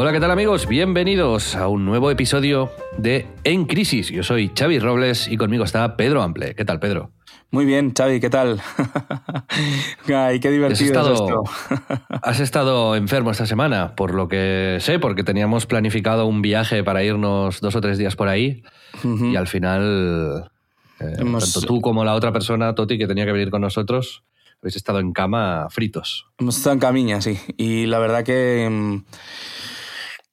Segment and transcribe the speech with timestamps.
[0.00, 0.68] Hola, ¿qué tal amigos?
[0.68, 4.10] Bienvenidos a un nuevo episodio de En Crisis.
[4.10, 6.54] Yo soy Xavi Robles y conmigo está Pedro Ample.
[6.54, 7.10] ¿Qué tal, Pedro?
[7.50, 8.60] Muy bien, Xavi, ¿qué tal?
[10.14, 11.42] Ay, qué Has divertido es estado, esto.
[12.22, 17.02] has estado enfermo esta semana, por lo que sé, porque teníamos planificado un viaje para
[17.02, 18.62] irnos dos o tres días por ahí
[19.02, 20.48] y al final,
[21.00, 24.22] eh, Hemos- tanto tú como la otra persona, Toti, que tenía que venir con nosotros,
[24.62, 26.28] habéis estado en cama fritos.
[26.38, 27.36] Hemos estado en Camiña, sí.
[27.56, 28.68] Y la verdad que...
[28.70, 28.98] mm,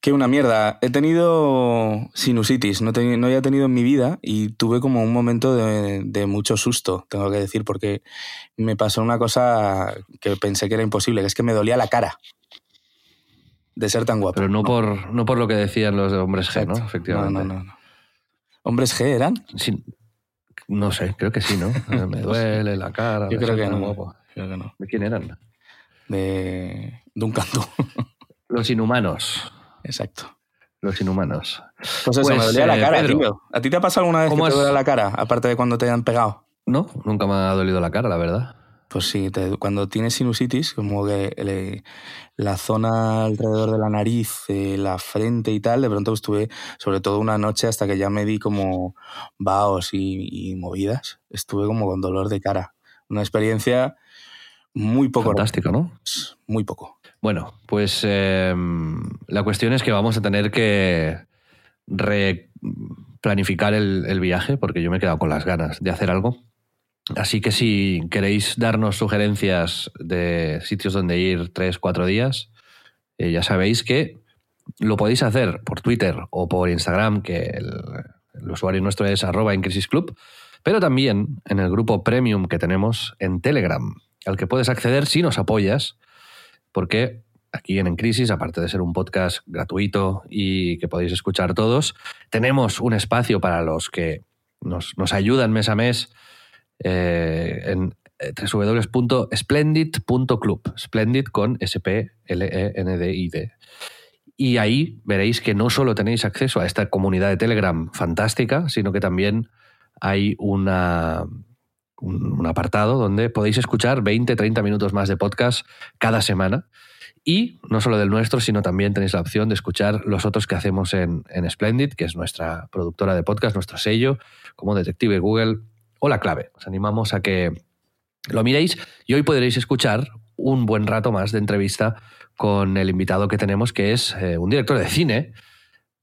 [0.06, 0.78] Que una mierda.
[0.84, 5.12] He tenido sinusitis, no, te- no había tenido en mi vida y tuve como un
[5.12, 8.04] momento de, de mucho susto, tengo que decir, porque
[8.56, 11.88] me pasó una cosa que pensé que era imposible, que es que me dolía la
[11.88, 12.20] cara
[13.74, 14.36] de ser tan guapo.
[14.36, 16.74] Pero no por, no por lo que decían los hombres G, ¿no?
[16.74, 16.86] Exacto.
[16.86, 17.40] Efectivamente.
[17.40, 17.78] No, no, no, no.
[18.62, 19.44] ¿Hombres G eran?
[19.56, 19.84] Sí,
[20.68, 21.74] no sé, creo que sí, ¿no?
[22.08, 23.28] Me duele la cara.
[23.32, 23.80] Yo de creo que no.
[23.80, 24.14] guapo.
[24.36, 24.72] Creo que no.
[24.78, 25.40] ¿De quién eran?
[26.08, 27.68] De, de un canto.
[28.50, 29.52] Los inhumanos.
[29.86, 30.38] Exacto.
[30.82, 31.64] Los inhumanos.
[31.78, 33.18] Pues eso, Pues, me dolía la eh, cara, Pedro.
[33.18, 33.42] tío.
[33.54, 35.08] ¿A ti te ha pasado alguna vez que ¿Cómo te duele la cara?
[35.16, 36.46] Aparte de cuando te han pegado.
[36.66, 38.56] No, nunca me ha dolido la cara, la verdad.
[38.88, 41.84] Pues sí, te- cuando tienes sinusitis, como que le-
[42.38, 47.02] la zona alrededor de la nariz, eh, la frente y tal, de pronto estuve, sobre
[47.02, 48.96] todo una noche hasta que ya me di como
[49.40, 52.76] vaos y, y movidas, estuve como con dolor de cara.
[53.10, 53.96] Una experiencia
[54.74, 55.30] muy poco...
[55.30, 55.92] Fantástico, ¿no?
[56.48, 57.00] Muy poco.
[57.26, 58.54] Bueno, pues eh,
[59.28, 61.18] la cuestión es que vamos a tener que
[61.88, 66.38] replanificar el, el viaje, porque yo me he quedado con las ganas de hacer algo.
[67.16, 72.52] Así que si queréis darnos sugerencias de sitios donde ir tres, cuatro días,
[73.18, 74.20] eh, ya sabéis que
[74.78, 77.72] lo podéis hacer por Twitter o por Instagram, que el,
[78.36, 80.16] el usuario nuestro es arroba en Crisis Club,
[80.62, 83.96] pero también en el grupo premium que tenemos en Telegram,
[84.28, 85.98] al que puedes acceder si nos apoyas,
[86.76, 91.54] porque aquí en En Crisis, aparte de ser un podcast gratuito y que podéis escuchar
[91.54, 91.96] todos,
[92.30, 94.24] tenemos un espacio para los que
[94.60, 96.14] nos, nos ayudan mes a mes
[96.84, 100.74] eh, en eh, www.splendid.club.
[100.78, 103.52] Splendid con S-P-L-E-N-D-I-D.
[104.36, 108.92] Y ahí veréis que no solo tenéis acceso a esta comunidad de Telegram fantástica, sino
[108.92, 109.48] que también
[110.02, 111.24] hay una,
[112.00, 115.66] un, un apartado donde podéis escuchar 20, 30 minutos más de podcast
[115.98, 116.68] cada semana.
[117.28, 120.54] Y no solo del nuestro, sino también tenéis la opción de escuchar los otros que
[120.54, 124.20] hacemos en, en Splendid, que es nuestra productora de podcast, nuestro sello,
[124.56, 125.58] como Detective Google
[126.00, 126.52] o La Clave.
[126.54, 127.52] Os animamos a que
[128.30, 128.78] lo miréis
[129.08, 131.96] y hoy podréis escuchar un buen rato más de entrevista
[132.38, 135.34] con el invitado que tenemos, que es eh, un director de cine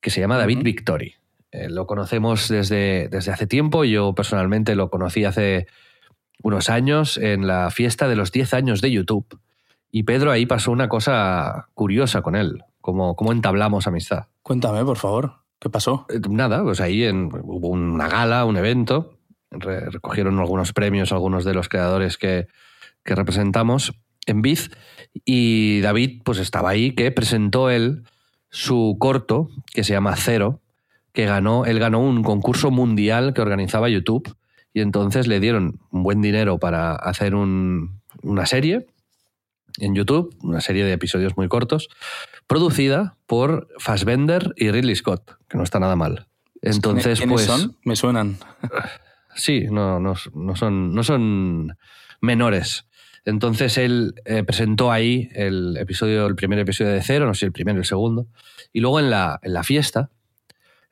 [0.01, 0.63] que se llama David.
[0.63, 1.15] Victori.
[1.53, 5.67] Eh, lo conocemos desde, desde hace tiempo, yo personalmente lo conocí hace
[6.43, 9.39] unos años en la fiesta de los 10 años de YouTube.
[9.91, 14.27] Y Pedro ahí pasó una cosa curiosa con él, como cómo entablamos amistad.
[14.43, 16.07] Cuéntame, por favor, ¿qué pasó?
[16.09, 19.19] Eh, Nada, pues ahí en- hubo una gala, un evento,
[19.51, 22.49] re- recogieron algunos premios algunos de los creadores que,
[23.05, 23.93] que representamos
[24.27, 24.71] en Biz
[25.27, 28.05] y David pues estaba ahí que presentó él
[28.49, 30.61] su corto que se llama Cero,
[31.13, 34.35] que ganó, él ganó un concurso mundial que organizaba YouTube
[34.75, 38.87] y entonces le dieron un buen dinero para hacer un- una serie
[39.79, 41.89] en YouTube, una serie de episodios muy cortos,
[42.47, 46.27] producida por Fassbender y Ridley Scott, que no está nada mal.
[46.61, 47.47] Entonces, ¿Quiénes pues.
[47.47, 47.77] son?
[47.85, 48.37] Me suenan.
[49.35, 51.79] Sí, no, no, no son, no son
[52.21, 52.85] menores.
[53.25, 57.53] Entonces él eh, presentó ahí el episodio, el primer episodio de cero, no sé, el
[57.53, 58.27] primero el segundo.
[58.75, 60.11] Y luego en la, en la fiesta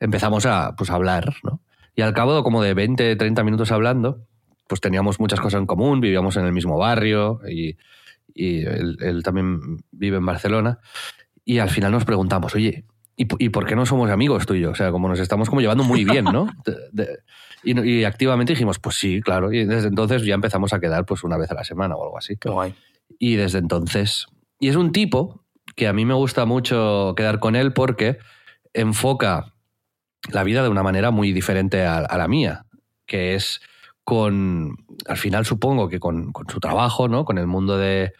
[0.01, 1.61] empezamos a, pues, a hablar, ¿no?
[1.95, 4.25] Y al cabo de como de 20, 30 minutos hablando,
[4.67, 7.77] pues teníamos muchas cosas en común, vivíamos en el mismo barrio y,
[8.33, 10.79] y él, él también vive en Barcelona.
[11.45, 12.85] Y al final nos preguntamos, oye,
[13.17, 14.71] ¿y, y por qué no somos amigos tú y yo?
[14.71, 16.47] O sea, como nos estamos como llevando muy bien, ¿no?
[16.65, 17.19] De- de-
[17.63, 19.51] y, y activamente dijimos, pues sí, claro.
[19.53, 22.17] Y desde entonces ya empezamos a quedar pues una vez a la semana o algo
[22.17, 22.37] así.
[22.37, 22.73] Qué guay.
[23.19, 24.25] Y desde entonces.
[24.59, 25.43] Y es un tipo
[25.75, 28.17] que a mí me gusta mucho quedar con él porque
[28.73, 29.53] enfoca
[30.29, 32.65] la vida de una manera muy diferente a, a la mía,
[33.05, 33.61] que es
[34.03, 34.77] con,
[35.07, 37.25] al final supongo que con, su trabajo, ¿no?
[37.25, 38.13] con el mundo de,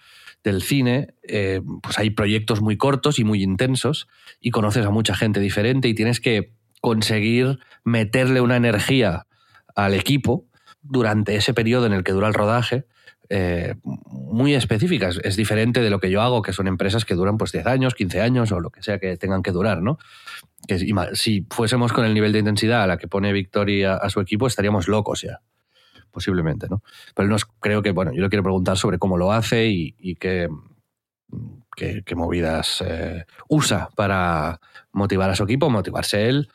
[0.43, 4.07] del cine, eh, pues hay proyectos muy cortos y muy intensos
[4.39, 9.27] y conoces a mucha gente diferente y tienes que conseguir meterle una energía
[9.75, 10.45] al equipo
[10.81, 12.85] durante ese periodo en el que dura el rodaje
[13.29, 15.19] eh, muy específicas.
[15.23, 17.95] Es diferente de lo que yo hago, que son empresas que duran pues 10 años,
[17.95, 19.99] 15 años o lo que sea que tengan que durar, ¿no?
[20.67, 20.79] Que
[21.13, 24.47] si fuésemos con el nivel de intensidad a la que pone Victoria a su equipo,
[24.47, 25.41] estaríamos locos ya
[26.11, 26.83] posiblemente, ¿no?
[27.15, 30.49] Pero no creo que, bueno, yo le quiero preguntar sobre cómo lo hace y, qué,
[31.75, 34.59] qué, movidas eh, usa para
[34.91, 36.49] motivar a su equipo, motivarse él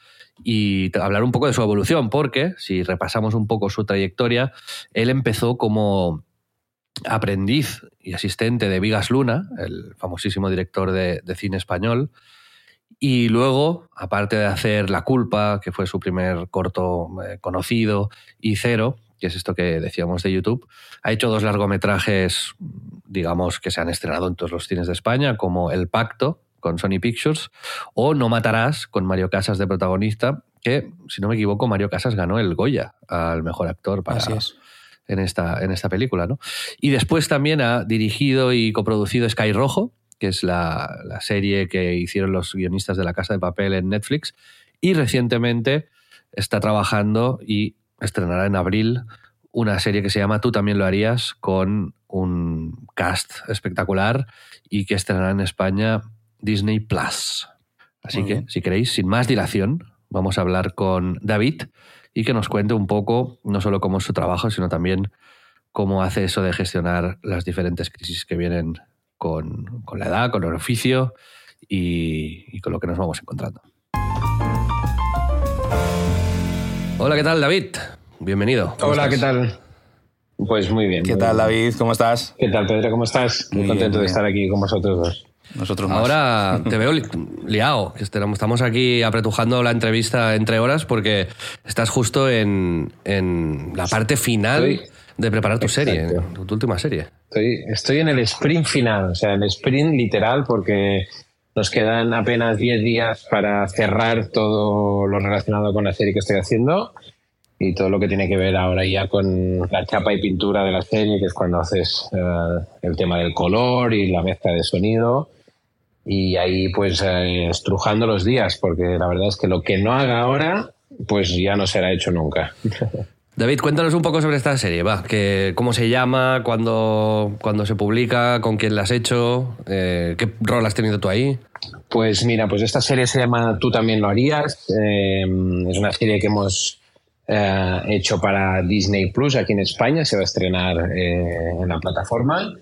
[0.44, 4.53] y hablar un poco de su evolución, porque si repasamos un poco su trayectoria,
[4.93, 6.25] él empezó como
[7.06, 12.11] aprendiz y asistente de Vigas Luna, el famosísimo director de cine español,
[12.98, 18.10] y luego, aparte de hacer La culpa, que fue su primer corto eh, conocido,
[18.40, 20.66] y Cero, que es esto que decíamos de YouTube,
[21.02, 22.54] ha hecho dos largometrajes,
[23.06, 26.78] digamos, que se han estrenado en todos los cines de España, como El Pacto con
[26.78, 27.50] Sony Pictures
[27.94, 32.14] o No Matarás con Mario Casas de protagonista, que, si no me equivoco, Mario Casas
[32.14, 34.20] ganó el Goya al mejor actor para,
[35.06, 36.26] En, esta, en esta película.
[36.26, 36.40] ¿no?
[36.81, 41.95] Y después también ha dirigido y coproducido Sky Rojo, que es la, la serie que
[41.95, 44.35] hicieron los guionistas de La Casa de Papel en Netflix,
[44.81, 45.89] y recientemente
[46.33, 49.03] está trabajando y estrenará en abril
[49.53, 54.27] una serie que se llama Tú también lo harías con un cast espectacular
[54.69, 56.03] y que estrenará en España
[56.41, 57.49] Disney Plus.
[58.03, 61.63] Así que, si queréis, sin más dilación, vamos a hablar con David
[62.15, 65.11] y que nos cuente un poco, no solo cómo es su trabajo, sino también
[65.73, 68.75] cómo hace eso de gestionar las diferentes crisis que vienen
[69.19, 71.15] con, la edad, con el oficio
[71.69, 73.61] y con lo que nos vamos encontrando.
[76.99, 77.77] Hola, ¿qué tal, David?
[78.21, 78.75] Bienvenido.
[78.81, 79.61] Hola, ¿qué tal?
[80.39, 81.05] Pues muy bien.
[81.05, 81.75] ¿Qué tal, David?
[81.77, 82.35] ¿Cómo estás?
[82.39, 82.91] ¿Qué tal, Pedro?
[82.91, 83.51] ¿Cómo estás?
[83.53, 85.27] Muy, contento de estar aquí con vosotros dos.
[85.55, 85.99] Nosotros más.
[85.99, 86.93] Ahora te veo
[87.47, 87.93] liado.
[87.99, 91.29] Estamos aquí apretujando la entrevista entre horas porque
[91.67, 92.93] estás justo en,
[93.75, 94.81] la parte final
[95.17, 97.07] de preparar tu serie, tu última serie.
[97.25, 101.07] Estoy, estoy en el sprint final, o sea, el sprint literal porque
[101.55, 106.37] nos quedan apenas 10 días para cerrar todo lo relacionado con la serie que estoy
[106.37, 106.93] haciendo
[107.59, 110.73] y todo lo que tiene que ver ahora ya con la chapa y pintura de
[110.73, 114.63] la serie, que es cuando haces eh, el tema del color y la mezcla de
[114.63, 115.31] sonido.
[116.05, 119.93] Y ahí pues eh, estrujando los días, porque la verdad es que lo que no
[119.95, 120.71] haga ahora,
[121.09, 122.55] pues ya no será hecho nunca.
[123.37, 125.05] David, cuéntanos un poco sobre esta serie, va.
[125.55, 126.41] ¿Cómo se llama?
[126.43, 127.37] ¿Cuándo,
[127.67, 128.41] se publica?
[128.41, 129.59] ¿Con quién la has hecho?
[129.67, 131.38] Eh, ¿Qué rol has tenido tú ahí?
[131.91, 134.67] Pues mira, pues esta serie se llama Tú también lo harías.
[134.71, 135.25] Eh,
[135.69, 136.81] es una serie que hemos
[137.29, 140.06] eh, hecho para Disney Plus aquí en España.
[140.06, 142.55] Se va a estrenar en la plataforma.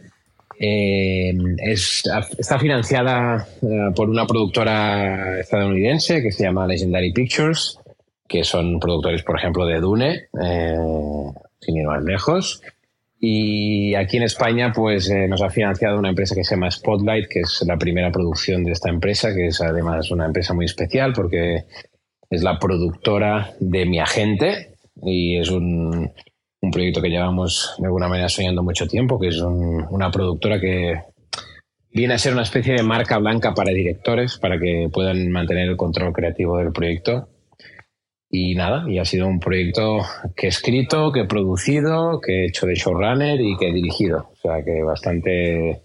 [0.58, 3.46] está financiada
[3.94, 7.78] por una productora estadounidense que se llama Legendary Pictures
[8.28, 10.76] que son productores, por ejemplo, de Dune, eh,
[11.60, 12.62] sin ir más lejos.
[13.20, 17.28] Y aquí en España, pues eh, nos ha financiado una empresa que se llama Spotlight,
[17.28, 21.12] que es la primera producción de esta empresa, que es además una empresa muy especial
[21.14, 21.64] porque
[22.28, 26.12] es la productora de Mi Agente y es un,
[26.60, 31.00] un proyecto que llevamos de alguna manera soñando mucho tiempo, que es una productora que
[31.90, 35.76] viene a ser una especie de marca blanca para directores, para que puedan mantener el
[35.76, 37.28] control creativo del proyecto
[38.36, 39.98] y nada, y ha sido un proyecto
[40.34, 44.28] que he escrito, que he producido, que he hecho de showrunner y que he dirigido.
[44.32, 45.82] O sea que bastante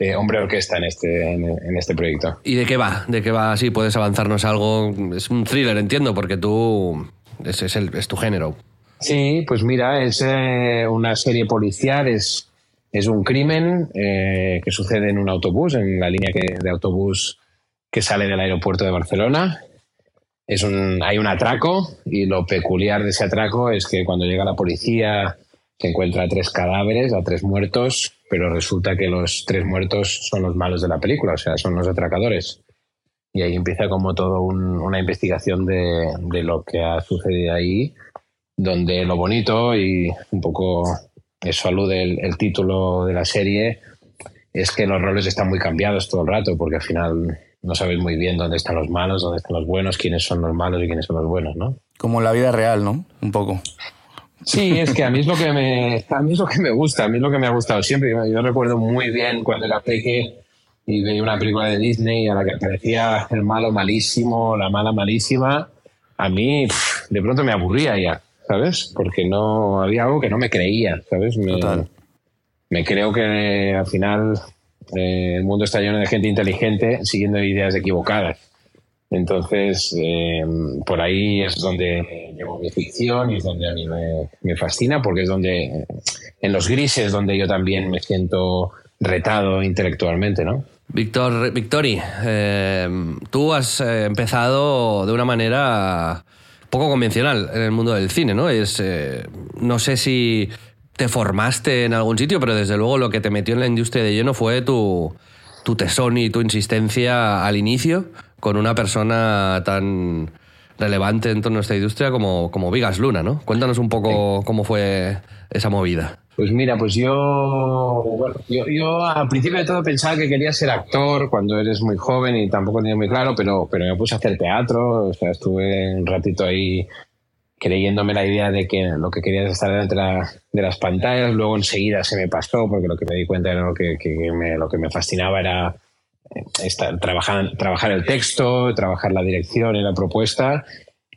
[0.00, 2.36] eh, hombre orquesta en este, en, este proyecto.
[2.42, 3.04] ¿Y de qué va?
[3.06, 3.56] ¿De qué va?
[3.56, 4.92] Si puedes avanzarnos algo.
[5.14, 7.08] Es un thriller, entiendo, porque tú.
[7.44, 8.56] Es, es, el, es tu género.
[8.98, 12.50] Sí, pues mira, es eh, una serie policial, es,
[12.90, 17.38] es un crimen eh, que sucede en un autobús, en la línea que, de autobús
[17.88, 19.60] que sale del aeropuerto de Barcelona
[20.48, 24.46] es un, hay un atraco y lo peculiar de ese atraco es que cuando llega
[24.46, 25.36] la policía
[25.78, 30.42] se encuentra a tres cadáveres, a tres muertos, pero resulta que los tres muertos son
[30.42, 32.62] los malos de la película, o sea, son los atracadores.
[33.32, 37.94] Y ahí empieza como todo una investigación de, de, lo que ha sucedido ahí,
[38.56, 40.84] donde lo bonito y un poco
[41.42, 43.80] eso alude el, el título de la serie,
[44.52, 47.98] es que los roles están muy cambiados todo el rato, porque al final no sabes
[47.98, 50.86] muy bien dónde están los malos, dónde están los buenos, quiénes son los malos y
[50.86, 51.76] quiénes son los buenos, ¿no?
[51.96, 53.04] Como en la vida real, ¿no?
[53.20, 53.60] Un poco.
[54.44, 56.70] Sí, es que a mí es lo que me, a mí es lo que me
[56.70, 58.10] gusta, a mí es lo que me ha gustado siempre.
[58.10, 60.38] Yo recuerdo muy bien cuando era peque
[60.86, 64.92] y veía una película de Disney a la que aparecía el malo malísimo, la mala
[64.92, 65.68] malísima,
[66.16, 66.66] a mí
[67.10, 68.92] de pronto me aburría ya, ¿sabes?
[68.94, 71.36] Porque no había algo que no me creía, ¿sabes?
[71.36, 71.60] Me,
[72.70, 74.40] me creo que al final
[74.96, 78.38] eh, el mundo está lleno de gente inteligente siguiendo ideas equivocadas.
[79.10, 80.44] Entonces, eh,
[80.84, 85.22] por ahí es donde llevo mi ficción y es donde a mí me, fascina, porque
[85.22, 85.86] es donde,
[86.40, 90.64] en los grises, donde yo también me siento retado intelectualmente, ¿no?
[90.88, 92.88] Víctor, Victori, eh,
[93.30, 96.24] tú has empezado de una manera
[96.68, 98.50] poco convencional en el mundo del cine, ¿no?
[98.50, 98.82] Es,
[99.58, 100.50] no sé si
[100.98, 104.02] te formaste en algún sitio, pero desde luego lo que te metió en la industria
[104.02, 105.14] de lleno fue tu,
[105.64, 108.06] tu tesón y tu insistencia al inicio
[108.40, 110.28] con una persona tan
[110.76, 113.40] relevante en torno a esta industria como, como Vigas Luna, ¿no?
[113.44, 115.18] Cuéntanos un poco cómo fue
[115.50, 116.18] esa movida.
[116.34, 120.70] Pues mira, pues yo, bueno, yo, yo, al principio de todo pensaba que quería ser
[120.70, 124.18] actor cuando eres muy joven y tampoco tenía muy claro, pero, pero me puse a
[124.18, 126.86] hacer teatro, o sea, estuve un ratito ahí
[127.58, 129.94] creyéndome la idea de que lo que quería es estar delante
[130.52, 133.62] de, las pantallas, luego enseguida se me pasó porque lo que me di cuenta era
[133.62, 133.96] lo que,
[134.32, 135.76] me, lo que me fascinaba era
[136.34, 140.64] eh, estar, trabajar, trabajar el texto, trabajar la dirección y la propuesta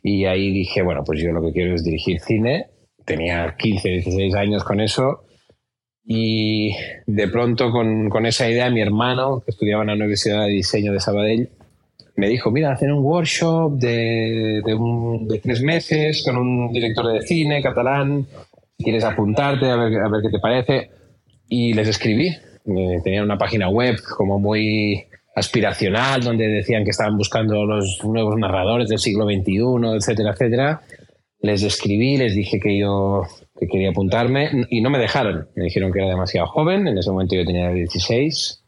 [0.02, 2.66] y ahí dije, bueno, pues yo lo que quiero es dirigir cine,
[3.04, 5.24] tenía 15, 16 años con eso
[6.04, 6.74] y
[7.06, 10.92] de pronto con, con esa idea mi hermano, que estudiaba en la Universidad de Diseño
[10.92, 11.50] de Sabadell,
[12.16, 17.62] me dijo, mira, hacer un workshop de, de, tres meses con un director de cine
[17.62, 18.26] catalán,
[18.78, 20.90] quieres apuntarte, a ver, a ver qué te parece.
[21.48, 22.28] Y les escribí.
[22.28, 25.04] Eh, tenían una página web como muy
[25.34, 30.82] aspiracional, donde decían que estaban buscando los nuevos narradores del siglo XXI, etcétera, etcétera.
[31.40, 33.22] Les escribí, les dije que yo
[33.58, 35.48] que quería apuntarme y no me dejaron.
[35.56, 38.64] Me dijeron que era demasiado joven, en ese momento yo tenía 16,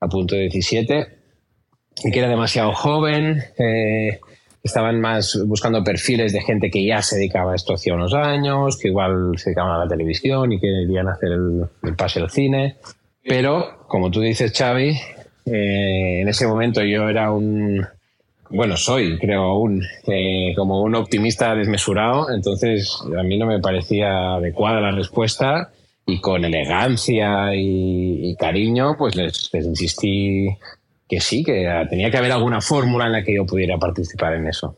[0.00, 1.19] a punto de 17
[2.02, 3.42] que era demasiado joven.
[3.58, 4.20] Eh,
[4.62, 8.78] estaban más buscando perfiles de gente que ya se dedicaba a esto hacía unos años,
[8.78, 12.76] que igual se dedicaban a la televisión y que querían hacer el, pase al cine.
[13.24, 14.90] Pero, como tú dices, Xavi,
[15.46, 17.86] eh, en ese momento yo era un,
[18.50, 24.34] bueno, soy, creo aún, eh, como un optimista desmesurado, entonces a mí no me parecía
[24.34, 25.70] adecuada la respuesta
[26.06, 30.48] y con elegancia y, cariño, pues les, les insistí
[31.10, 34.46] que sí, que tenía que haber alguna fórmula en la que yo pudiera participar en
[34.46, 34.76] eso.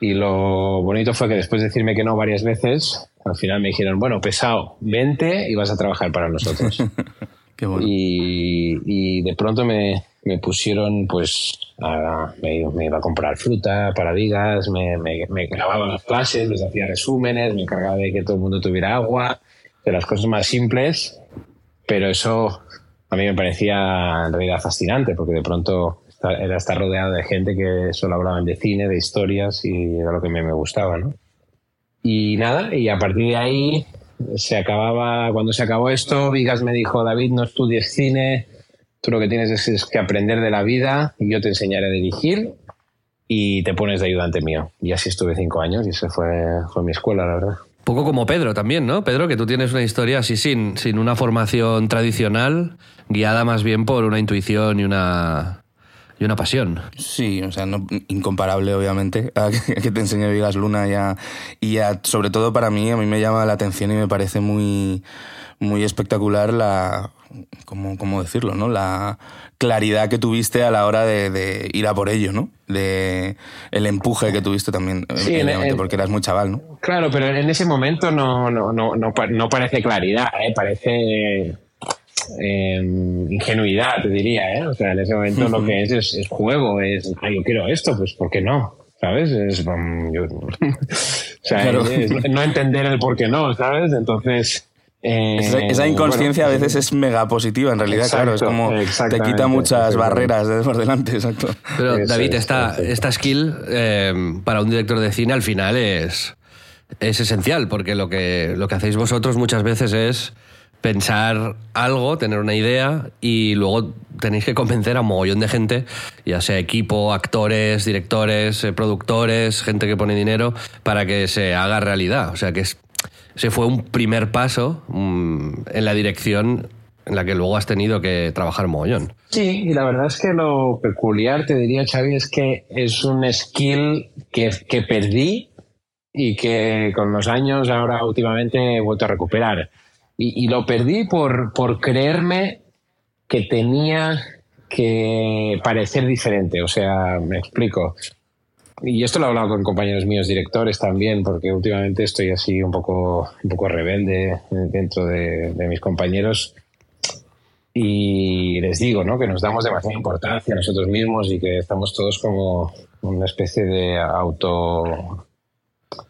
[0.00, 3.68] Y lo bonito fue que después de decirme que no varias veces, al final me
[3.68, 6.82] dijeron, bueno, pesado, vente y vas a trabajar para nosotros.
[7.56, 7.84] Qué bueno.
[7.88, 11.58] y, de pronto me, me pusieron, pues,
[12.42, 17.54] me, iba a comprar fruta para vigas, me, me, grababa las clases, les hacía resúmenes,
[17.54, 19.40] me encargaba de que todo el mundo tuviera agua,
[19.84, 21.20] de las cosas más simples,
[21.86, 22.62] pero eso
[23.10, 27.54] a mí me parecía en realidad fascinante porque de pronto era estar rodeado de gente
[27.54, 31.14] que solo hablaban de cine, de historias y era lo que me, gustaba, ¿no?
[32.02, 33.86] Y nada, y a partir de ahí
[34.36, 38.48] se acababa, cuando se acabó esto, Vigas me dijo, David, no estudies cine,
[39.00, 41.90] tú lo que tienes es, que aprender de la vida y yo te enseñaré a
[41.90, 42.54] dirigir
[43.28, 44.72] y te pones de ayudante mío.
[44.80, 46.26] Y así estuve cinco años y esa fue,
[46.72, 47.54] fue mi escuela, la verdad.
[47.84, 49.04] Poco como Pedro también, ¿no?
[49.04, 52.76] Pedro, que tú tienes una historia así sin, sin una formación tradicional,
[53.08, 55.62] guiada más bien por una intuición y una,
[56.18, 56.80] y una pasión.
[56.96, 61.16] Sí, o sea, no, incomparable obviamente a que, te enseñe Vigas Luna ya,
[61.60, 65.02] y sobre todo para mí, a mí me llama la atención y me parece muy,
[65.58, 67.10] muy espectacular la,
[67.64, 68.54] ¿cómo, cómo decirlo?
[68.54, 68.68] ¿no?
[68.68, 69.18] La
[69.58, 72.48] claridad que tuviste a la hora de, ir a por ello, ¿no?
[72.66, 73.36] De
[73.70, 75.40] el empuje que tuviste también, sí,
[75.76, 76.62] porque eras muy chaval, ¿no?
[76.80, 80.52] Claro, pero en ese momento no, no, no, no, parece claridad, ¿eh?
[80.54, 81.56] parece
[82.38, 84.66] em, ingenuidad, te diría, ¿eh?
[84.66, 87.96] O sea, en ese momento lo que es, es, juego, es, ay, yo quiero esto,
[87.96, 88.76] pues ¿por qué no?
[89.00, 89.30] ¿Sabes?
[89.30, 90.50] Es, um, o
[91.42, 93.92] sea, no entender el por qué no, ¿sabes?
[93.92, 94.68] Entonces,
[95.00, 98.72] esa, eh, inconsciencia a veces es mega positiva, en realidad, claro, es como
[99.08, 101.48] te quita muchas barreras de por delante, exacto.
[101.76, 106.34] Pero David, esta, esta skill eh, para un director de cine al final es,
[106.98, 110.32] es esencial, porque lo que, lo que hacéis vosotros muchas veces es
[110.80, 115.84] pensar algo, tener una idea y luego tenéis que convencer a un mogollón de gente,
[116.24, 121.80] ya sea equipo, actores, directores, eh, productores, gente que pone dinero, para que se haga
[121.80, 122.30] realidad.
[122.30, 122.78] O sea que es
[123.38, 126.68] se fue un primer paso mm, en la dirección
[127.06, 129.14] en la que luego has tenido que trabajar mogollón.
[129.30, 133.24] Sí, y la verdad es que lo peculiar, te diría, Xavi, es que es un
[133.32, 135.50] skill que, que perdí
[136.12, 139.70] y que con los años ahora últimamente he vuelto a recuperar.
[140.18, 142.60] Y, y lo perdí por, por creerme
[143.26, 144.20] que tenía
[144.68, 146.62] que parecer diferente.
[146.62, 147.94] O sea, me explico.
[148.82, 152.70] y esto lo he hablado con compañeros míos directores también, porque últimamente estoy así un
[152.70, 156.54] poco, un poco rebelde dentro de, de mis compañeros.
[157.72, 159.18] Y les digo, ¿no?
[159.18, 162.72] Que nos damos demasiada importancia a nosotros mismos y que estamos todos como
[163.02, 165.24] una especie de auto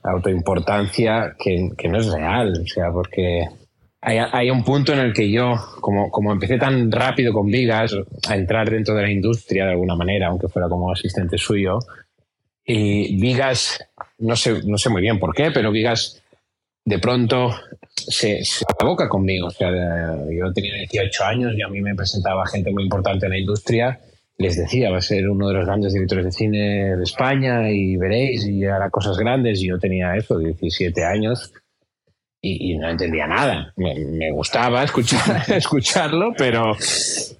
[0.02, 3.46] autoimportancia que, que no es real, o sea, porque
[4.00, 7.96] hay, hay, un punto en el que yo, como, como empecé tan rápido con Vigas,
[8.28, 11.78] a entrar dentro de la industria de alguna manera, aunque fuera como asistente suyo,
[12.64, 13.78] y Vigas,
[14.18, 16.22] no sé, no sé muy bien por qué, pero Vigas
[16.84, 17.50] de pronto
[17.94, 19.48] se, se aboca conmigo.
[19.48, 23.32] O sea, yo tenía 18 años y a mí me presentaba gente muy importante en
[23.32, 24.00] la industria.
[24.36, 27.96] Les decía, va a ser uno de los grandes directores de cine de España y
[27.96, 29.60] veréis, y hará cosas grandes.
[29.62, 31.52] Y yo tenía eso, 17 años
[32.40, 33.72] y, y, no entendía nada.
[33.76, 36.76] Me, me gustaba escuchar, escucharlo, pero,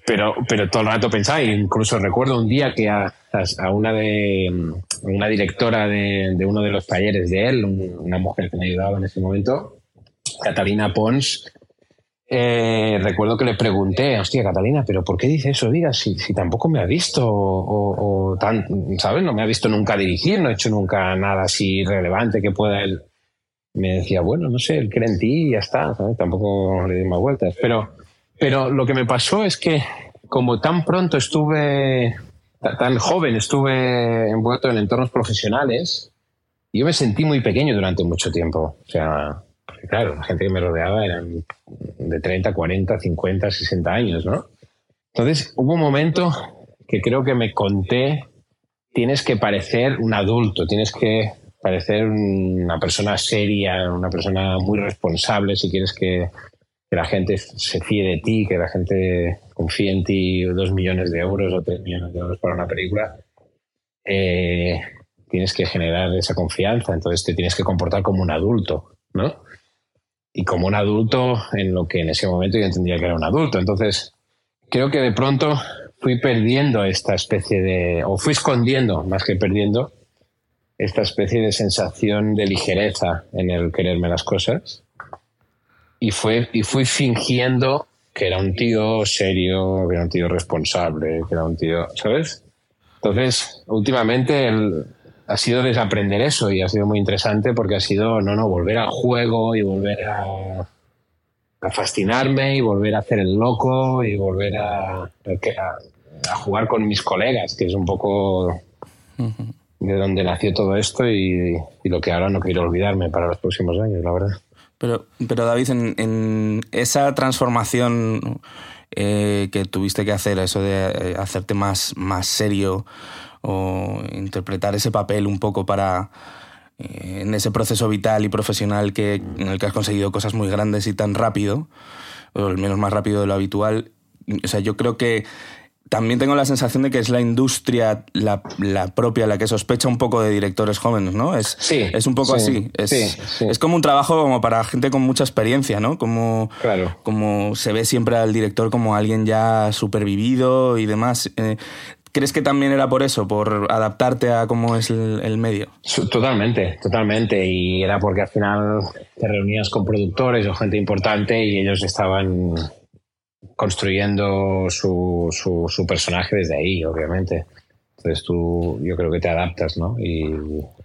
[0.05, 1.41] pero, pero todo el rato pensaba.
[1.41, 4.49] Incluso recuerdo un día que a, a una de
[5.03, 8.97] una directora de, de, uno de los talleres de él, una mujer que me ayudaba
[8.97, 9.77] en ese momento,
[10.43, 11.53] Catalina Pons,
[12.31, 15.71] eh, recuerdo que le pregunté, hostia, Catalina, pero ¿por qué dice eso?
[15.71, 18.65] Diga, si, si tampoco me ha visto, o, o, tan,
[18.99, 19.23] ¿sabes?
[19.23, 22.83] No me ha visto nunca dirigir, no he hecho nunca nada así relevante que pueda
[22.83, 23.01] él
[23.79, 27.05] me decía, bueno, no sé, él cree en ti y ya está, tampoco le di
[27.05, 27.55] más vueltas.
[27.61, 27.89] Pero,
[28.37, 29.81] pero lo que me pasó es que
[30.27, 32.15] como tan pronto estuve,
[32.77, 36.11] tan joven estuve envuelto en entornos profesionales,
[36.71, 38.77] yo me sentí muy pequeño durante mucho tiempo.
[38.85, 39.43] O sea,
[39.87, 41.43] claro, la gente que me rodeaba eran
[41.97, 44.45] de 30, 40, 50, 60 años, ¿no?
[45.13, 46.31] Entonces hubo un momento
[46.87, 48.25] que creo que me conté,
[48.93, 55.55] tienes que parecer un adulto, tienes que parecer una persona seria, una persona muy responsable,
[55.55, 56.29] si quieres que,
[56.89, 61.11] que, la gente se fíe de ti, que la gente confíe en ti dos millones
[61.11, 63.15] de euros o tres millones de euros para una película,
[64.05, 64.79] eh,
[65.29, 69.43] tienes que generar esa confianza, entonces te tienes que comportar como un adulto, ¿no?
[70.33, 73.23] Y como un adulto en lo que en ese momento yo entendía que era un
[73.23, 73.59] adulto.
[73.59, 74.13] Entonces,
[74.69, 75.59] creo que de pronto
[75.99, 79.91] fui perdiendo esta especie de, o fui escondiendo más que perdiendo,
[80.79, 84.81] esta especie de sensación de ligereza en el quererme las cosas.
[85.99, 91.21] Y, fue, y fui fingiendo que era un tío serio, que era un tío responsable,
[91.27, 92.43] que era un tío, ¿sabes?
[92.95, 94.49] Entonces, últimamente
[95.27, 98.77] ha sido desaprender eso y ha sido muy interesante porque ha sido, no, no, volver
[98.77, 100.67] al juego y volver a,
[101.71, 105.09] fascinarme y volver a hacer el loco y volver a,
[106.43, 108.61] jugar con mis colegas, que es un poco...
[109.79, 113.79] de donde nació todo esto y, lo que ahora no quiero olvidarme para los próximos
[113.79, 114.37] años, la verdad.
[114.77, 118.39] Pero, pero David, en, en esa transformación
[118.91, 122.85] eh, que tuviste que hacer, eso de hacerte más, más serio
[123.41, 126.09] o interpretar ese papel un poco para
[126.79, 130.49] eh, en ese proceso vital y profesional que, en el que has conseguido cosas muy
[130.49, 131.67] grandes y tan rápido,
[132.33, 133.91] o al menos más rápido de lo habitual,
[134.43, 135.25] o sea, yo creo que
[135.89, 139.87] también tengo la sensación de que es la industria la, la, propia la que sospecha
[139.87, 141.35] un poco de directores jóvenes, ¿no?
[141.35, 142.71] Es, sí, es un poco sí, así.
[142.77, 145.97] Es, sí, es como un trabajo como para gente con mucha experiencia, ¿no?
[145.97, 146.95] Como, claro.
[147.01, 151.31] como se ve siempre al director como alguien ya supervivido y demás.
[151.37, 151.57] Eh,
[152.11, 155.69] ¿Crees que también era por eso, por adaptarte a cómo es el, el, medio?
[156.11, 157.45] Totalmente, totalmente.
[157.45, 158.79] Y era porque al final
[159.15, 162.55] te reunías con productores o gente importante y ellos estaban
[163.59, 167.43] construyendo su, su, personaje desde ahí, obviamente.
[167.97, 169.97] Entonces tú, yo creo que te adaptas, ¿no?
[169.99, 170.23] Y,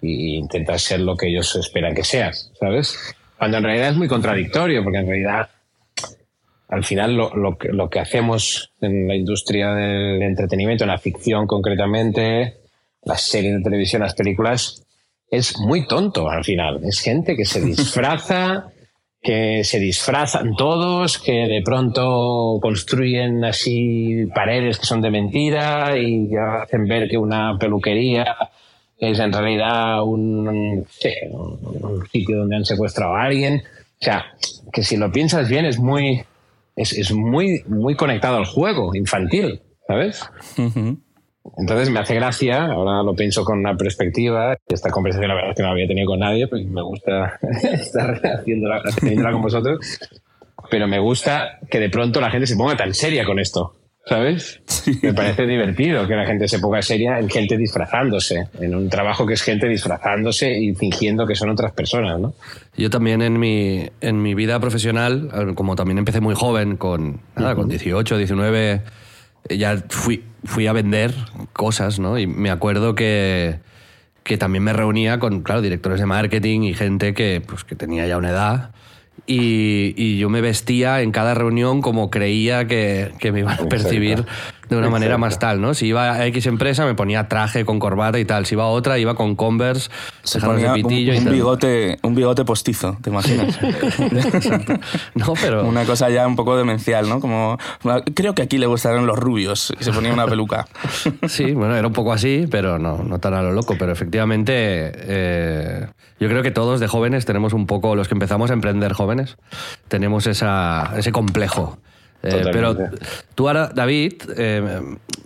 [0.02, 2.98] y, intentas ser lo que ellos esperan que seas, ¿sabes?
[3.38, 5.48] Cuando en realidad es muy contradictorio, porque en realidad,
[6.66, 10.98] al final, lo, lo, que, lo que hacemos en la industria del entretenimiento, en la
[10.98, 12.56] ficción concretamente,
[13.04, 14.84] las series de televisión, las películas,
[15.30, 16.80] es muy tonto al final.
[16.82, 18.72] Es gente que se disfraza
[19.24, 26.28] que se disfrazan todos, que de pronto construyen así paredes que son de mentira y
[26.36, 28.36] hacen ver que una peluquería
[28.98, 30.86] es en realidad un, un,
[31.32, 33.62] un sitio donde han secuestrado a alguien.
[34.00, 34.26] O sea,
[34.70, 36.22] que si lo piensas bien es muy,
[36.76, 40.22] es, es muy, muy conectado al juego infantil, ¿sabes?
[41.58, 45.56] Entonces me hace gracia, ahora lo pienso con una perspectiva, esta conversación la verdad es
[45.56, 47.38] que no había tenido con nadie, pues me gusta
[47.72, 49.78] estar haciéndola, haciéndola con vosotros,
[50.70, 53.76] pero me gusta que de pronto la gente se ponga tan seria con esto,
[54.06, 54.62] ¿sabes?
[54.64, 54.98] Sí.
[55.02, 59.26] Me parece divertido que la gente se ponga seria en gente disfrazándose, en un trabajo
[59.26, 62.34] que es gente disfrazándose y fingiendo que son otras personas, ¿no?
[62.74, 67.50] Yo también en mi, en mi vida profesional, como también empecé muy joven, con, nada,
[67.50, 67.56] uh -huh.
[67.56, 68.80] con 18, 19
[69.48, 71.14] ya fui, fui a vender
[71.52, 72.18] cosas, ¿no?
[72.18, 73.60] Y me acuerdo que,
[74.22, 78.06] que también me reunía con, claro, directores de marketing y gente que, pues, que tenía
[78.06, 78.70] ya una edad.
[79.26, 83.68] Y, y yo me vestía en cada reunión como creía que, que me iban a
[83.68, 84.26] percibir
[84.68, 85.74] de una manera más tal, ¿no?
[85.74, 88.46] Si iba a X empresa me ponía traje con corbata y tal.
[88.46, 89.90] Si iba a otra iba con Converse,
[90.22, 91.32] Se de ponía un, y tal.
[91.32, 93.58] bigote, un bigote postizo, ¿te imaginas?
[95.14, 95.66] No, pero...
[95.66, 97.20] Una cosa ya un poco demencial, ¿no?
[97.20, 97.58] Como,
[98.14, 100.66] creo que aquí le gustarán los rubios y se ponía una peluca.
[101.28, 103.76] Sí, bueno, era un poco así, pero no, no tan a lo loco.
[103.78, 105.86] Pero efectivamente, eh,
[106.20, 109.36] yo creo que todos de jóvenes tenemos un poco, los que empezamos a emprender jóvenes,
[109.88, 111.78] tenemos esa, ese complejo.
[112.24, 112.76] Eh, pero
[113.34, 114.80] tú ahora, David, eh,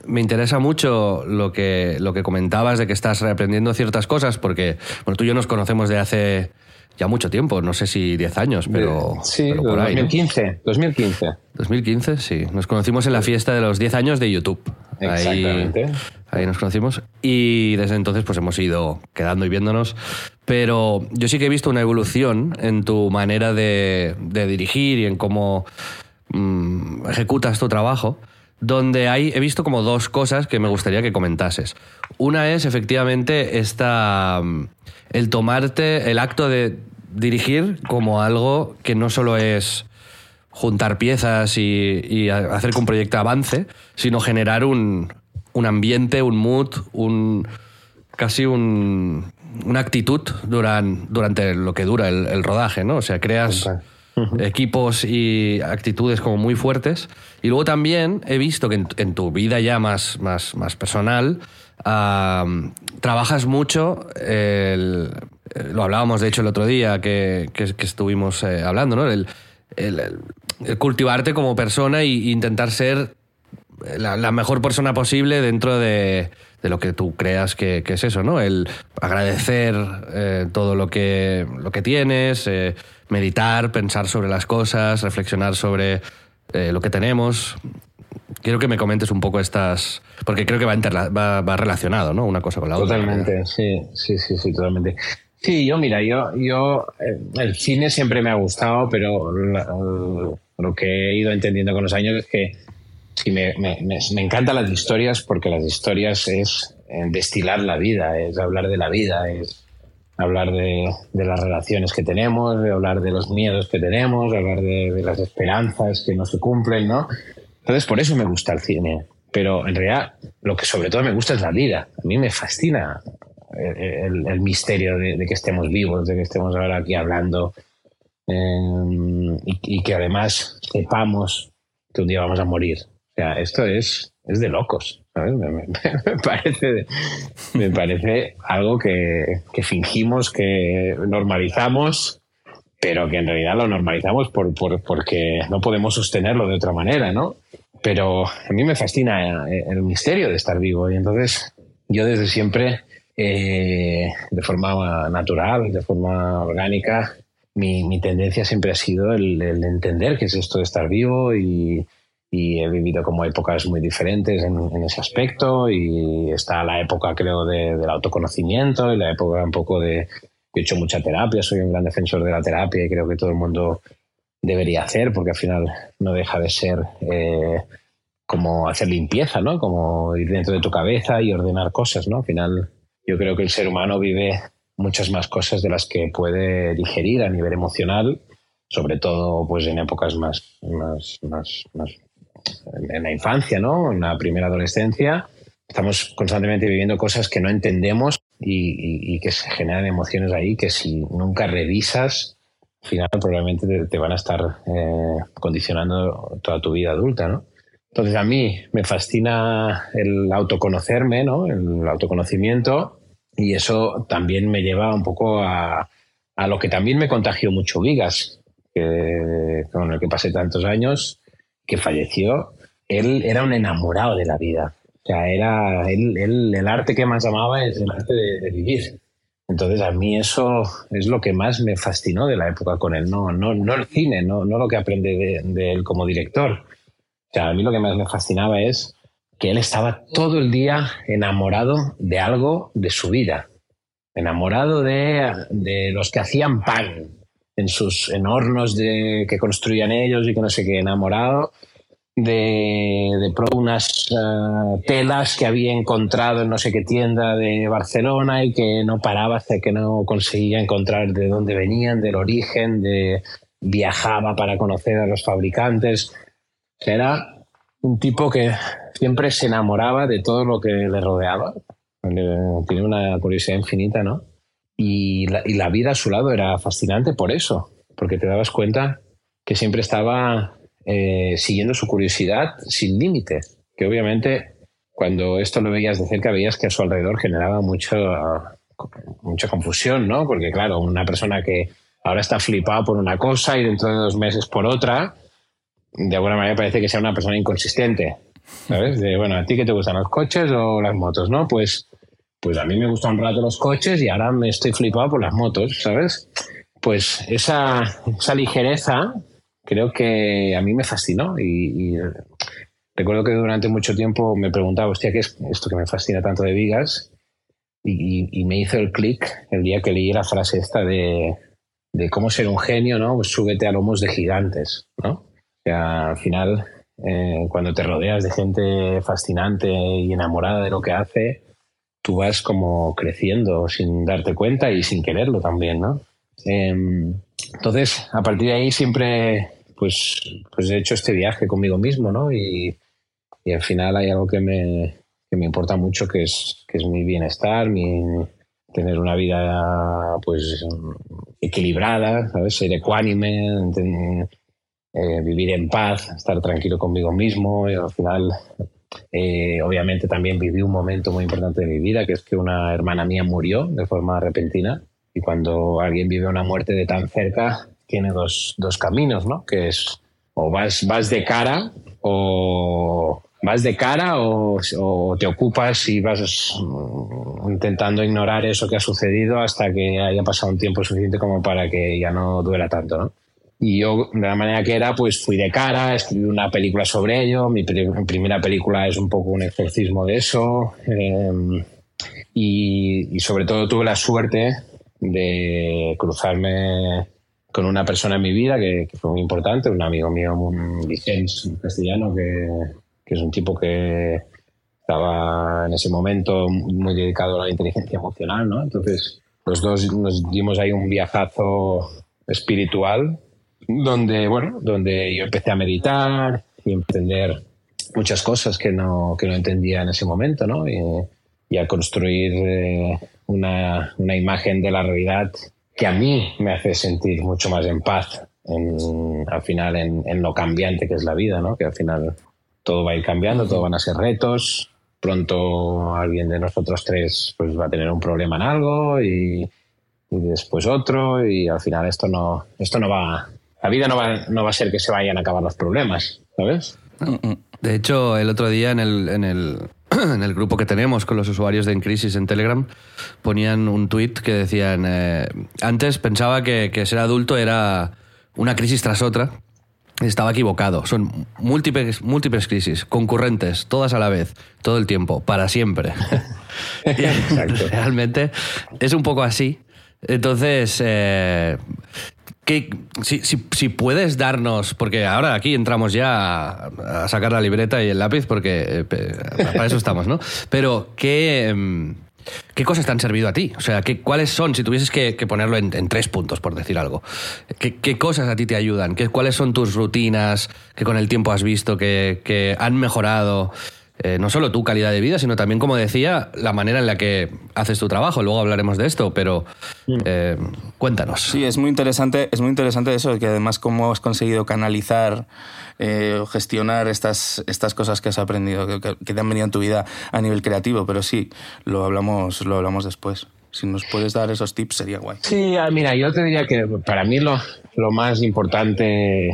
[0.06, 4.78] me interesa mucho lo que, lo que comentabas de que estás reaprendiendo ciertas cosas, porque
[5.04, 6.50] bueno, tú y yo nos conocemos de hace
[6.98, 9.94] ya mucho tiempo, no sé si 10 años, pero, sí, pero por ahí.
[9.94, 10.02] ¿no?
[10.02, 11.26] 2015, 2015.
[11.54, 12.46] 2015, sí.
[12.52, 14.60] Nos conocimos en la fiesta de los 10 años de YouTube.
[15.00, 15.86] Ahí, Exactamente.
[16.28, 17.02] ahí nos conocimos.
[17.22, 19.94] Y desde entonces pues hemos ido quedando y viéndonos.
[20.44, 25.06] Pero yo sí que he visto una evolución en tu manera de, de dirigir y
[25.06, 25.66] en cómo
[26.30, 28.18] mm, ejecutas tu trabajo.
[28.60, 31.76] Donde hay, he visto como dos cosas que me gustaría que comentases.
[32.16, 34.66] Una es efectivamente esta, mm,
[35.10, 36.76] el tomarte el acto de
[37.14, 39.86] dirigir como algo que no solo es
[40.50, 45.12] juntar piezas y, y hacer que un proyecto avance, sino generar un,
[45.52, 47.46] un ambiente, un mood, un
[48.16, 49.32] casi un,
[49.64, 52.96] una actitud duran- durante lo que dura el, el rodaje, ¿no?
[52.96, 53.68] O sea, creas
[54.38, 57.08] equipos y actitudes como muy fuertes.
[57.42, 61.40] Y luego también he visto que en, tu vida ya más, más, más personal
[63.00, 65.08] trabajas mucho eh,
[65.72, 69.10] lo hablábamos de hecho el otro día que, que- estuvimos eh, hablando, ¿no?
[69.10, 69.26] El,
[70.78, 73.14] cultivarte como persona e intentar ser
[73.96, 76.30] la, mejor persona posible dentro de,
[76.62, 78.40] lo que tú creas que, es eso, ¿no?
[78.40, 78.68] El
[79.00, 79.76] agradecer
[80.12, 82.50] eh, todo lo que, lo que tienes,
[83.10, 86.00] meditar, pensar sobre las cosas, reflexionar sobre
[86.52, 87.56] eh, lo que tenemos.
[88.42, 92.24] Quiero que me comentes un poco estas, porque creo que va, interla- va, relacionado, ¿no?
[92.26, 92.96] Una cosa con la otra.
[92.96, 94.96] Totalmente, sí, sí, sí, totalmente.
[95.40, 101.10] Sí, yo, mira, yo, yo, eh, el cine siempre me ha gustado, pero lo que
[101.10, 102.52] he ido entendiendo con los años es que
[103.14, 107.76] sí, me, me, me, me encantan las historias porque las historias es eh, destilar la
[107.76, 109.64] vida, es hablar de la vida, es
[110.18, 114.38] hablar de, de las relaciones que tenemos, de hablar de los miedos que tenemos, de
[114.38, 117.08] hablar de, de las esperanzas que no se cumplen, ¿no?
[117.60, 119.06] Entonces, por eso me gusta el cine.
[119.30, 121.88] Pero en realidad, lo que sobre todo me gusta es la vida.
[121.96, 123.00] A mí me fascina
[123.52, 127.52] el, el- el misterio de, de que estemos vivos, de que estemos ahora aquí hablando
[128.26, 131.50] eh, y, y que además sepamos
[131.92, 132.78] que un día vamos a morir.
[133.18, 135.02] Sea, esto es, es de locos.
[135.12, 135.34] ¿sabes?
[135.34, 135.66] Me, me-
[136.06, 136.86] me parece,
[137.54, 142.20] me parece algo que, que fingimos, que normalizamos,
[142.80, 147.12] pero que en realidad lo normalizamos por, por- porque no podemos sostenerlo de otra manera,
[147.12, 147.34] ¿no?
[147.82, 151.52] Pero a mí me fascina eh, el misterio de estar vivo y entonces
[151.88, 152.82] yo desde siempre,
[153.16, 157.14] eh, de forma natural, de forma orgánica,
[157.56, 161.34] mi, mi tendencia siempre ha sido el, el entender qué es esto de estar vivo
[161.34, 161.84] y,
[162.30, 167.44] y he vivido como épocas muy diferentes en, ese aspecto y está la época creo
[167.46, 170.08] de- del autoconocimiento y la época un poco de...
[170.54, 173.30] He hecho mucha terapia, soy un gran defensor de la terapia y creo que todo
[173.30, 173.80] el mundo
[174.42, 175.66] debería hacer porque al final
[176.00, 177.62] no deja de ser eh,
[178.26, 179.58] como hacer limpieza, ¿no?
[179.58, 182.18] Como ir dentro de tu cabeza y ordenar cosas, ¿no?
[182.18, 182.70] Al final
[183.06, 184.40] yo creo que el ser humano vive
[184.76, 188.20] muchas más cosas de las que puede digerir a nivel emocional,
[188.68, 191.90] sobre todo pues en épocas más, más, más, más
[192.90, 193.92] en la infancia, ¿no?
[193.92, 195.26] En la primera adolescencia.
[195.66, 200.56] Estamos constantemente viviendo cosas que no entendemos y, y- y que se generan emociones ahí
[200.56, 202.38] que si nunca revisas,
[202.82, 207.44] al final probablemente te, te van a estar eh, condicionando toda tu vida adulta, ¿no?
[207.90, 211.46] Entonces a mí me fascina el autoconocerme, ¿no?
[211.46, 213.00] El autoconocimiento
[213.36, 215.88] y eso también me lleva un poco a,
[216.36, 218.40] a lo que también me contagió mucho Vigas,
[218.74, 221.20] que, con el que pasé tantos años,
[221.68, 222.54] que falleció.
[222.88, 224.74] Él era un enamorado de la vida.
[225.04, 228.98] O sea, era él, el arte que más amaba es el arte de, de vivir.
[229.46, 233.08] Entonces a mí eso es lo que más me fascinó de la época con él,
[233.08, 236.50] no, no, no el cine, no, no lo que aprende de, de él como director.
[236.50, 238.94] O sea, a mí lo que más me fascinaba es
[239.38, 243.48] que él estaba todo el día enamorado de algo de su vida,
[244.14, 247.17] enamorado de, de los que hacían pan
[247.58, 251.50] en sus hornos de, que construían ellos y que no sé qué, enamorado
[252.22, 258.44] de, de unas eh, telas que había encontrado en no sé qué tienda de Barcelona
[258.44, 263.22] y que no paraba hasta que no conseguía encontrar de dónde venían, del origen, de
[263.60, 266.12] viajaba para conocer a los fabricantes.
[266.78, 267.44] Era
[267.82, 268.52] un tipo que
[268.94, 271.54] siempre se enamoraba de todo lo que le rodeaba.
[272.02, 274.22] Tiene una curiosidad infinita, ¿no?
[274.80, 279.00] Y la, vida a su lado era fascinante por eso, porque te dabas cuenta
[279.44, 283.40] que siempre estaba eh, siguiendo su curiosidad sin límite,
[283.76, 284.54] que obviamente
[284.92, 287.96] cuando esto lo veías de cerca veías que a su alrededor generaba mucho,
[289.22, 290.24] mucha confusión, ¿no?
[290.26, 291.70] Porque claro, una persona que
[292.04, 295.14] ahora está flipada por una cosa y dentro de dos meses por otra,
[295.92, 299.00] de alguna manera parece que sea una persona inconsistente, ¿sabes?
[299.00, 301.48] De, bueno, ¿a ti qué te gustan los coches o las motos, no?
[301.48, 301.87] Pues,
[302.40, 305.22] pues a mí me gustan un rato los coches y ahora me estoy flipado por
[305.22, 306.28] las motos, ¿sabes?
[306.80, 309.14] Pues esa, esa ligereza
[309.68, 311.98] creo que a mí me fascinó y,
[312.96, 316.42] recuerdo que durante mucho tiempo me preguntaba, hostia, ¿qué es esto que me fascina tanto
[316.42, 317.12] de Vigas?
[317.84, 321.36] Y, me hizo el clic el día que leí la frase esta de,
[322.10, 323.16] cómo ser un genio, ¿no?
[323.16, 325.10] Pues súbete a lomos de gigantes, ¿no?
[325.10, 326.64] O sea, al final,
[327.04, 331.47] eh, cuando te rodeas de gente fascinante y enamorada de lo que hace,
[332.08, 336.00] tú vas como creciendo sin darte cuenta y sin quererlo también, ¿no?
[336.46, 337.12] Em,
[337.52, 340.18] entonces, a partir de ahí siempre pues,
[340.50, 342.32] pues he hecho este viaje conmigo mismo, ¿no?
[342.32, 342.74] Y,
[343.44, 344.96] y al final hay algo que me,
[345.30, 348.02] que me importa mucho, que es, que es mi bienestar, mi,
[348.72, 350.64] tener una vida pues
[351.42, 352.56] equilibrada, ¿sabes?
[352.56, 353.48] Ser ecuánime,
[354.94, 358.30] eh, vivir en paz, estar tranquilo conmigo mismo y al final
[359.12, 362.74] eh, obviamente también viví un momento muy importante de mi vida, que es que una
[362.74, 364.82] hermana mía murió de forma repentina
[365.14, 369.44] y cuando alguien vive una muerte de tan cerca tiene dos, dos caminos, ¿no?
[369.44, 370.00] Que es
[370.34, 374.60] o vas, vas de cara o vas de cara o,
[375.18, 380.52] te ocupas y vas mm, intentando ignorar eso que ha sucedido hasta que haya pasado
[380.52, 383.12] un tiempo suficiente como para que ya no duela tanto, ¿no?
[383.60, 387.24] Y yo, de la manera que era, pues fui de cara, escribí una película sobre
[387.24, 387.48] ello.
[387.48, 390.74] Mi, primera película es un poco un exorcismo de eso.
[390.86, 391.64] Eh,
[392.34, 394.52] y, y, sobre todo tuve la suerte
[395.00, 397.08] de cruzarme
[397.50, 401.32] con una persona en mi vida que, fue muy importante, un amigo mío, un Vicente
[401.60, 402.48] castellano, que,
[403.04, 404.20] que, es un tipo que
[404.80, 408.62] estaba en ese momento muy dedicado a la inteligencia emocional, ¿no?
[408.62, 411.90] Entonces, los dos nos dimos ahí un viajazo
[412.28, 413.18] espiritual
[413.68, 417.42] donde, bueno, donde yo empecé a meditar y entender
[417.94, 420.66] muchas cosas que no, que no entendía en ese momento, ¿no?
[420.66, 420.80] Y,
[421.50, 425.32] y a construir eh, una, una imagen de la realidad
[425.78, 428.20] que a mí me hace sentir mucho más en paz,
[429.26, 431.56] al final en, lo cambiante que es la vida, ¿no?
[431.56, 432.16] que al final
[432.62, 437.34] todo va a ir cambiando, todo van a ser retos, pronto alguien de nosotros tres
[437.38, 439.48] pues, va a tener un problema en algo y,
[440.10, 443.28] después otro y al final esto no, esto no va,
[443.62, 446.20] la vida no va, no va a ser que se vayan a acabar los problemas,
[446.36, 446.78] ¿sabes?
[447.60, 449.58] De hecho, el otro día en el, en el,
[449.90, 452.66] en el grupo que tenemos con los usuarios de Encrisis en Telegram,
[453.22, 455.26] ponían un tweet que decían, eh,
[455.62, 457.92] antes pensaba que, ser adulto era
[458.36, 459.32] una crisis tras otra,
[460.00, 460.86] estaba equivocado.
[460.86, 465.92] Son múltiples, múltiples crisis, concurrentes, todas a la vez, todo el tiempo, para siempre.
[466.84, 468.30] Realmente
[468.78, 469.58] es un poco así.
[470.02, 471.58] Entonces, eh,
[473.02, 477.98] si, si, puedes darnos, porque ahora aquí entramos ya a, sacar la libreta y el
[477.98, 480.18] lápiz, porque eh, para eso estamos, ¿no?
[480.48, 481.96] Pero, ¿qué, em,
[482.54, 483.52] ¿qué cosas te han servido a ti?
[483.56, 487.02] O sea, ¿qué, ¿cuáles son, si tuvieses que, ponerlo en, tres puntos, por decir algo?
[487.58, 488.94] ¿Qué, cosas a ti te ayudan?
[488.94, 493.52] ¿Qué, ¿Cuáles son tus rutinas que con el tiempo has visto que, que han mejorado?
[494.00, 496.96] Eh, no solo tu calidad de vida, sino también, como decía, la manera en la
[496.96, 498.22] que haces tu trabajo.
[498.22, 499.44] Luego hablaremos de esto, pero
[500.04, 500.36] eh,
[500.78, 501.22] cuéntanos.
[501.22, 505.26] Sí, es muy interesante, es muy interesante eso, que además cómo has conseguido canalizar
[505.80, 509.58] eh, o gestionar estas, estas cosas que has aprendido, que, te han venido en tu
[509.58, 511.30] vida a nivel creativo, pero sí,
[511.64, 513.26] lo hablamos, lo hablamos después.
[513.50, 515.18] Si nos puedes dar esos tips sería guay.
[515.22, 517.38] Sí, ah, mira, yo te diría que para mí lo,
[517.74, 519.30] lo más importante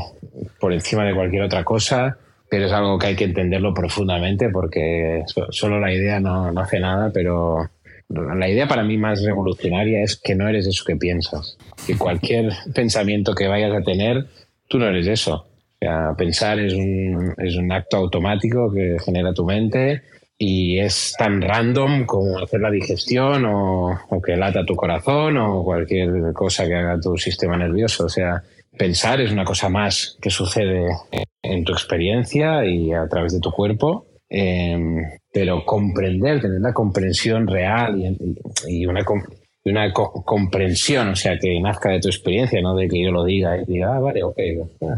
[0.59, 2.17] por encima de cualquier otra cosa
[2.49, 6.79] pero es algo que hay que entenderlo profundamente porque solo la idea no, no, hace
[6.81, 7.71] nada, pero
[8.09, 12.53] la idea para mí más revolucionaria es que no eres eso que piensas, que cualquier
[12.75, 14.27] pensamiento que vayas a tener,
[14.69, 15.35] tú no eres eso.
[15.35, 20.03] O sea, pensar es un, es un acto automático que genera tu mente
[20.39, 25.63] y es tan random como hacer la digestión o, o, que lata tu corazón o
[25.63, 28.07] cualquier cosa que haga tu sistema nervioso.
[28.07, 28.43] O sea,
[28.77, 30.87] pensar es una cosa más que sucede
[31.43, 37.47] en tu experiencia y a través de tu cuerpo, em, pero comprender, tener la comprensión
[37.47, 38.01] real
[38.69, 39.05] y, una,
[39.65, 43.57] una comprensión, o sea, que nazca de tu experiencia, no de que yo lo diga
[43.59, 44.39] y diga, ah, vale, ok.
[44.81, 44.89] O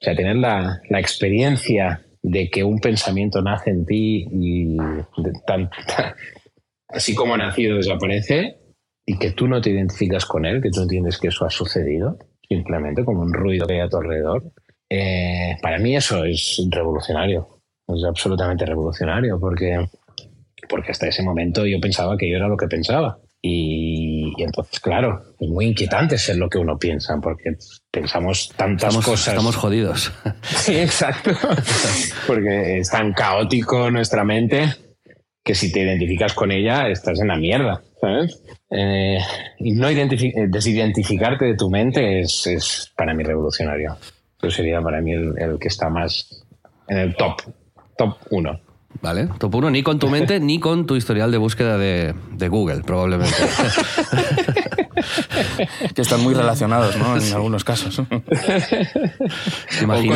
[0.00, 4.76] sea, tener la, la experiencia de que un pensamiento nace en ti y
[5.46, 5.70] tan,
[6.88, 8.58] así como ha nacido desaparece
[9.06, 12.18] y que tú no te identificas con él, que tú entiendes que eso ha sucedido,
[12.48, 14.44] simplemente como un ruido que hay a tu alrededor.
[14.88, 19.88] Eh, para mí eso es revolucionario, es absolutamente revolucionario, porque,
[20.68, 23.18] porque hasta ese momento yo pensaba que yo era lo que pensaba.
[23.42, 27.56] Y, entonces, claro, es muy inquietante ser lo que uno piensa, porque
[27.92, 29.28] pensamos tantas cosas.
[29.28, 30.12] Estamos jodidos.
[30.42, 31.30] Sí, exacto.
[32.26, 34.74] porque es tan caótico nuestra mente
[35.44, 38.42] que si te identificas con ella, estás en la mierda, ¿sabes?
[38.70, 39.18] Eh,
[39.58, 43.96] y no eh, desidentificarte de tu mente es, es, para mí revolucionario.
[44.40, 46.44] Eso sería para mí el, el que está más
[46.88, 47.42] en el top,
[47.96, 48.60] top uno.
[49.02, 52.48] Vale, top 1, ni con tu mente ni con tu historial de búsqueda de, de
[52.48, 53.34] Google, probablemente.
[55.94, 57.16] que están muy relacionados, ¿no?
[57.16, 57.98] En algunos casos.
[57.98, 58.22] o con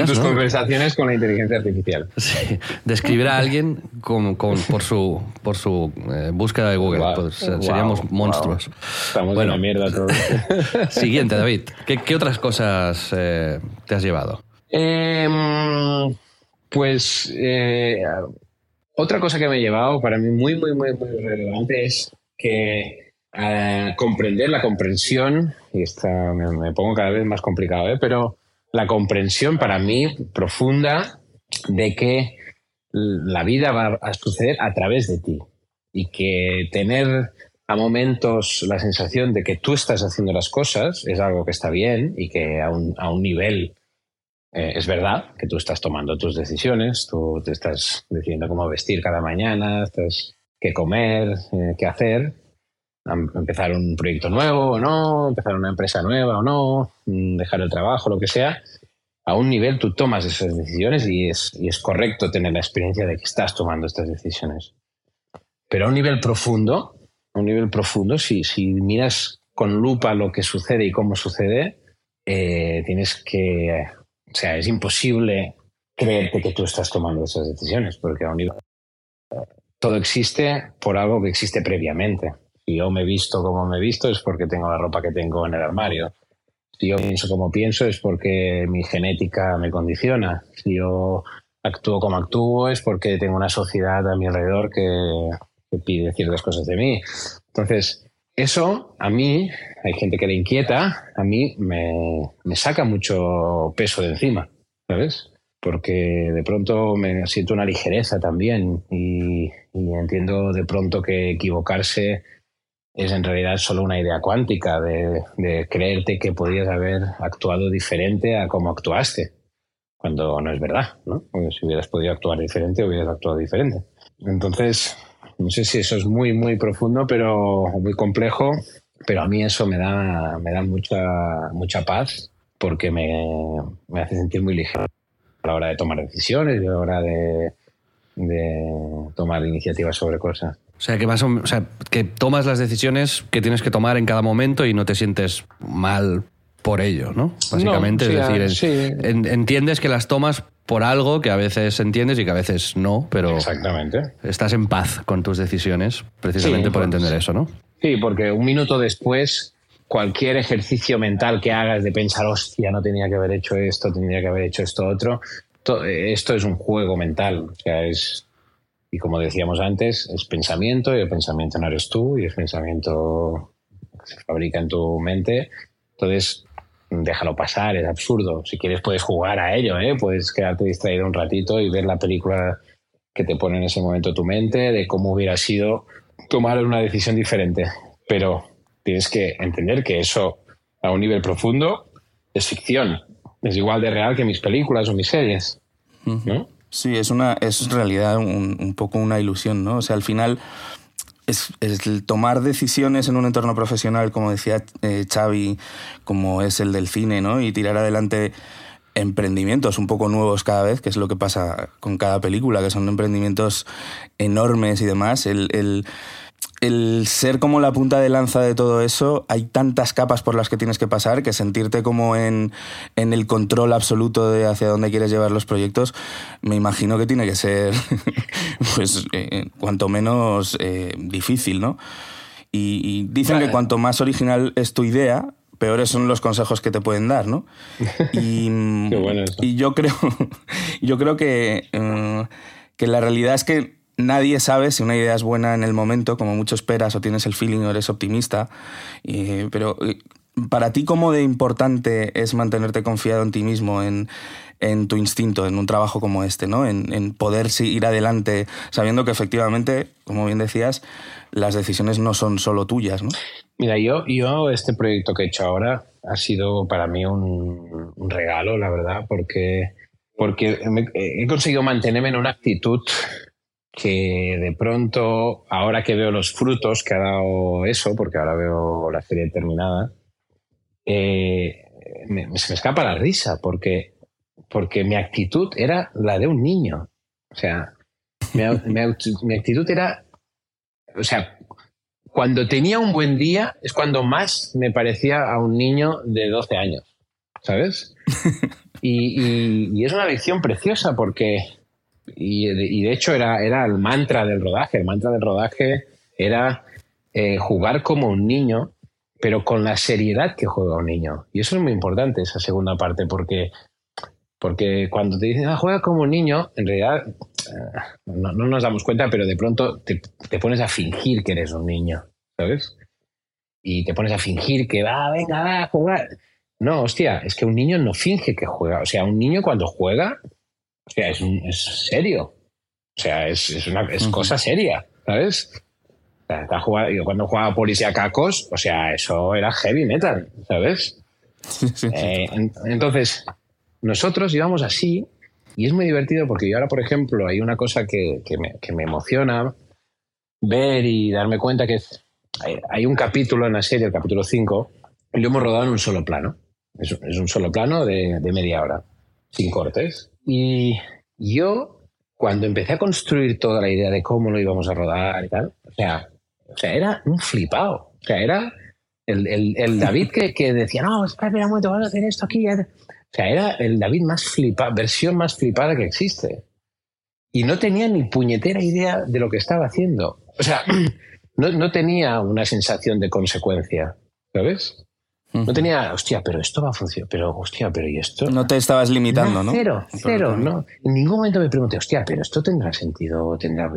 [0.06, 2.08] tus conversaciones con la inteligencia artificial.
[2.16, 2.58] Sí.
[2.84, 7.04] Describir a alguien con, con, por su, por su eh, búsqueda de Google.
[7.14, 8.68] Pues, seríamos monstruos.
[9.08, 10.12] Estamos bueno, en la mierda todos.
[10.90, 11.62] Siguiente, David.
[11.86, 14.42] ¿Qué, qué otras cosas eh, te has llevado?
[14.70, 16.14] Em,
[16.68, 18.02] pues eh,
[19.00, 23.12] otra cosa que me he llevado para mí muy, muy, muy, muy relevante es que
[23.32, 27.98] eh, comprender la comprensión, y esta me, pongo cada vez más complicado, ¿eh?
[28.00, 28.36] pero
[28.72, 31.20] la comprensión para mí profunda
[31.68, 32.36] de que
[32.92, 35.38] la vida va a suceder a través de ti
[35.92, 37.30] y que tener
[37.66, 41.70] a momentos la sensación de que tú estás haciendo las cosas es algo que está
[41.70, 43.74] bien y que a un, a un nivel
[44.52, 49.00] eh, es verdad que tú estás tomando tus decisiones, tú te estás decidiendo cómo vestir
[49.00, 49.84] cada mañana,
[50.60, 52.34] qué comer, eh, qué hacer,
[53.06, 57.70] empezar un proyecto nuevo o no, empezar una empresa nueva o no, mm, dejar el
[57.70, 58.60] trabajo, lo que sea.
[59.24, 63.06] A un nivel tú tomas esas decisiones y es, y es correcto tener la experiencia
[63.06, 64.74] de que estás tomando estas decisiones.
[65.68, 66.96] Pero a un nivel profundo,
[67.32, 71.78] a un nivel profundo, si, si miras con lupa lo que sucede y cómo sucede,
[72.26, 73.84] eh, tienes que
[74.32, 75.56] o sea, es imposible
[75.96, 78.56] creerte que tú estás tomando esas decisiones, porque a un nivel,
[79.78, 82.32] todo existe por algo que existe previamente.
[82.64, 85.12] Si yo me he visto como me he visto es porque tengo la ropa que
[85.12, 86.12] tengo en el armario.
[86.78, 90.42] Si yo pienso como pienso es porque mi genética me condiciona.
[90.54, 91.24] Si yo
[91.62, 95.30] actúo como actúo es porque tengo una sociedad a mi alrededor que,
[95.70, 97.00] que pide ciertas cosas de mí.
[97.48, 99.50] Entonces, eso a mí,
[99.82, 104.48] hay gente que le inquieta, a mí me, saca mucho peso de encima,
[104.88, 105.30] ¿sabes?
[105.60, 112.24] Porque de pronto me siento una ligereza también y, entiendo de pronto que equivocarse
[112.94, 118.48] es en realidad solo una idea cuántica de, creerte que podías haber actuado diferente a
[118.48, 119.32] como actuaste,
[119.96, 121.24] cuando no es verdad, ¿no?
[121.30, 123.84] Porque si hubieras podido actuar diferente, hubieras actuado diferente.
[124.18, 124.96] Entonces,
[125.38, 128.50] no sé si eso es muy, muy profundo, pero muy complejo,
[129.06, 131.02] pero a mí eso me da, me da mucha,
[131.52, 133.08] mucha paz porque me,
[133.88, 134.86] me hace sentir muy ligero
[135.42, 137.52] a la hora de tomar decisiones y a la hora de,
[138.16, 140.58] de tomar iniciativas sobre cosas.
[140.76, 144.06] O sea, que vas, o sea, que tomas las decisiones que tienes que tomar en
[144.06, 146.24] cada momento y no te sientes mal
[146.62, 147.35] por ello, ¿no?
[147.51, 152.31] Básicamente, es decir, entiendes que las tomas por algo que a veces entiendes y que
[152.31, 154.12] a veces no, pero Exactamente.
[154.23, 157.49] estás en paz con tus decisiones precisamente por entender eso, ¿no?
[157.83, 159.55] Sí, porque un minuto después,
[159.88, 164.20] cualquier ejercicio mental que hagas de pensar, hostia, no tenía que haber hecho esto, tenía
[164.20, 165.20] que haber hecho esto otro,
[165.87, 168.27] esto es un juego mental, o sea, es
[168.92, 173.53] y como decíamos antes, es pensamiento y el pensamiento no eres tú y el pensamiento
[174.05, 175.51] se fabrica en tu mente.
[175.92, 176.44] Entonces,
[176.90, 178.42] déjalo pasar, es absurdo.
[178.44, 179.96] Si quieres puedes jugar a ello, ¿eh?
[179.98, 182.59] puedes quedarte distraído un ratito y ver la película
[183.14, 185.87] que te pone en ese momento tu mente de cómo hubiera sido
[186.29, 187.67] tomar una decisión diferente.
[188.08, 188.44] Pero
[188.83, 190.38] tienes que entender que eso
[190.83, 191.90] a un nivel profundo
[192.35, 193.00] es ficción.
[193.42, 195.60] Es igual de real que mis películas o mis series.
[196.71, 199.79] Sí, es una es realidad un, un, poco una ilusión, ¿no?
[199.79, 200.38] O sea, al final
[201.31, 205.58] es, el tomar decisiones en un entorno profesional, como decía eh, Xavi,
[206.04, 207.40] como es el del cine, ¿no?
[207.40, 208.33] Y tirar adelante
[208.94, 212.70] emprendimientos un poco nuevos cada vez, que es lo que pasa con cada película, que
[212.70, 213.66] son emprendimientos
[214.18, 215.26] enormes y demás.
[215.26, 215.87] El, el
[217.06, 220.56] ser como la punta de lanza de todo eso, hay tantas capas por las que
[220.56, 222.52] tienes que pasar que sentirte como en,
[222.96, 225.94] en el control absoluto de hacia dónde quieres llevar los proyectos,
[226.42, 227.74] me imagino que tiene que ser,
[228.76, 231.78] pues, eh, cuanto menos eh, difícil, ¿no?
[232.52, 236.72] Y, y dicen que cuanto más original es tu idea, peores son los consejos que
[236.72, 237.46] te pueden dar, ¿no?
[238.12, 238.46] Y,
[238.90, 239.36] Qué bueno eso.
[239.40, 239.94] y yo creo,
[240.82, 242.24] yo creo que, eh,
[242.76, 246.17] que la realidad es que nadie sabe si una idea es buena en el momento,
[246.17, 248.48] como mucho esperas, o tienes el feeling o eres optimista.
[249.03, 249.98] Y- pero eh,
[250.48, 254.09] para ti, ¿cómo de importante es mantenerte confiado en ti mismo, en,
[254.88, 256.67] tu instinto, en un trabajo como este, ¿no?
[256.67, 260.83] En, en poder ir adelante sabiendo que efectivamente, como bien decías,
[261.33, 263.09] las decisiones no son solo tuyas, ¿no?
[263.59, 268.11] Mira, yo, yo este proyecto que he hecho ahora ha sido para mí un, un
[268.11, 269.73] regalo, la verdad, porque,
[270.17, 270.59] porque
[270.94, 272.81] he conseguido mantenerme en una actitud
[273.81, 278.90] que de pronto, ahora que veo los frutos que ha dado eso, porque ahora veo
[278.90, 279.92] la serie terminada,
[280.87, 281.64] eh,
[282.08, 283.94] me- se me escapa la risa, porque,
[284.48, 286.88] porque mi actitud era la de un niño.
[287.31, 287.72] O sea,
[288.35, 290.04] mi, mi aut- mi actitud era,
[290.96, 291.38] o sea,
[292.10, 296.56] cuando tenía un buen día es cuando más me parecía a un niño de 12
[296.56, 296.96] años,
[297.42, 297.94] ¿sabes?
[298.83, 301.37] Y, y- y es una lección preciosa porque,
[302.17, 305.85] y de, hecho era, era el mantra del rodaje, el mantra del rodaje
[306.17, 306.65] era
[307.13, 308.73] eh, jugar como un niño,
[309.21, 311.27] pero con la seriedad que juega un niño.
[311.33, 313.50] Y eso es muy importante, esa segunda parte, porque,
[314.38, 318.63] porque cuando te dicen, ah, juega como un niño, en realidad eh, no, no nos
[318.63, 320.00] damos cuenta, pero de pronto te,
[320.38, 322.04] pones a fingir que eres un niño,
[322.37, 322.77] ¿sabes?
[323.63, 326.08] Y te pones a fingir que va, venga, va a jugar.
[326.61, 328.83] No, hostia, es que un niño no finge que juega.
[328.83, 330.19] O sea, un niño cuando juega,
[330.90, 332.34] o sea, es, un- es serio.
[332.98, 335.50] O sea, es, es una es cosa seria, ¿sabes?
[335.88, 340.28] O sea, está jugando- yo cuando jugaba Policía Cacos, o sea, eso era heavy metal,
[340.46, 341.02] ¿sabes?
[341.92, 343.24] Eh, en- entonces,
[343.82, 345.06] nosotros íbamos así
[345.56, 348.54] y es muy divertido porque yo ahora, por ejemplo, hay una cosa que, que me,
[348.60, 349.54] que me emociona
[350.42, 351.78] ver y darme cuenta que
[352.70, 354.70] hay un capítulo en la serie, el capítulo 5,
[355.12, 356.36] y lo hemos rodado en un solo plano.
[356.78, 358.82] Es, es un solo plano de, de media hora,
[359.30, 360.10] sin cortes.
[360.27, 360.79] Y
[361.18, 365.29] yo, cuando empecé a construir toda la idea de cómo lo íbamos a rodar y
[365.29, 366.08] tal, o sea,
[366.48, 367.92] o sea era un flipado.
[368.00, 368.52] O sea, era
[369.06, 372.25] el, el- el David que, que decía, no, espera, un momento, vamos a hacer esto
[372.27, 372.44] aquí.
[372.44, 372.52] ya".
[372.52, 376.44] O sea, era el David más flipado, versión más flipada que existe.
[377.33, 380.21] Y no tenía ni puñetera idea de lo que estaba haciendo.
[380.38, 380.62] O sea,
[381.37, 383.96] no, no tenía una sensación de consecuencia,
[384.33, 384.85] ¿sabes?
[385.33, 388.28] No tenía, hostia, pero esto va a funcionar, pero hostia, pero ¿y esto?
[388.31, 389.52] No te estabas limitando, ¿no?
[389.52, 390.64] Cero, cero, no.
[390.85, 393.70] En ningún momento me pregunté, hostia, pero esto tendrá sentido, o tendrá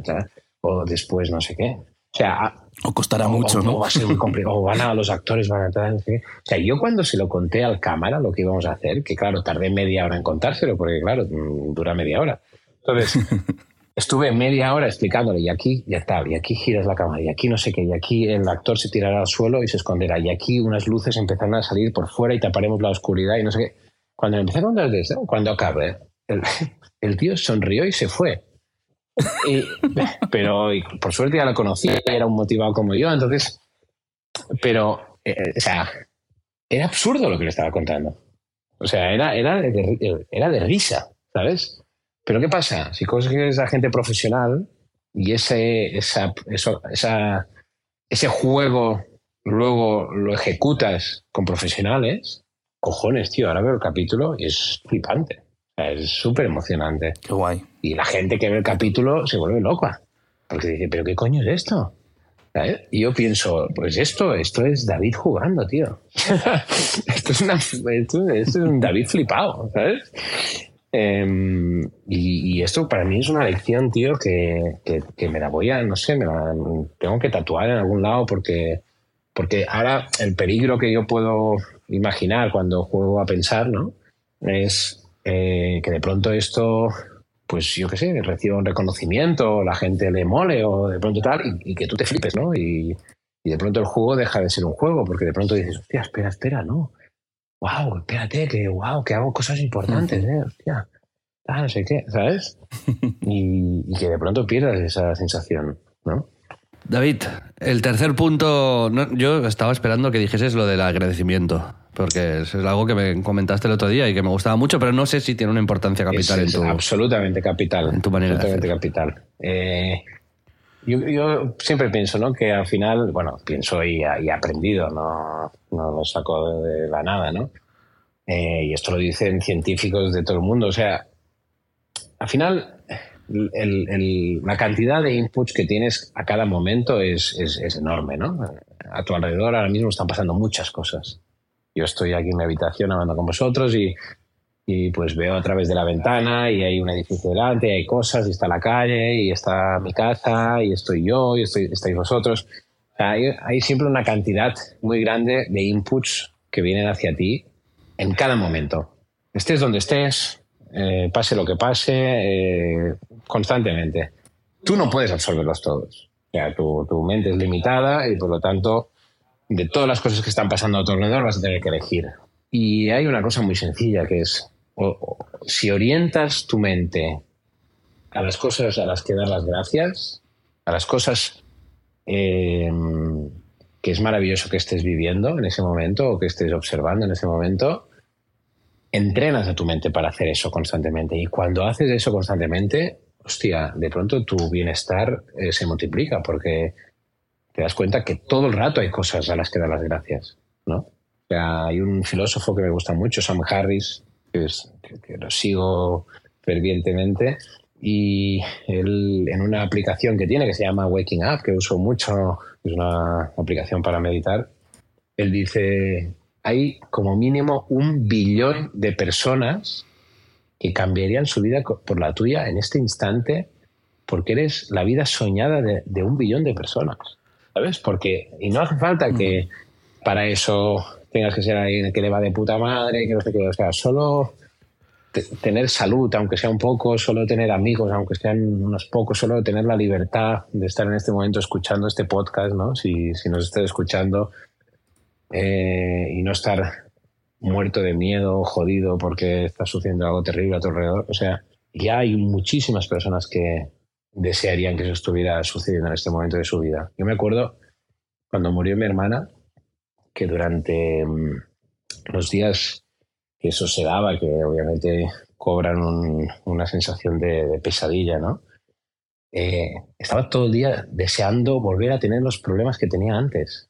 [0.61, 1.77] o después no sé qué.
[1.77, 3.75] O sea, a- O costará o- mucho, o, ¿no?
[3.75, 6.05] o va a ser muy complicado, o van a los actores, van a no sé
[6.05, 6.17] qué.
[6.17, 9.15] O sea, yo cuando se lo conté al cámara lo que íbamos a hacer, que
[9.15, 12.41] claro, tardé media hora en contárselo, porque claro, mm, dura media hora.
[12.85, 13.13] Entonces,
[13.95, 17.47] estuve media hora explicándole, y aquí ya está, y aquí giras la cámara, y aquí
[17.47, 20.29] no sé qué, y aquí el actor se tirará al suelo y se esconderá, y
[20.29, 23.59] aquí unas luces empezarán a salir por fuera y taparemos la oscuridad y no sé
[23.59, 23.83] qué.
[24.15, 24.89] Cuando empecé a contar
[25.27, 26.41] cuando acabé, el,
[27.01, 28.43] el tío sonrió y se fue.
[30.31, 33.59] Pero y por suerte ya lo conocía, era un motivado como yo, entonces,
[34.63, 35.87] pero, eh, o sea,
[36.67, 38.17] era absurdo lo que le estaba contando.
[38.79, 39.61] O sea, era, era,
[40.31, 41.82] era de risa, ¿sabes?
[42.25, 42.93] Pero ¿qué pasa?
[42.93, 44.67] Si consigues a gente profesional
[45.13, 47.47] y ese, esa, eso, esa,
[48.09, 49.03] ese juego
[49.45, 52.43] luego lo ejecutas con profesionales,
[52.79, 55.43] cojones, tío, ahora veo el capítulo y es flipante.
[55.75, 57.13] Es súper emocionante.
[57.21, 57.63] Qué guay.
[57.81, 60.01] Y la gente que ve el capítulo se vuelve loca.
[60.47, 61.93] Porque dice, ¿pero qué coño es esto?
[62.53, 62.81] ¿Sabes?
[62.91, 65.99] Y yo pienso, pues esto, esto es David jugando, tío.
[67.07, 70.11] esto, es una, esto, esto es un David flipado, ¿sabes?
[70.95, 74.75] Em, y, esto para mí es una lección, tío, que,
[75.17, 76.53] que- me la voy a, no sé, me la
[76.99, 78.81] tengo que tatuar en algún lado porque,
[79.33, 81.55] porque ahora el peligro que yo puedo
[81.87, 83.93] imaginar cuando juego a pensar, ¿no?
[84.41, 86.89] Es eh, que de pronto esto,
[87.47, 91.41] pues yo qué sé, reciba un reconocimiento, la gente le mole o de pronto tal,
[91.65, 92.53] y, y que tú te flipes, ¿no?
[92.53, 92.95] Y,
[93.43, 96.01] y de pronto el juego deja de ser un juego, porque de pronto dices, hostia,
[96.01, 96.91] espera, espera, no.
[97.63, 100.85] Wow, espérate, que wow, que hago cosas importantes, eh, hostia.
[101.47, 102.57] Ah, no sé qué, ¿sabes?
[103.21, 106.27] Y, y que de pronto pierdas esa sensación, ¿no?
[106.83, 107.23] David,
[107.61, 112.85] el tercer punto, no, yo estaba esperando que dijeses lo del agradecimiento, porque es algo
[112.85, 115.33] que me comentaste el otro día y que me gustaba mucho, pero no sé si
[115.33, 116.65] tiene una importancia capital es, en tu...
[116.65, 117.93] es absolutamente capital.
[117.93, 119.13] en tu manera de absolutamente hacer.
[119.13, 119.23] capital.
[119.39, 120.03] Eh,
[120.85, 122.33] Yo, yo, siempre pienso, ¿no?
[122.33, 127.31] Que al final, bueno, pienso y, he aprendido, no, no lo saco de la nada,
[127.31, 127.51] ¿no?
[128.25, 130.67] Eh, y esto lo dicen científicos de todo el mundo.
[130.67, 131.05] O sea,
[132.19, 132.77] al final,
[133.29, 138.17] el, el, la cantidad de inputs que tienes a cada momento es, es, es, enorme,
[138.17, 138.39] ¿no?
[138.91, 141.19] A tu alrededor ahora mismo están pasando muchas cosas.
[141.75, 143.95] Yo estoy aquí en mi habitación hablando con vosotros y
[144.65, 147.85] y pues veo a través de la ventana y hay un edificio delante, y hay
[147.85, 151.95] cosas, y está la calle, y está mi casa, y estoy yo, y estoy, estáis
[151.95, 152.47] vosotros.
[152.97, 157.45] hay, hay, siempre una cantidad muy grande de inputs que vienen hacia ti
[157.97, 158.89] en cada momento.
[159.33, 160.41] Estés donde estés,
[160.71, 162.93] eh, pase lo que pase, eh,
[163.27, 164.11] constantemente.
[164.63, 166.09] Tú no puedes absorberlos todos.
[166.27, 168.91] O sea, tu, tu mente es limitada y por lo tanto,
[169.49, 172.05] de todas las cosas que están pasando a tu alrededor vas a tener que elegir.
[172.49, 177.21] Y hay una cosa muy sencilla que es o, si orientas tu mente
[178.11, 180.23] a las cosas a las que dar las gracias,
[180.65, 181.43] a las cosas
[182.05, 183.29] em,
[183.81, 187.27] que es maravilloso que estés viviendo en ese momento o que estés observando en ese
[187.27, 187.89] momento,
[188.91, 191.17] entrenas a tu mente para hacer eso constantemente.
[191.17, 196.75] Y cuando haces eso constantemente, hostia, de pronto tu bienestar eh, se multiplica porque
[197.51, 200.37] te das cuenta que todo el rato hay cosas a las que dar las gracias,
[200.65, 200.87] ¿no?
[201.29, 204.03] Hay un filósofo que me gusta mucho, Sam Harris,
[204.33, 206.07] que, lo sigo
[206.41, 207.37] fervientemente.
[207.79, 212.39] Y él, en una aplicación que tiene que se llama Waking Up, que uso mucho,
[212.63, 214.49] es una aplicación para meditar,
[215.17, 219.85] él dice, hay como mínimo un billón de personas
[220.59, 223.49] que cambiarían su vida por la tuya en este instante
[224.05, 226.97] porque eres la vida soñada de, de un billón de personas.
[227.53, 227.79] ¿Sabes?
[227.79, 230.03] Porque, y no hace falta que mm.
[230.03, 233.31] para eso tengas que ser alguien que le va de puta madre, que no sé
[233.31, 233.47] qué.
[233.47, 234.33] O sea, solo
[235.41, 239.63] tener salud, aunque sea un poco, solo tener amigos, aunque sean unos pocos, solo tener
[239.63, 242.75] la libertad de estar en este momento escuchando este podcast, ¿no?
[242.75, 244.31] Si, nos estés escuchando
[245.31, 246.63] eh, y no estar
[247.39, 251.05] muerto de miedo, jodido porque está sucediendo algo terrible a tu alrededor.
[251.07, 251.43] O sea,
[251.73, 253.67] ya hay muchísimas personas que
[254.13, 256.91] desearían que eso estuviera sucediendo en este momento de su vida.
[256.97, 257.57] Yo me acuerdo
[258.29, 259.29] cuando murió mi hermana,
[260.13, 261.43] que durante mm,
[262.05, 262.85] los días
[263.39, 265.77] que eso se daba, que obviamente cobran
[266.45, 268.41] una sensación de, pesadilla, ¿no?
[269.31, 273.69] Eh, estaba todo el día deseando volver a tener los problemas que tenía antes.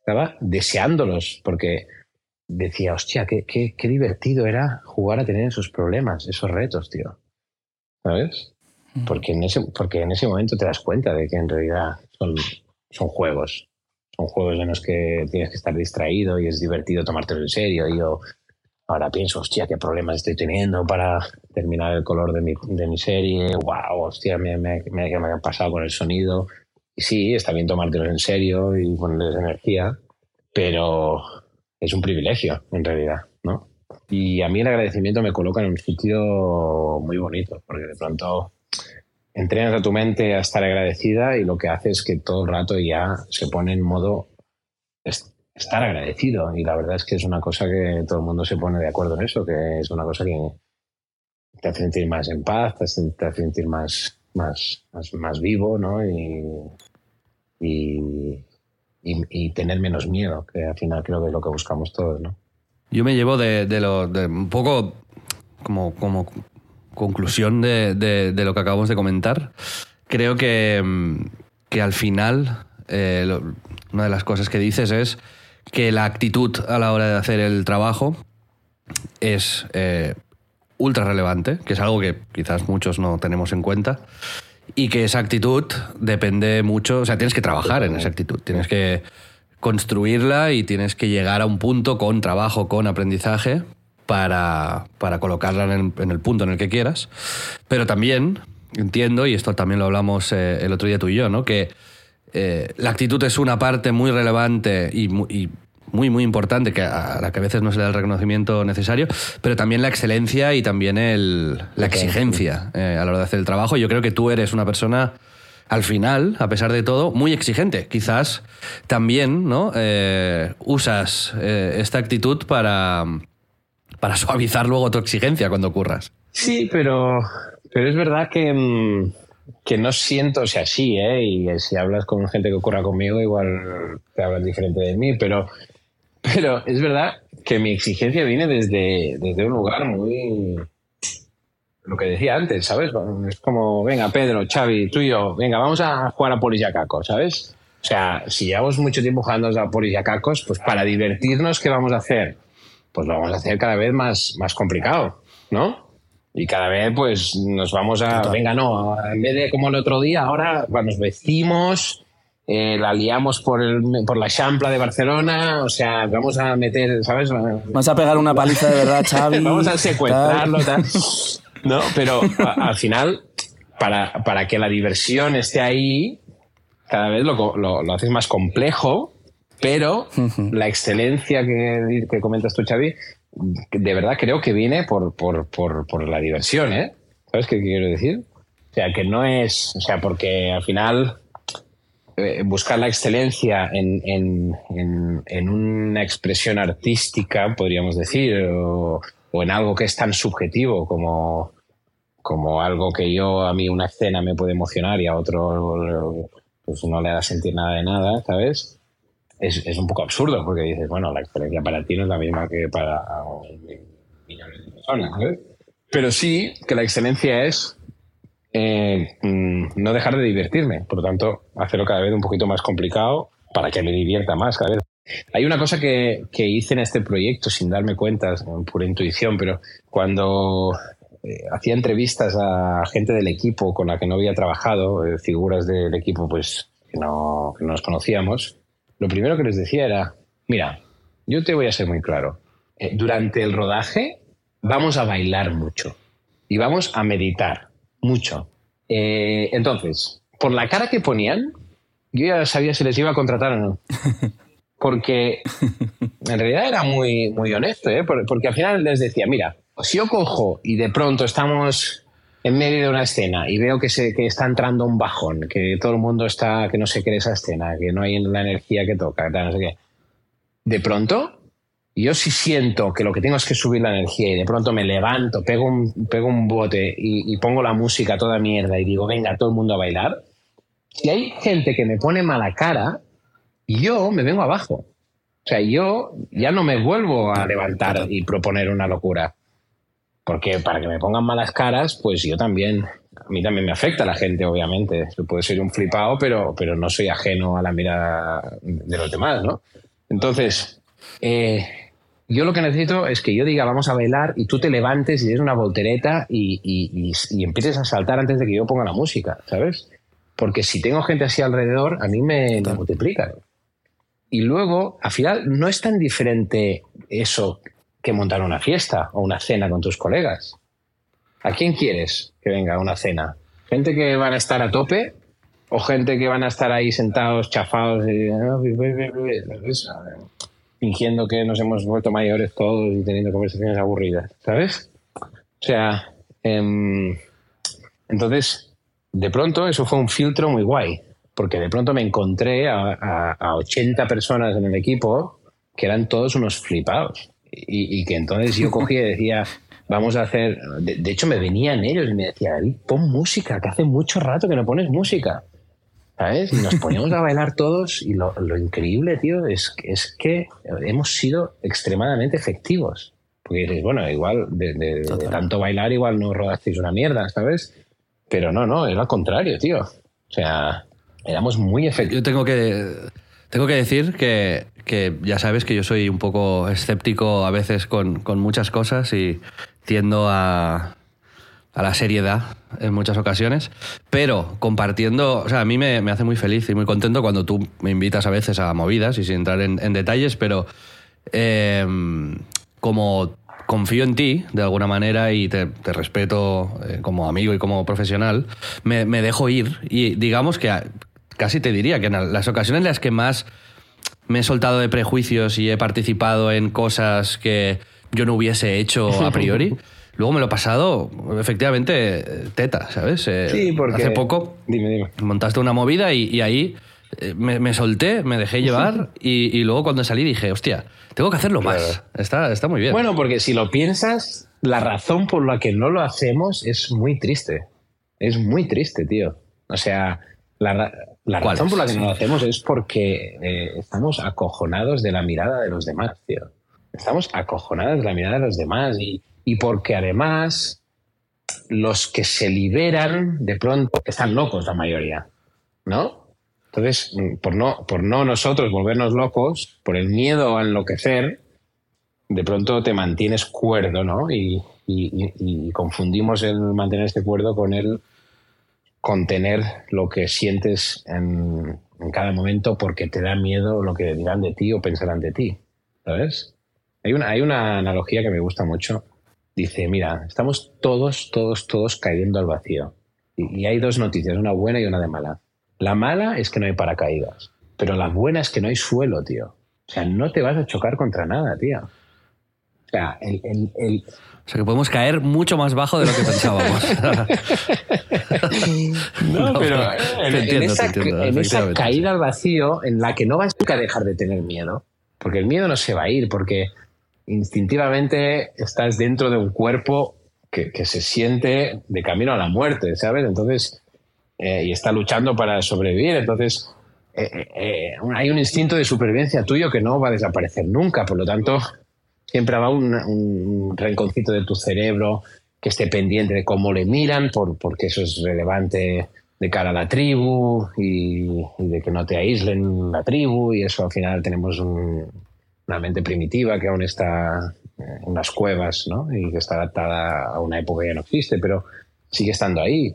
[0.00, 1.86] Estaba deseándolos, porque
[2.48, 7.18] decía, hostia, qué, qué, qué divertido era jugar a tener esos problemas, esos retos, tío.
[8.02, 8.54] ¿Sabes?
[9.06, 12.34] Porque en, ese, porque en ese momento te das cuenta de que en realidad son,
[12.90, 13.67] son juegos
[14.18, 17.88] son juegos en los que tienes que estar distraído y es divertido tomártelo en serio.
[17.88, 18.18] Y yo
[18.88, 21.20] ahora pienso, hostia, qué problemas estoy teniendo para
[21.54, 23.46] terminar el color de mi, de mi serie.
[23.62, 26.46] Wow, hostia, me, me, me, me, ha pasado con el sonido.
[26.96, 29.96] Y sí, está bien tomártelo en serio y ponerles energía,
[30.52, 31.22] pero
[31.78, 33.68] es un privilegio en realidad, ¿no?
[34.10, 38.52] Y a mí el agradecimiento me coloca en un sitio muy bonito, porque de pronto
[39.38, 42.50] entrenas a tu mente a estar agradecida y lo que hace es que todo el
[42.50, 44.28] rato ya se pone en modo
[45.04, 46.54] estar agradecido.
[46.56, 48.88] Y la verdad es que es una cosa que todo el mundo se pone de
[48.88, 50.36] acuerdo en eso, que es una cosa que
[51.60, 56.04] te hace sentir más en paz, te hace, sentir más, más, más, vivo, ¿no?
[56.04, 56.44] Y,
[57.60, 58.44] y,
[59.02, 62.34] y, tener menos miedo, que al final creo que es lo que buscamos todos, ¿no?
[62.90, 64.94] Yo me llevo de, de lo un poco
[65.62, 66.26] como, como
[66.98, 69.52] conclusión de, lo que acabamos de comentar,
[70.06, 73.38] creo que, mm, al final eh,
[73.92, 75.18] una de las cosas que dices es
[75.70, 78.16] que la actitud a la hora de hacer el trabajo
[79.20, 80.14] es eh,
[80.78, 84.00] ultra relevante, que es algo que quizás muchos no tenemos en cuenta,
[84.74, 85.64] y que esa actitud
[85.98, 89.02] depende mucho, o sea, tienes que trabajar en esa actitud, tienes que
[89.60, 93.62] construirla y tienes que llegar a un punto con trabajo, con aprendizaje,
[94.08, 97.10] para, para colocarla en el, punto en el que quieras.
[97.68, 98.38] Pero también
[98.74, 101.44] entiendo, y esto también lo hablamos eh, el otro día tú y yo, ¿no?
[101.44, 101.68] que
[102.32, 107.32] eh, la actitud es una parte muy relevante y, muy, muy importante, que a la
[107.32, 109.06] que a veces no se le da el reconocimiento necesario,
[109.42, 113.38] pero también la excelencia y también el, la exigencia eh, a la hora de hacer
[113.38, 113.76] el trabajo.
[113.76, 115.12] Yo creo que tú eres una persona
[115.68, 117.88] al final, a pesar de todo, muy exigente.
[117.88, 118.42] Quizás
[118.86, 119.70] también ¿no?
[120.60, 123.04] usas esta actitud para,
[124.00, 126.12] para suavizar luego tu exigencia cuando ocurras.
[126.30, 127.20] Sí, pero,
[127.72, 129.12] pero es verdad que, mm,
[129.64, 130.64] que no siento, o sea,
[130.96, 131.22] ¿eh?
[131.22, 135.46] y si hablas con gente que ocurra conmigo, igual te hablan diferente de mí, pero,
[136.22, 140.56] pero es verdad que mi exigencia viene desde, desde un lugar muy,
[141.84, 142.92] lo que decía antes, ¿sabes?
[143.28, 146.62] Es como, venga, Pedro, Xavi, tú y yo, venga, vamos a jugar a polis
[147.02, 147.56] ¿sabes?
[147.80, 151.68] O sea, si llevamos mucho tiempo jugando a polis y a pues para divertirnos, ¿qué
[151.68, 152.36] vamos a hacer?
[152.92, 155.86] Pues lo vamos a hacer cada vez más, más complicado, ¿no?
[156.34, 158.22] Y cada vez, pues, nos vamos a.
[158.30, 162.04] Venga, no, en vez de como el otro día, ahora nos vestimos,
[162.46, 167.02] eh, la liamos por, el, por la champla de Barcelona, o sea, vamos a meter,
[167.04, 167.30] ¿sabes?
[167.30, 169.40] Vamos a pegar una paliza de verdad, Xavi.
[169.40, 170.84] vamos a secuestrarlo, tal.
[171.64, 171.80] ¿no?
[171.94, 173.20] Pero a- al final,
[173.78, 176.20] para, para que la diversión esté ahí,
[176.88, 179.12] cada vez lo, lo, lo haces más complejo,
[179.60, 180.08] pero
[180.52, 182.94] la excelencia que, que comentas tú, Xavi,
[183.72, 186.92] de verdad creo que viene por, por, por, por la diversión, ¿eh?
[187.30, 188.22] ¿Sabes qué quiero decir?
[188.70, 191.18] O sea, que no es, o sea, porque al final
[192.16, 199.00] eh, buscar la excelencia en, en, en, en una expresión artística, podríamos decir, o,
[199.30, 201.52] o en algo que es tan subjetivo como,
[202.22, 206.28] como algo que yo, a mí una escena me puede emocionar y a otro
[206.64, 208.77] pues no le da sentir nada de nada, ¿sabes?
[209.40, 212.18] Es, es un poco absurdo porque dices, bueno, la excelencia para ti no es la
[212.18, 213.00] misma que para
[214.26, 215.38] millones de personas, ¿sabes?
[215.90, 217.78] Pero sí que la excelencia es
[218.52, 222.62] eh, mm, no dejar de divertirme, por lo tanto, hacerlo cada vez un poquito más
[222.62, 224.82] complicado para que me divierta más cada vez.
[225.32, 228.34] Hay una cosa que, que hice en este proyecto sin darme cuenta,
[228.70, 230.72] pura intuición, pero cuando
[231.22, 235.66] eh, hacía entrevistas a gente del equipo con la que no había trabajado, eh, figuras
[235.66, 238.57] del equipo pues que no nos conocíamos,
[238.98, 240.14] lo primero que les decía era,
[240.46, 240.80] mira,
[241.26, 242.40] yo te voy a ser muy claro,
[242.78, 244.18] eh, durante el rodaje
[244.62, 245.96] vamos a bailar mucho
[246.48, 247.68] y vamos a meditar
[248.00, 248.48] mucho.
[248.88, 251.52] Eh, entonces, por la cara que ponían,
[252.12, 253.80] yo ya sabía si les iba a contratar o no.
[254.80, 255.42] Porque
[256.28, 258.04] en realidad era muy, muy honesto, ¿eh?
[258.04, 262.06] Por- porque al final les decía, mira, si yo cojo y de pronto estamos
[262.42, 265.76] en medio de una escena y veo que, se, que está entrando un bajón, que
[265.80, 268.86] todo el mundo está, que no se quiere esa escena, que no hay la energía
[268.86, 269.76] que toca, no sé qué.
[270.64, 271.40] De pronto,
[271.94, 274.72] yo sí siento que lo que tengo es que subir la energía y de pronto
[274.72, 278.84] me levanto, pego un, pego un bote y, y pongo la música toda mierda y
[278.84, 280.22] digo, venga, todo el mundo a bailar.
[280.90, 283.00] Si hay gente que me pone mala cara,
[283.66, 284.74] yo me vengo abajo.
[284.74, 289.34] O sea, yo ya no me vuelvo a levantar y proponer una locura.
[290.28, 294.04] Porque para que me pongan malas caras, pues yo también, a mí también me afecta
[294.04, 295.08] la gente, obviamente.
[295.16, 299.10] Yo puedo ser un flipado, pero, pero no soy ajeno a la mirada de los
[299.10, 299.62] demás, ¿no?
[300.10, 300.82] Entonces,
[301.22, 301.64] eh,
[302.28, 305.22] yo lo que necesito es que yo diga vamos a bailar y tú te levantes
[305.22, 308.66] y des una voltereta y, y- y- y empieces a saltar antes de que yo
[308.66, 309.88] ponga la música, ¿sabes?
[310.36, 313.32] Porque si tengo gente así alrededor, a mí me, me multiplica.
[314.28, 317.60] Y luego, al final, no es tan diferente eso
[318.02, 320.54] que montar una fiesta o una cena con tus colegas.
[321.42, 323.36] ¿A quién quieres que venga a una cena?
[323.68, 325.14] ¿Gente que van a estar a tope
[325.68, 328.56] o gente que van a estar ahí sentados, chafados, y, "Ah,
[329.72, 329.86] ¿sabes?
[330.80, 334.88] fingiendo que nos hemos vuelto mayores todos y teniendo conversaciones aburridas, ¿sabes?
[335.20, 335.26] O
[335.60, 336.12] sea,
[336.44, 337.16] em,
[338.08, 338.72] entonces,
[339.12, 341.00] de pronto eso fue un filtro muy guay,
[341.34, 345.40] porque de pronto me encontré a, a- a 80 personas en el equipo
[345.76, 347.28] que eran todos unos flipados.
[347.50, 349.44] Y, y que entonces yo cogía y decía,
[349.88, 350.58] vamos a hacer...
[350.80, 354.20] De, de hecho, me venían ellos y me decía, David, pon música, que hace mucho
[354.20, 355.42] rato que no pones música.
[356.18, 356.52] ¿Sabes?
[356.52, 360.48] Y nos poníamos a bailar todos y lo, lo increíble, tío, es, es que
[360.84, 363.14] hemos sido extremadamente efectivos.
[363.44, 367.72] Porque dices, bueno, igual de, de- de tanto bailar, igual no rodasteis una mierda, ¿sabes?
[368.28, 369.78] Pero no, no, es al contrario, tío.
[369.80, 370.84] O sea,
[371.24, 372.16] éramos muy efectivos.
[372.16, 372.94] Yo tengo que,
[373.48, 377.86] tengo que decir que, que ya sabes que yo soy un poco escéptico a veces
[377.86, 379.40] con, con muchas cosas y
[379.84, 380.96] tiendo a,
[381.74, 383.70] a la seriedad en muchas ocasiones,
[384.10, 387.44] pero compartiendo, o sea, a mí me, me hace muy feliz y muy contento cuando
[387.44, 390.66] tú me invitas a veces a movidas y sin entrar en, detalles, pero
[391.32, 391.86] eh,
[392.80, 393.36] como
[393.66, 398.46] confío en ti de alguna manera y te, respeto eh, como amigo y como profesional,
[398.82, 400.72] me, dejo ir y digamos que
[401.36, 403.46] casi te diría que en las ocasiones en las que más
[404.28, 407.78] me he soltado de prejuicios y he participado en cosas que
[408.12, 409.76] yo no hubiese hecho a priori.
[410.16, 412.24] Luego me lo he pasado, efectivamente,
[412.56, 413.26] teta, ¿sabes?
[413.28, 414.02] Eh, Sí, porque...
[414.02, 415.10] Hace poco Dime, dime.
[415.22, 416.74] montaste una movida y, y ahí
[417.20, 421.30] eh, me, me solté, me dejé llevar y, y luego cuando salí dije, hostia, tengo
[421.30, 422.02] que hacerlo más.
[422.14, 422.92] Está, está muy bien.
[422.92, 427.18] Bueno, porque si lo piensas, la razón por la que no lo hacemos es muy
[427.20, 427.66] triste.
[428.18, 429.38] Es muy triste, tío.
[429.68, 430.18] O sea,
[430.58, 430.92] la,
[431.28, 431.72] la ¿Cuál razón es?
[431.72, 435.70] por la que no lo hacemos es porque eh, estamos acojonados de la mirada de
[435.70, 436.50] los demás, tío.
[436.92, 440.82] Estamos acojonados de la mirada de los demás y, y porque además
[441.68, 445.26] los que se liberan de pronto están locos la mayoría,
[445.84, 446.28] ¿no?
[446.66, 451.40] Entonces, por no, por no nosotros volvernos locos, por el miedo a enloquecer,
[452.28, 454.30] de pronto te mantienes cuerdo, ¿no?
[454.30, 458.00] Y, y, confundimos el mantener este cuerdo con el
[459.08, 461.80] contener lo que sientes en,
[462.12, 465.56] cada momento porque te da miedo lo que dirán de ti o pensarán de ti,
[466.04, 466.54] ¿sabes?
[467.02, 469.04] Hay una, hay una analogía que me gusta mucho.
[469.56, 472.92] Dice, mira, estamos todos, todos, todos cayendo al vacío.
[473.34, 475.40] Y, y hay dos noticias, una buena y una de mala.
[475.78, 479.24] La mala es que no hay paracaídas, pero la buena es que no hay suelo,
[479.24, 479.46] tío.
[479.88, 481.78] O sea, no te vas a chocar contra nada, tío.
[481.80, 483.40] O sea, el,
[483.74, 484.04] el,
[484.48, 486.82] O sea, que podemos caer mucho más bajo de lo que pensábamos.
[489.30, 489.78] no, pero
[490.24, 490.62] en,
[491.42, 494.86] esa, caída al vacío en la que no vas a dejar de tener miedo,
[495.18, 496.68] porque el miedo no se va a ir, porque
[497.26, 500.14] instintivamente estás dentro de un cuerpo
[500.50, 503.26] que, que se siente de camino a la muerte, ¿sabes?
[503.26, 503.82] Entonces,
[504.38, 506.16] eh, y está luchando para sobrevivir.
[506.16, 506.74] Entonces,
[507.12, 511.04] eh, eh, hay un instinto de supervivencia tuyo que no va a desaparecer nunca.
[511.04, 511.58] Por lo tanto,
[512.30, 515.22] siempre habrá un, un rinconcito de tu cerebro
[515.60, 519.08] que esté pendiente de cómo le miran, por, porque eso es relevante
[519.40, 521.26] de cara a la tribu y,
[521.58, 526.58] de que no te aíslen la tribu y eso al final tenemos una mente primitiva
[526.58, 529.08] que aún está en las cuevas ¿no?
[529.12, 531.64] y que está adaptada a una época que ya no existe, pero
[532.10, 532.94] sigue estando ahí.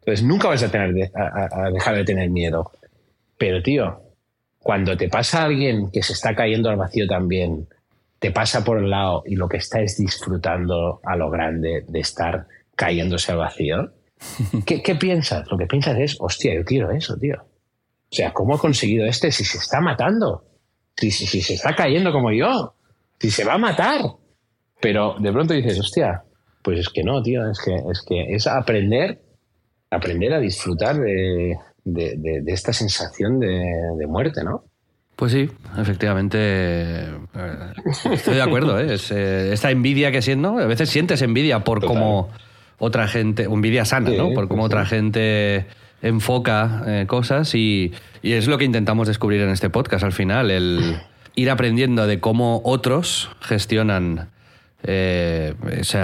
[0.00, 2.72] Entonces nunca vas a, tener a, dejar de tener miedo.
[3.38, 4.00] Pero, tío,
[4.58, 7.68] cuando te pasa a alguien que se está cayendo al vacío también,
[8.22, 12.00] te pasa por el lado y lo que está es disfrutando a lo grande de
[12.00, 12.46] estar
[12.76, 13.92] cayéndose al vacío,
[14.64, 15.50] ¿qué, qué piensas?
[15.50, 17.34] Lo que piensas es, hostia, yo quiero eso, tío.
[17.42, 20.44] O sea, ¿cómo ha conseguido este si se está matando?
[20.96, 22.74] Si, si, si se está cayendo como yo,
[23.18, 24.00] si se va a matar.
[24.80, 26.22] Pero de pronto dices, hostia,
[26.62, 29.20] pues es que no, tío, es que es, que es aprender
[29.92, 31.56] aprender a disfrutar de,
[32.46, 34.64] esta sensación de, muerte, ¿no?
[35.16, 35.48] Pues sí,
[35.78, 36.38] efectivamente.
[36.40, 37.06] Eh,
[38.10, 38.78] estoy de acuerdo.
[38.80, 38.96] ¿eh?
[39.10, 42.30] eh, esta envidia que siento, a veces sientes envidia por cómo
[42.78, 44.32] otra gente, envidia sana, ¿no?
[44.32, 45.66] Por cómo otra gente
[46.00, 47.92] enfoca eh, cosas y,
[48.22, 51.00] es lo que intentamos descubrir en este podcast al final, el
[51.34, 54.28] ir aprendiendo de cómo otros gestionan
[54.82, 55.98] ese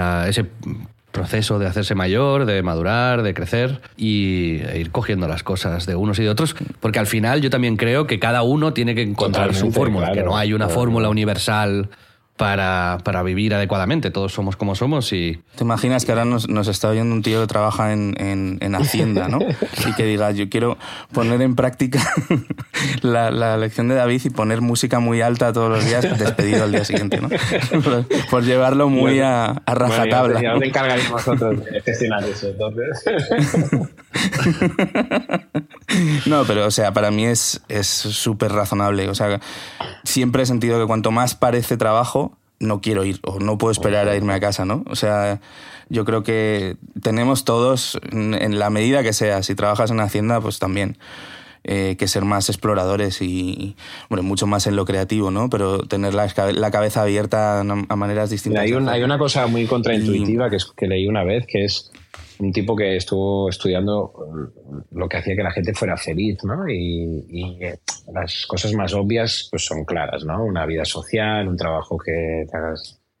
[1.11, 5.95] proceso de hacerse mayor, de madurar, de crecer y e ir cogiendo las cosas de
[5.95, 9.01] unos y de otros, porque al final yo también creo que cada uno tiene que
[9.01, 11.89] encontrar su fórmula, que no hay una fórmula universal
[12.39, 14.11] para, para, vivir adecuadamente.
[14.11, 15.41] Todos somos como somos y...
[15.57, 19.27] ¿Te imaginas que ahora nos, nos está oyendo un tío que trabaja en, en, Hacienda,
[19.27, 19.39] ¿no?
[19.85, 20.77] Y que diga, yo quiero
[21.11, 21.99] poner en práctica
[23.01, 26.71] la, la, lección de David y poner música muy alta todos los días, despedido al
[26.71, 27.27] día siguiente, ¿no?
[28.31, 30.41] Por, llevarlo muy a, a rajatabla.
[30.41, 33.03] ya os encargaréis vosotros de gestionar eso, entonces.
[36.25, 39.09] No, pero o sea, para mí es súper razonable.
[39.09, 39.41] O sea,
[40.05, 42.28] siempre he sentido que cuanto más parece trabajo,
[42.59, 44.83] no quiero ir o no puedo esperar a irme a casa, ¿no?
[44.87, 45.39] O sea,
[45.89, 50.59] yo creo que tenemos todos, en la medida que sea, si trabajas en Hacienda, pues
[50.59, 50.97] también.
[51.65, 53.75] Eh, que ser más exploradores y,
[54.09, 55.49] bueno, mucho más en lo creativo, ¿no?
[55.49, 58.63] Pero tener la, la cabeza abierta a maneras distintas.
[58.63, 61.91] Hay, hay una cosa muy contraintuitiva que, es, que leí una vez, que es
[62.39, 64.13] un tipo que estuvo estudiando
[64.91, 66.67] lo que hacía que la gente fuera feliz, ¿no?
[66.69, 67.79] Y, eh,
[68.13, 70.43] las cosas más obvias pues son claras, ¿no?
[70.43, 72.45] Una vida social, un trabajo que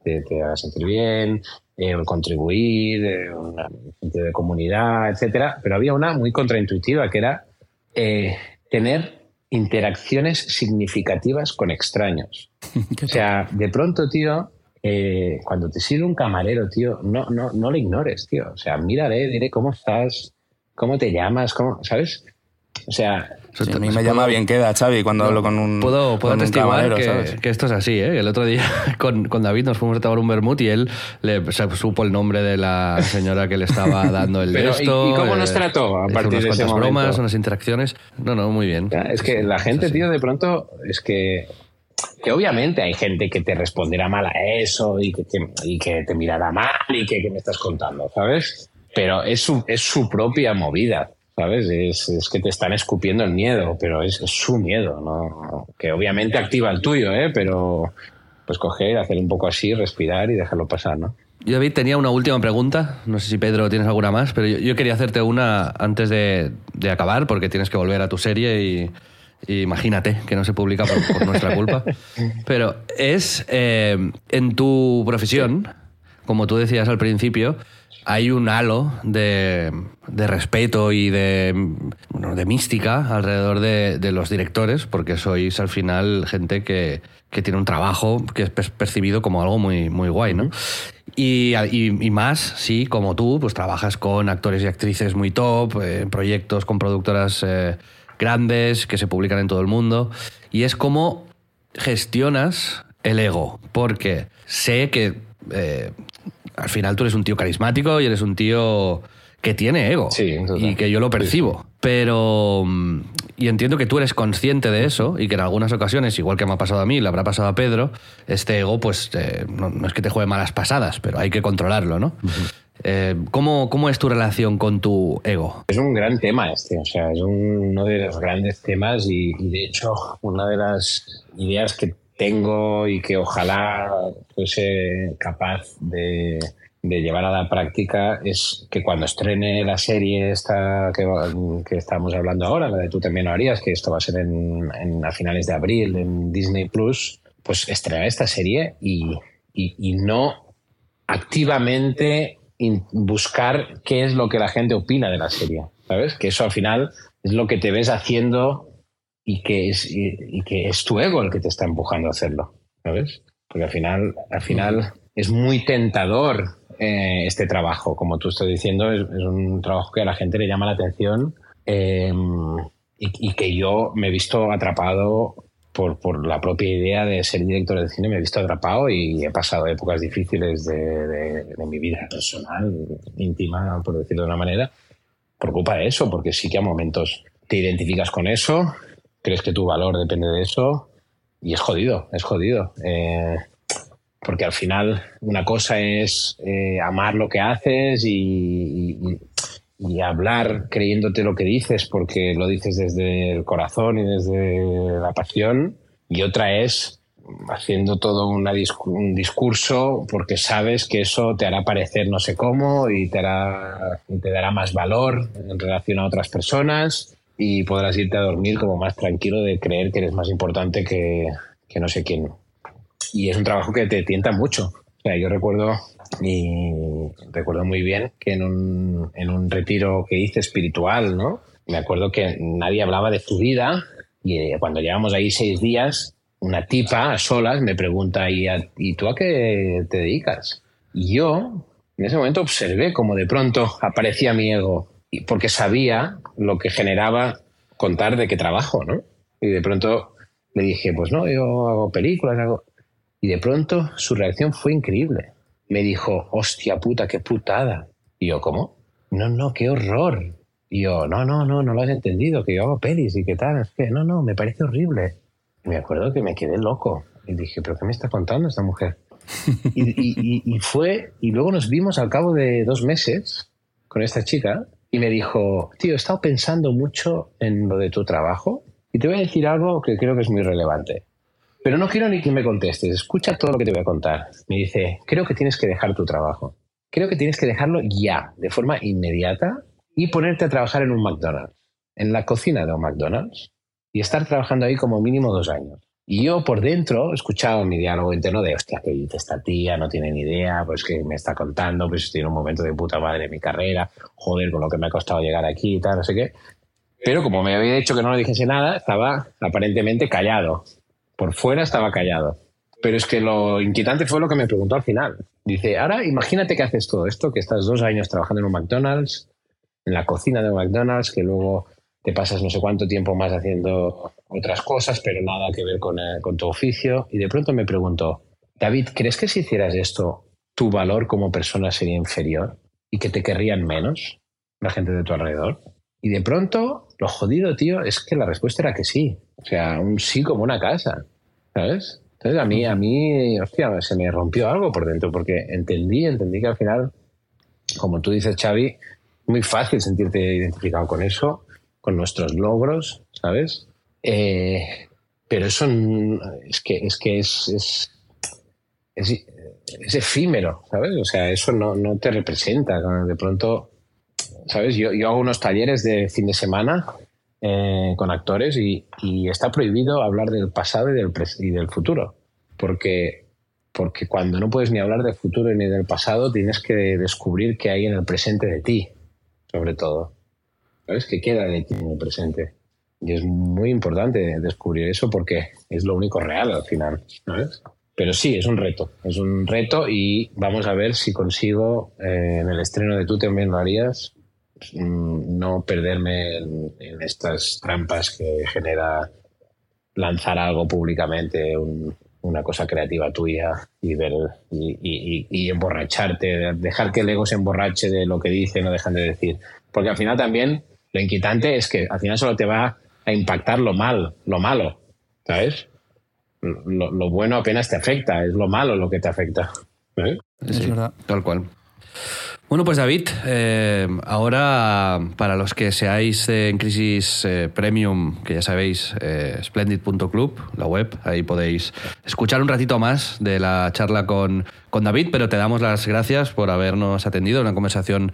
[0.03, 1.41] te, te, haga sentir bien,
[1.75, 3.55] eh, contribuir, eh, un
[3.99, 5.57] sentido de comunidad, etcétera.
[5.61, 7.45] Pero había una muy contraintuitiva que era
[8.71, 12.51] tener interacciones significativas con extraños.
[13.03, 14.51] o sea, de pronto, tío,
[14.81, 18.51] eh, cuando te sirve un camarero, tío, no, no, no le ignores, tío.
[18.53, 20.33] O sea, mírale, dile cómo estás,
[20.75, 22.23] cómo te llamas, cómo, ¿sabes?
[22.87, 25.79] O sea, a mí me llama bien queda, Xavi, cuando hablo con un.
[25.79, 28.19] Puedo, puedo testiguar que, esto es así, ¿eh?
[28.19, 28.63] El otro día
[28.97, 30.89] con, con, David nos fuimos a tomar un vermut y él
[31.21, 35.35] le supo el nombre de la señora que le estaba dando el Pero, ¿y, cómo
[35.35, 37.95] nos eh, trató a partir de ese bromas, unas interacciones.
[38.17, 38.89] No, no, muy bien.
[39.11, 41.47] es que la gente, tío, de pronto, es que
[42.23, 45.23] que obviamente hay gente que te responderá mal a eso y que,
[45.63, 48.69] y que te mirará mal y que, me estás contando, ¿sabes?
[48.93, 51.69] Pero es su, es su propia movida, ¿sabes?
[51.69, 55.67] Es, es, que te están escupiendo el miedo, pero es, su miedo, ¿no?
[55.77, 57.31] Que obviamente activa el tuyo, ¿eh?
[57.33, 57.93] Pero
[58.45, 61.15] pues coger, hacer un poco así, respirar y dejarlo pasar, ¿no?
[61.45, 62.99] Yo, David, tenía una última pregunta.
[63.05, 66.91] No sé si Pedro tienes alguna más, pero yo, quería hacerte una antes de, de
[66.91, 68.91] acabar, porque tienes que volver a tu serie y,
[69.47, 71.83] Imagínate que no se publica por, nuestra culpa.
[72.45, 75.67] Pero es eh, en tu profesión,
[76.25, 77.57] como tú decías al principio,
[78.05, 79.71] hay un halo de,
[80.07, 81.53] de respeto y de,
[82.09, 87.41] bueno, de mística alrededor de, de, los directores, porque sois al final gente que, que,
[87.41, 90.49] tiene un trabajo que es percibido como algo muy, muy guay, ¿no?
[91.15, 95.81] Y, y, y, más, sí, como tú, pues trabajas con actores y actrices muy top,
[95.81, 97.77] eh, proyectos con productoras eh,
[98.19, 100.11] grandes que se publican en todo el mundo.
[100.51, 101.25] Y es como
[101.73, 105.15] gestionas el ego, porque sé que
[105.51, 105.91] eh,
[106.55, 109.01] al final tú eres un tío carismático y eres un tío
[109.41, 110.09] que tiene ego
[110.57, 111.65] y que yo lo percibo.
[111.79, 112.63] Pero.
[112.65, 113.01] Mm,
[113.37, 116.45] y entiendo que tú eres consciente de eso y que en algunas ocasiones, igual que
[116.45, 117.93] me ha pasado a mí, le habrá pasado a Pedro,
[118.27, 121.99] este ego, pues eh, no, es que te juegue malas pasadas, pero hay que controlarlo,
[121.99, 122.11] ¿no?
[122.83, 125.65] Eh, ¿cómo, ¿cómo, es tu relación con tu ego?
[125.67, 129.65] Es un gran tema este, o sea, es uno de los grandes temas y, de
[129.65, 133.91] hecho una de las ideas que tengo y que ojalá
[134.33, 136.39] fuese capaz de,
[136.81, 141.05] llevar a la práctica es que cuando estrene la serie esta que,
[141.67, 144.15] que estamos hablando ahora, la de tú también lo harías, que esto va a ser
[144.21, 149.19] en, a finales de abril en Disney Plus, pues estrenar esta serie y,
[149.53, 150.55] y no
[151.07, 152.38] activamente
[152.91, 156.17] buscar qué es lo que la gente opina de la serie, ¿sabes?
[156.17, 156.91] Que eso al final
[157.23, 158.69] es lo que te ves haciendo
[159.23, 162.11] y que es, y, y, que es tu ego el que te está empujando a
[162.11, 162.53] hacerlo,
[162.83, 163.23] ¿sabes?
[163.47, 168.91] Porque al final, al final es muy tentador eh, este trabajo, como tú estás diciendo,
[168.91, 171.35] es, es, un trabajo que a la gente le llama la atención
[171.65, 172.11] eh,
[172.97, 175.35] y, y, que yo me he visto atrapado
[175.79, 179.23] por, por, la propia idea de ser director de cine, me he visto atrapado y
[179.23, 182.69] he pasado épocas difíciles de, de, de mi vida personal,
[183.15, 184.69] íntima, por decirlo de una manera,
[185.37, 188.75] por culpa de eso, porque sí que a momentos te identificas con eso,
[189.21, 190.89] crees que tu valor depende de eso
[191.41, 192.73] y es jodido, es jodido.
[192.83, 193.37] Eh,
[194.19, 199.17] porque al final una cosa es eh, amar lo que haces y, y,
[199.79, 205.13] y, hablar creyéndote lo que dices porque lo dices desde el corazón y desde la
[205.13, 205.77] pasión
[206.07, 207.01] y otra es
[207.49, 213.09] haciendo todo un discurso porque sabes que eso te hará parecer no sé cómo y
[213.09, 218.59] te, te dará más valor en relación a otras personas y podrás irte a dormir
[218.59, 221.27] como más tranquilo de creer que eres más importante que,
[221.69, 222.27] que no sé quién.
[223.13, 224.65] Y es un trabajo que te tienta mucho.
[224.65, 225.71] O sea, yo recuerdo
[226.21, 231.41] y recuerdo muy bien que en un, en un retiro que hice espiritual, ¿no?
[231.67, 233.83] Me acuerdo que nadie hablaba de tu vida
[234.23, 238.95] y cuando llevamos ahí seis días, una tipa a solas me pregunta, ¿y, a, ¿y
[238.95, 240.63] tú a qué te dedicas?
[240.93, 241.65] Y yo
[241.97, 244.87] en ese momento observé como de pronto aparecía mi ego
[245.27, 247.39] porque sabía lo que generaba
[247.77, 249.01] contar de qué trabajo, ¿no?
[249.41, 250.13] Y de pronto
[250.53, 252.63] le dije, pues no, yo hago películas, hago...
[253.21, 255.33] Y de pronto su reacción fue increíble.
[255.69, 257.87] Me dijo, hostia puta, qué putada.
[258.17, 258.75] Y yo, ¿cómo?
[259.11, 260.35] No, no, qué horror.
[260.69, 263.35] Y yo, no, no, no, no lo has entendido, que yo hago pelis y qué
[263.35, 263.61] tal.
[263.61, 265.15] Es que, no, no, me parece horrible.
[265.63, 267.05] Y me acuerdo que me quedé loco.
[267.25, 268.97] Y dije, ¿pero qué me está contando esta mujer?
[269.75, 273.51] y, y, y, fue, y luego nos vimos al cabo de dos meses
[273.87, 278.03] con esta chica y me dijo, tío, he estado pensando mucho en lo de tu
[278.05, 281.03] trabajo y te voy a decir algo que creo que es muy relevante.
[281.63, 284.27] Pero no quiero ni que me contestes, escucha todo lo que te voy a contar.
[284.47, 286.55] Me dice, creo que tienes que dejar tu trabajo.
[286.89, 289.63] Creo que tienes que dejarlo ya, de forma inmediata,
[289.95, 291.61] y ponerte a trabajar en un McDonald's,
[291.95, 293.51] en la cocina de un McDonald's,
[293.91, 295.79] y estar trabajando ahí como mínimo dos años.
[296.11, 300.11] Y yo por dentro escuchaba mi diálogo interno de, hostia, que esta tía, no tiene
[300.11, 303.29] ni idea, pues que me está contando, pues en un momento de puta madre de
[303.29, 306.15] mi carrera, joder, con lo que me ha costado llegar aquí y tal, no sé
[306.15, 306.31] qué.
[307.03, 310.63] Pero como me había dicho que no le dijese nada, estaba aparentemente callado.
[311.19, 312.37] Por fuera estaba callado.
[312.81, 315.17] Pero es que lo inquietante fue lo que me preguntó al final.
[315.43, 319.29] Dice, ahora imagínate que haces todo esto, que estás dos años trabajando en un McDonald's,
[319.83, 321.65] en la cocina de un McDonald's, que luego
[322.01, 325.99] te pasas no sé cuánto tiempo más haciendo otras cosas, pero nada que ver con,
[325.99, 327.09] eh, con tu oficio.
[327.11, 328.21] Y de pronto me pregunto,
[328.55, 330.23] David, ¿crees que si hicieras esto,
[330.55, 332.55] tu valor como persona sería inferior
[332.89, 334.21] y que te querrían menos
[334.61, 335.59] la gente de tu alrededor?
[336.01, 339.17] Y de pronto, lo jodido, tío, es que la respuesta era que sí.
[339.41, 341.05] O sea, un sí como una casa,
[341.53, 342.01] ¿sabes?
[342.13, 346.41] Entonces a mí, a mí, hostia, se me rompió algo por dentro porque entendí, entendí
[346.41, 346.91] que al final,
[347.77, 348.75] como tú dices, Xavi,
[349.27, 351.45] muy fácil sentirte identificado con eso
[351.79, 353.67] con nuestros logros, ¿sabes?
[354.03, 354.59] Eh,
[355.27, 355.65] pero eso
[356.45, 357.89] es que es, que es,
[358.95, 360.91] es, efímero, ¿sabes?
[360.99, 362.79] O sea, eso no, no, te representa.
[363.05, 363.71] De pronto,
[364.47, 364.75] ¿sabes?
[364.75, 366.85] Yo, yo hago unos talleres de fin de semana
[367.41, 372.15] eh, con actores y, y, está prohibido hablar del pasado y del, y del futuro,
[372.57, 373.29] porque
[373.71, 377.69] porque cuando no puedes ni hablar del futuro ni del pasado, tienes que descubrir qué
[377.69, 378.89] hay en el presente de ti,
[379.49, 380.13] sobre todo.
[380.85, 381.05] ¿Sabes?
[381.05, 382.55] ¿Qué queda de ti en el presente?
[382.99, 387.03] Y es muy importante descubrir eso porque es lo único real al final.
[387.25, 387.61] ¿sabes?
[387.95, 388.91] Pero sí, es un reto.
[389.03, 393.17] Es un reto y vamos a ver si consigo eh, en el estreno de Tú
[393.17, 394.13] también lo harías
[394.73, 399.09] no perderme en, en estas trampas que genera
[399.95, 403.51] lanzar algo públicamente, un, una cosa creativa tuya
[403.81, 404.11] y ver
[404.51, 408.71] y, y, y, emborracharte, dejar que el ego se emborrache de lo que dice, no
[408.71, 409.37] dejan de decir.
[409.71, 413.59] Porque al final también lo inquietante es que al final solo te va a impactar
[413.59, 414.79] lo mal, lo malo,
[415.25, 415.67] ¿sabes?
[416.41, 419.51] Lo, lo bueno apenas te afecta, es lo malo lo que te afecta.
[419.97, 420.17] ¿eh?
[420.49, 420.71] Sí,
[421.05, 421.45] tal cual.
[422.49, 428.41] Bueno, pues David, eh, ahora para los que seáis en Crisis eh, Premium, que ya
[428.41, 434.45] sabéis, eh, splendid.club, la web, ahí podéis escuchar un ratito más de la charla con,
[434.71, 438.13] con David, pero te damos las gracias por habernos atendido, una conversación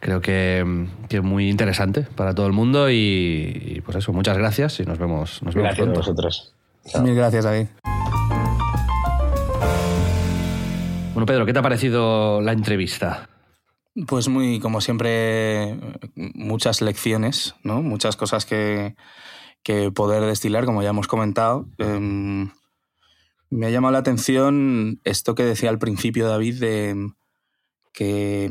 [0.00, 4.80] creo que, que muy interesante para todo el mundo y, y, pues eso, muchas gracias
[4.80, 6.00] y nos vemos, nos vemos Gracias a pronto.
[6.00, 6.54] vosotros.
[7.02, 7.68] Mil gracias, David.
[11.14, 13.28] Bueno, Pedro, ¿qué te ha parecido la entrevista?
[14.06, 15.78] Pues muy, como siempre,
[16.14, 17.82] muchas lecciones, ¿no?
[17.82, 18.96] Muchas cosas que,
[19.62, 21.68] que poder destilar, como ya hemos comentado.
[21.76, 22.48] Eh,
[23.50, 27.12] me ha llamado la atención esto que decía al principio David de
[27.92, 28.50] que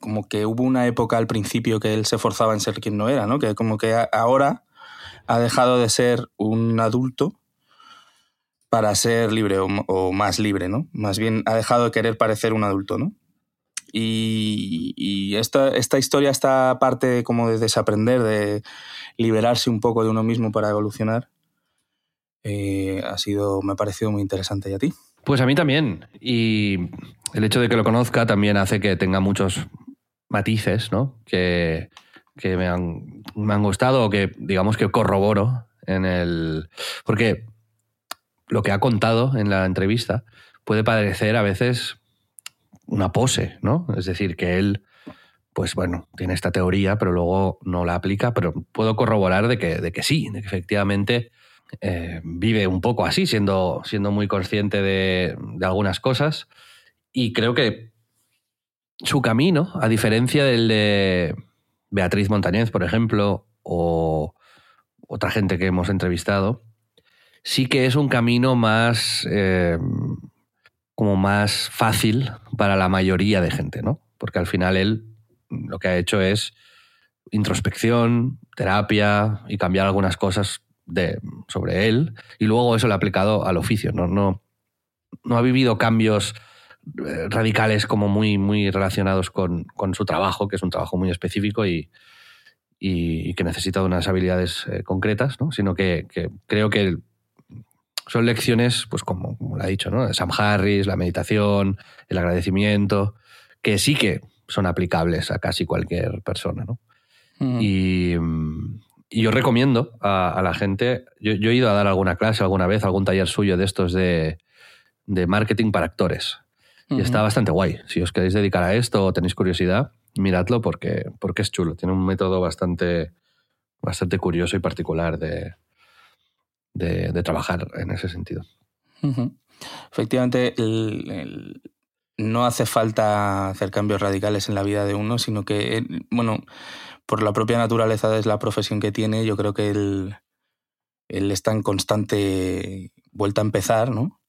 [0.00, 3.10] como que hubo una época al principio que él se forzaba en ser quien no
[3.10, 3.38] era, ¿no?
[3.38, 4.64] Que como que ahora
[5.26, 7.38] ha dejado de ser un adulto
[8.70, 10.88] para ser libre o, o más libre, ¿no?
[10.92, 13.12] Más bien ha dejado de querer parecer un adulto, ¿no?
[13.92, 18.62] Y, y, esta, esta historia, esta parte como de desaprender, de
[19.18, 21.28] liberarse un poco de uno mismo para evolucionar,
[22.42, 24.70] eh, ha sido, me ha parecido muy interesante.
[24.70, 24.92] ¿Y a ti?
[25.24, 26.06] Pues a mí también.
[26.20, 26.90] Y
[27.34, 29.66] el hecho de que lo conozca también hace que tenga muchos
[30.28, 31.18] matices, ¿no?
[31.24, 31.90] Que,
[32.36, 36.70] que me, han, me han gustado o que, digamos, que corroboro en el...
[37.04, 37.44] Porque
[38.48, 40.24] lo que ha contado en la entrevista
[40.64, 41.98] puede parecer a veces
[42.92, 43.86] una pose, ¿no?
[43.96, 44.82] Es decir, que él,
[45.54, 49.76] pues bueno, tiene esta teoría, pero luego no la aplica, pero puedo corroborar de que,
[49.76, 51.32] de que sí, de que efectivamente
[51.80, 56.48] eh, vive un poco así, siendo, siendo muy consciente de, de, algunas cosas.
[57.12, 57.92] Y creo que
[58.98, 61.34] su camino, a diferencia del de
[61.88, 64.34] Beatriz Montañez, por ejemplo, o
[65.08, 66.62] otra gente que hemos entrevistado,
[67.42, 69.26] sí que es un camino más...
[69.30, 69.78] Eh,
[71.02, 73.98] como más fácil para la mayoría de gente, ¿no?
[74.18, 75.04] Porque al final él
[75.50, 76.54] lo que ha hecho es
[77.32, 83.44] introspección, terapia y cambiar algunas cosas de, sobre él y luego eso lo ha aplicado
[83.44, 84.06] al oficio, ¿no?
[84.06, 84.44] No,
[85.24, 86.36] no ha vivido cambios
[87.04, 91.10] eh, radicales como muy, muy relacionados con, con, su trabajo, que es un trabajo muy
[91.10, 91.90] específico y,
[92.78, 95.50] y, que necesita de unas habilidades eh, concretas, ¿no?
[95.50, 96.98] Sino que, que creo que
[98.06, 100.06] son lecciones, pues como, como lo ha dicho, ¿no?
[100.06, 101.78] De Sam Harris, la meditación,
[102.08, 103.14] el agradecimiento,
[103.62, 106.78] que sí que son aplicables a casi cualquier persona, ¿no?
[107.40, 107.62] Uh -huh.
[107.62, 108.16] y,
[109.08, 112.42] y, yo recomiendo a, a la gente, yo, yo, he ido a dar alguna clase
[112.42, 114.38] alguna vez, algún taller suyo de estos de,
[115.06, 116.38] de marketing para actores.
[116.90, 117.80] Y está bastante guay.
[117.86, 121.74] Si os queréis dedicar a esto o tenéis curiosidad, miradlo porque, porque es chulo.
[121.74, 123.12] Tiene un método bastante,
[123.80, 125.54] bastante curioso y particular de,
[126.74, 128.42] de, trabajar en ese sentido.
[129.90, 130.54] Efectivamente,
[132.16, 136.40] no hace falta hacer cambios radicales en la vida de uno, sino que, bueno,
[137.06, 140.16] por la propia naturaleza de la profesión que tiene, yo creo que él,
[141.08, 144.20] está en constante vuelta a empezar, ¿no?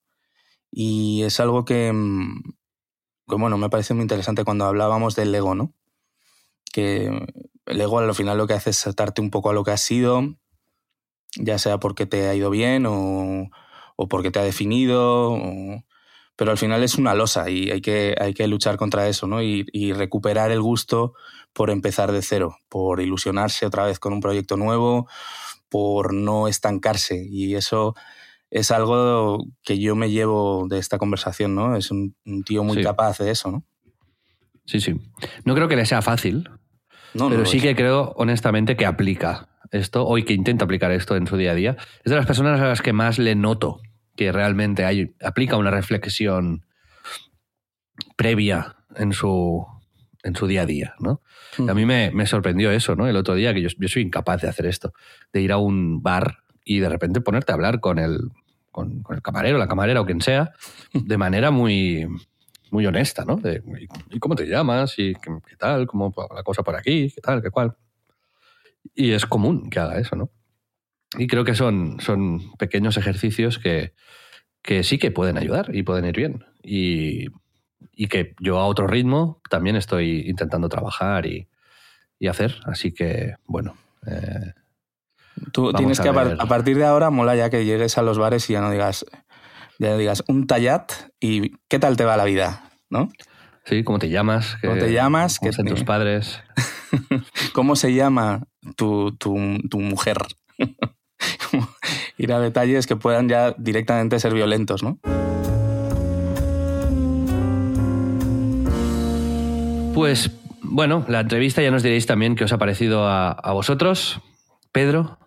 [0.69, 1.93] Y es algo que,
[3.27, 5.73] que, bueno, me parece muy interesante cuando hablábamos del ego, ¿no?
[6.73, 7.25] Que
[7.67, 9.81] el ego al final lo que hace es saltarte un poco a lo que has
[9.81, 10.35] sido,
[11.37, 13.49] ya sea porque te ha ido bien o,
[13.95, 15.83] o porque te ha definido, o,
[16.35, 19.41] pero al final es una losa y hay que, hay que luchar contra eso, ¿no?
[19.41, 21.13] Y, y, recuperar el gusto
[21.53, 25.07] por empezar de cero, por ilusionarse otra vez con un proyecto nuevo,
[25.69, 27.23] por no estancarse.
[27.29, 27.95] Y eso
[28.49, 31.75] es algo que yo me llevo de esta conversación, ¿no?
[31.75, 32.83] Es un, un tío muy sí.
[32.83, 33.63] capaz de eso, ¿no?
[34.65, 34.95] Sí, sí.
[35.45, 36.49] No creo que le sea fácil,
[37.13, 41.15] no, pero no sí que creo, honestamente, que aplica esto, o que intenta aplicar esto
[41.15, 41.77] en su día a día.
[42.03, 43.81] Es de las personas a las que más le noto
[44.15, 46.65] que realmente hay, aplica una reflexión
[48.15, 49.65] previa en su,
[50.23, 51.21] en su día a día, ¿no?
[51.57, 51.69] Mm.
[51.69, 53.07] A mí me, me, sorprendió eso, ¿no?
[53.07, 54.93] El otro día, que yo, yo, soy incapaz de hacer esto,
[55.31, 58.19] de ir a un bar y de repente ponerte a hablar con el,
[58.71, 60.53] con, con el camarero, la camarera o quien sea,
[60.93, 62.07] de manera muy,
[62.69, 63.37] muy honesta, ¿no?
[63.37, 63.63] De,
[64.11, 64.93] ¿y cómo te llamas?
[64.99, 65.87] ¿Y qué, qué tal?
[65.87, 67.11] ¿Cómo la cosa por aquí?
[67.13, 67.41] ¿Qué tal?
[67.41, 67.75] ¿Qué cual?
[68.95, 70.29] Y es común que haga eso, ¿no?
[71.17, 73.93] Y creo que son, son pequeños ejercicios que,
[74.61, 76.45] que sí que pueden ayudar y pueden ir bien.
[76.63, 77.27] Y,
[77.91, 81.47] y que yo a otro ritmo también estoy intentando trabajar y,
[82.19, 82.55] y hacer.
[82.65, 83.75] Así que, bueno.
[84.07, 84.53] eh,
[85.51, 88.17] Tú tienes que, a, par- a partir de ahora, mola ya que llegues a los
[88.17, 89.05] bares y ya no digas,
[89.79, 93.09] ya no digas un tallat y qué tal te va la vida, ¿no?
[93.65, 94.57] Sí, ¿cómo te llamas?
[94.61, 95.39] ¿Cómo te llamas?
[95.39, 96.41] ¿Cómo ¿Qué- están tus padres?
[97.53, 98.43] ¿Cómo se llama
[98.75, 99.35] tu, tu,
[99.69, 100.17] tu mujer?
[102.17, 104.99] Ir a detalles que puedan ya directamente ser violentos, ¿no?
[109.93, 114.19] Pues, bueno, la entrevista ya nos diréis también qué os ha parecido a, a vosotros.
[114.71, 115.19] Pedro,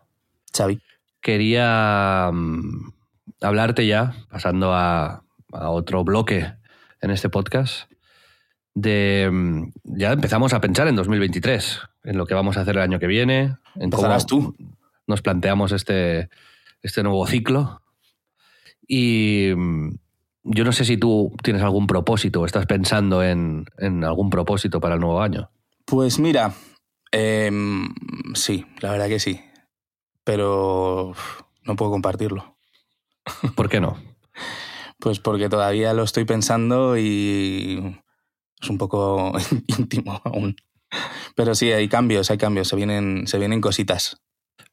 [0.56, 0.80] Xavi.
[1.20, 2.92] quería mm,
[3.42, 5.22] hablarte ya, pasando a,
[5.52, 6.52] a otro bloque
[7.00, 7.88] en este podcast,
[8.76, 12.82] de mm, ya empezamos a pensar en 2023, en lo que vamos a hacer el
[12.82, 14.54] año que viene, en cómo tú.
[15.06, 16.28] nos planteamos este,
[16.82, 17.80] este nuevo ciclo.
[18.86, 19.96] Y mm,
[20.44, 24.78] yo no sé si tú tienes algún propósito o estás pensando en, en algún propósito
[24.78, 25.50] para el nuevo año.
[25.86, 26.52] Pues mira,
[27.12, 27.94] em,
[28.34, 29.40] sí, la verdad que sí.
[30.22, 31.14] Pero
[31.64, 32.58] no puedo compartirlo.
[33.54, 33.96] ¿Por qué no?
[35.00, 38.00] Pues porque todavía lo estoy pensando y
[38.60, 39.32] es un poco
[39.78, 40.56] íntimo aún.
[41.34, 44.22] Pero sí, hay cambios, hay cambios, se vienen, se vienen cositas.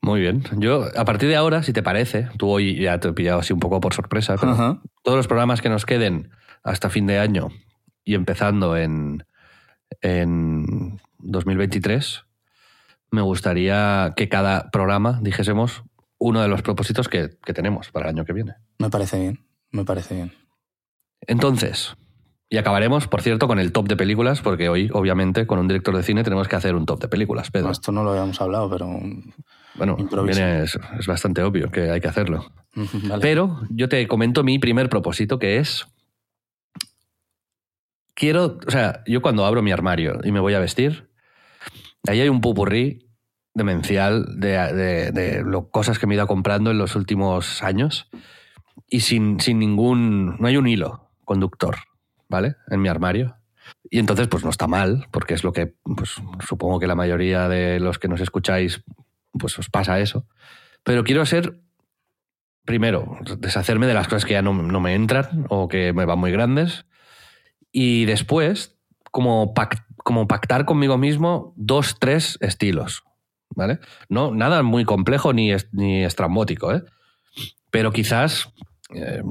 [0.02, 0.44] Muy bien.
[0.58, 3.54] Yo, a partir de ahora, si te parece, tú hoy ya te he pillado así
[3.54, 6.30] un poco por sorpresa, pero todos los programas que nos queden
[6.62, 7.50] hasta fin de año
[8.04, 9.26] y empezando en,
[10.02, 12.26] en 2023,
[13.12, 15.84] me gustaría que cada programa dijésemos
[16.18, 18.56] uno de los propósitos que, que tenemos para el año que viene.
[18.80, 20.34] Me parece bien, me parece bien.
[21.22, 21.96] Entonces,
[22.54, 25.96] y acabaremos, por cierto, con el top de películas, porque hoy, obviamente, con un director
[25.98, 27.72] de cine tenemos que hacer un top de películas, Pedro.
[27.72, 28.88] Esto no lo habíamos hablado, pero...
[29.74, 32.46] Bueno, viene- es, es bastante obvio que hay que hacerlo.
[32.76, 33.22] Vale.
[33.22, 35.88] Pero yo te comento mi primer propósito, que es.
[38.14, 38.60] Quiero.
[38.68, 41.10] O sea, yo cuando abro mi armario y me voy a vestir,
[42.08, 43.10] ahí hay un pupurrí
[43.56, 48.10] demencial de, de, de lo- cosas que me he ido comprando en los últimos años
[48.88, 50.38] y sin, sin ningún.
[50.40, 51.78] No hay un hilo conductor,
[52.34, 52.56] ¿vale?
[52.68, 53.38] En mi armario.
[53.92, 56.16] Y entonces, pues no está mal, porque es lo que, pues
[56.48, 58.84] supongo que la mayoría de los que nos escucháis,
[59.40, 60.26] pues os pasa eso.
[60.84, 61.60] Pero quiero ser
[62.66, 66.18] primero, deshacerme de las cosas que ya no, no me entran o que me van
[66.18, 66.86] muy grandes.
[67.72, 68.78] Y después,
[69.12, 73.04] como, pac- como pactar conmigo mismo dos, tres estilos.
[73.56, 73.78] ¿Vale?
[74.10, 76.84] No, nada muy complejo ni, es- ni estrambótico, ¿eh?
[77.70, 78.52] Pero quizás,
[78.96, 79.22] eh,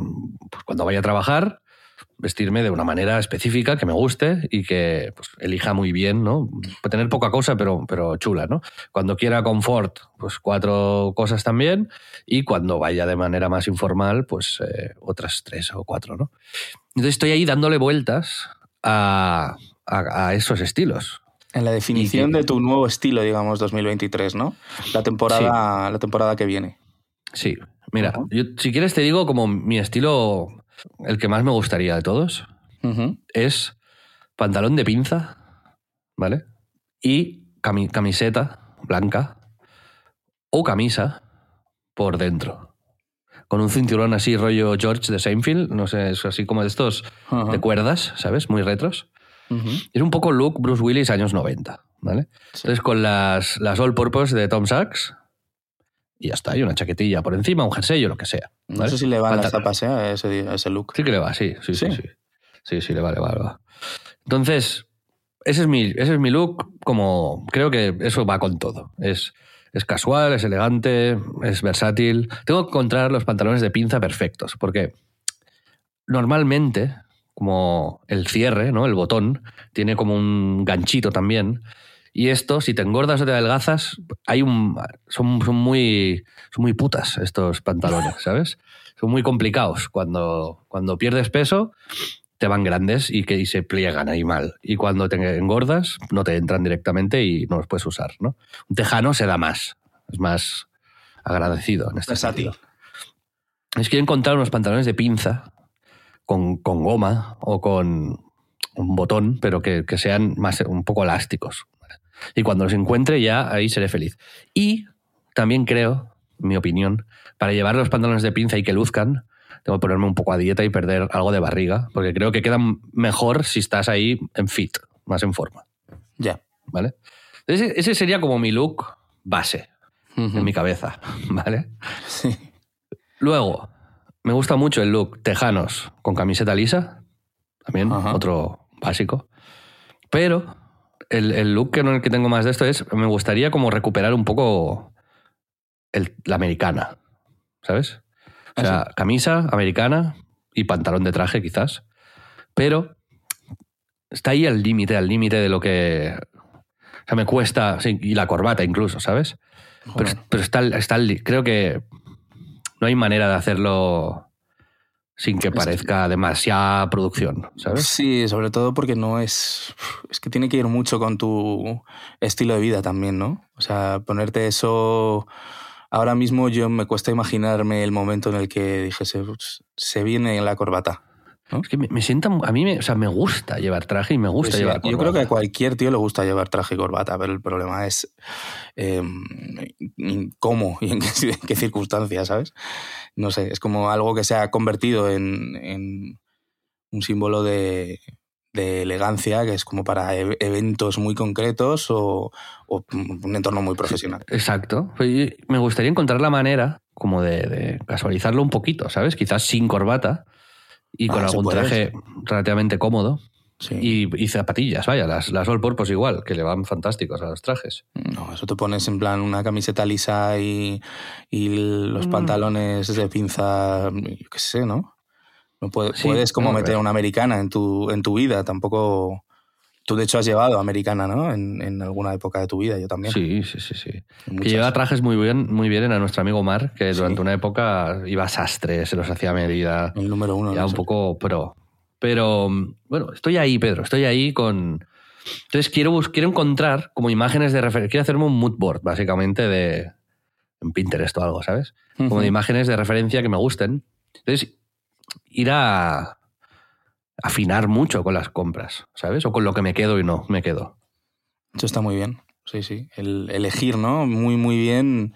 [0.51, 1.61] pues cuando vaya a trabajar,
[2.23, 6.49] vestirme de una manera específica que me guste y que pues, elija muy bien, ¿no?
[6.81, 8.63] Puede tener poca cosa, pero, pero chula, ¿no?
[8.93, 11.91] Cuando quiera confort, pues cuatro cosas también
[12.25, 16.31] y cuando vaya de manera más informal, pues eh, otras tres o cuatro, ¿no?
[16.95, 18.49] Entonces estoy ahí dándole vueltas
[18.83, 21.23] a, a- a esos estilos.
[21.53, 24.55] En la definición que- de tu nuevo estilo, digamos, 2023, ¿no?
[24.95, 26.79] La temporada, la temporada que viene.
[27.33, 27.57] Sí,
[27.93, 30.62] mira, yo, si quieres te digo como mi estilo,
[31.07, 32.47] el que más me gustaría de todos,
[33.33, 33.77] es
[34.37, 35.37] pantalón de pinza,
[36.17, 36.45] ¿vale?
[37.01, 39.37] Y cami- camiseta blanca
[40.51, 41.23] o camisa
[41.95, 42.75] por dentro.
[43.49, 47.05] Con un cinturón así rollo George de Seinfeld, no sé, es así como de estos
[47.53, 48.49] de cuerdas, ¿sabes?
[48.51, 49.09] Muy retros.
[49.93, 52.23] Es un poco look Bruce Willis años 90, ¿vale?
[52.55, 52.63] Sí.
[52.65, 55.15] Entonces con las, las All Purpose de Tom Sachs
[56.23, 58.51] y ya está, y una chaquetilla por encima, un jersey o lo que sea.
[58.69, 59.87] No sé si le van las zapas ¿eh?
[59.87, 60.93] a ese, ese look.
[60.95, 61.91] Sí que le va, sí, sí, sí.
[61.91, 61.97] ¿Sí?
[61.97, 62.03] Sí,
[62.63, 63.61] sí, sí, le va, le va, le va.
[64.25, 64.87] Entonces,
[65.45, 68.93] ese es mi, ese es mi look, como creo que eso va con todo.
[68.99, 69.35] Es,
[69.73, 72.29] es casual, es elegante, es versátil.
[72.47, 74.95] Tengo que encontrar los pantalones de pinza perfectos, porque
[76.07, 76.95] normalmente,
[77.35, 78.87] como el cierre, ¿no?
[78.87, 79.43] El botón,
[79.73, 81.63] tiene como un ganchito también.
[82.13, 84.77] Y esto, si te engordas o te adelgazas, hay un,
[85.09, 86.25] son, son, muy,
[86.55, 88.59] son muy putas estos pantalones, ¿sabes?
[89.01, 89.89] Son muy complicados.
[89.89, 91.73] Cuando, cuando pierdes peso,
[92.39, 94.57] te van grandes y que y se pliegan ahí mal.
[94.63, 98.37] Y cuando te engordas, no te entran directamente y no los puedes usar, ¿no?
[98.69, 99.77] Un tejano se da más,
[100.09, 100.67] es más
[101.25, 102.47] agradecido en este Versátil.
[102.47, 102.69] sentido.
[103.77, 105.53] Es que encontrar unos pantalones de pinza
[106.27, 108.21] con, con goma o con
[108.75, 111.67] un botón, pero que, que sean más, un poco elásticos.
[112.35, 114.19] Y cuando los encuentre ya ahí seré feliz.
[114.55, 114.87] Y
[115.35, 117.07] también creo, mi opinión,
[117.39, 119.25] para llevar los pantalones de pinza y que luzcan,
[119.63, 122.43] tengo que ponerme un poco a dieta y perder algo de barriga, porque creo que
[122.43, 125.65] quedan mejor si estás ahí en fit, más en forma.
[126.19, 126.41] Ya.
[126.67, 126.95] ¿Vale?
[127.47, 128.87] Ese, ese sería como mi look
[129.25, 129.69] base
[130.17, 131.01] en mi cabeza,
[131.31, 131.71] ¿vale?
[132.07, 132.37] Sí.
[133.19, 133.71] Luego,
[134.25, 137.03] me gusta mucho el look tejanos con camiseta lisa,
[137.65, 139.29] también otro básico.
[140.11, 140.57] Pero
[141.13, 144.15] el, el look que, el que tengo más de esto es, me gustaría como recuperar
[144.15, 144.93] un poco
[145.93, 146.97] el- la americana,
[147.63, 148.01] ¿sabes?
[148.57, 150.17] O ¿Ah, sea, camisa americana
[150.55, 151.85] y pantalón de traje quizás.
[152.55, 152.97] Pero
[154.11, 156.15] está ahí al límite, al límite de lo que...
[156.35, 159.37] O sea, me cuesta, sí, y la corbata incluso, ¿sabes?
[159.97, 160.17] Pero, Joder.
[160.29, 161.83] pero está, al- está creo que
[162.81, 164.32] no hay manera de hacerlo
[165.17, 167.87] sin que parezca demasiada producción, ¿sabes?
[167.87, 169.75] Sí, sobre todo porque no es.
[170.11, 171.83] Es que tiene que ir mucho con tu
[172.21, 173.45] estilo de vida también, ¿no?
[173.55, 175.27] O sea, ponerte eso.
[175.91, 180.41] Ahora mismo yo me cuesta imaginarme el momento en el que dijese, "Ups, se viene
[180.41, 181.03] la corbata.
[181.61, 184.19] Es que me, me sienta, a mí me, o sea, me gusta llevar traje y
[184.19, 185.13] me gusta Pues sí, llevar yo creo corbata.
[185.13, 188.15] que a cualquier tío le gusta llevar traje y corbata, pero el problema es
[188.77, 189.03] eh,
[190.39, 192.53] cómo y en qué, en qué circunstancias, ¿sabes?
[193.17, 196.19] No sé, es como algo que se ha convertido en, en
[196.91, 198.01] un símbolo de,
[198.53, 202.31] de elegancia, que es como para e- eventos muy concretos o,
[202.67, 204.25] o un entorno muy profesional.
[204.29, 204.93] Exacto.
[204.97, 209.17] Pues, Me gustaría encontrar la manera como de, de casualizarlo un poquito, ¿sabes?
[209.17, 210.25] Quizás sin corbata
[210.97, 211.93] y Ah, con se algún traje
[212.25, 213.21] relativamente cómodo
[213.59, 213.77] Sí.
[213.81, 217.43] y, y zapatillas, vaya, las, las all purpose igual, que le van fantásticos a los
[217.43, 217.85] trajes.
[217.95, 220.83] No, eso te pones en plan una camiseta lisa y,
[221.31, 221.49] y
[221.87, 222.11] los Mm.
[222.11, 224.97] pantalones de pinza, yo qué sé, ¿no?
[225.61, 229.25] No puede- Sí, puedes como no, meter una americana en tu, en tu vida, tampoco...
[229.85, 231.33] Tú de hecho has llevado americana, ¿no?
[231.35, 233.13] En, en alguna época de tu vida, yo también.
[233.13, 233.91] Sí, sí, sí, sí.
[234.25, 234.53] Que muchas.
[234.53, 236.99] lleva trajes muy bien, muy bien era nuestro amigo Mar, que Sí.
[237.01, 239.93] durante una época iba a sastre, se los hacía a medida.
[239.97, 240.53] El número uno.
[240.55, 240.77] ya no un sé.
[240.77, 241.57] poco pro.
[241.99, 242.49] Pero
[242.89, 244.85] bueno, estoy ahí, Pedro, estoy ahí con.
[245.47, 247.91] Entonces quiero, quiero encontrar como imágenes de referencia.
[247.91, 249.91] Quiero hacerme un mood board, básicamente, de.
[250.61, 251.75] En Pinterest o algo, ¿sabes?
[251.97, 253.83] Como de imágenes de referencia que me gusten.
[254.15, 254.55] Entonces,
[255.29, 256.19] ir a
[257.23, 259.25] afinar mucho con las compras, ¿sabes?
[259.27, 260.77] O con lo que me quedo y no me quedo.
[261.55, 262.19] Eso está muy bien.
[262.45, 262.89] Sí, sí.
[262.97, 264.07] El elegir, ¿no?
[264.07, 265.15] Muy, muy bien.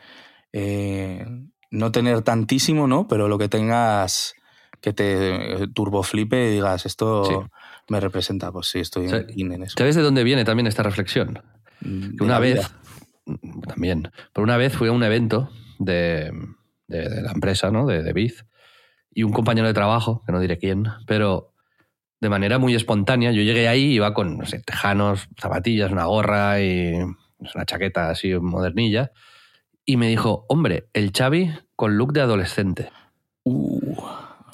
[0.53, 1.27] eh,
[1.71, 3.09] no tener tantísimo, ¿no?
[3.09, 4.35] Pero lo que tengas
[4.81, 7.35] que te turboflipe y digas, esto Sí.
[7.89, 8.53] me representa.
[8.53, 9.75] Pues sí, estoy en eso.
[9.77, 11.43] ¿Sabes de dónde viene también esta reflexión?
[11.81, 12.71] Que una vez,
[13.27, 13.37] vida.
[13.67, 16.31] también, pero una vez fui a un evento de,
[16.87, 17.85] de- de la empresa, ¿no?
[17.87, 18.47] De, de Biz,
[19.13, 21.53] y un compañero de trabajo, que no diré quién, pero
[22.27, 26.61] de manera muy espontánea, yo llegué ahí, iba con, no sé, tejanos, zapatillas, una gorra
[26.61, 29.13] y una chaqueta así modernilla,
[29.85, 32.91] y me dijo, hombre, el Xavi con look de adolescente.
[33.45, 33.95] Uh,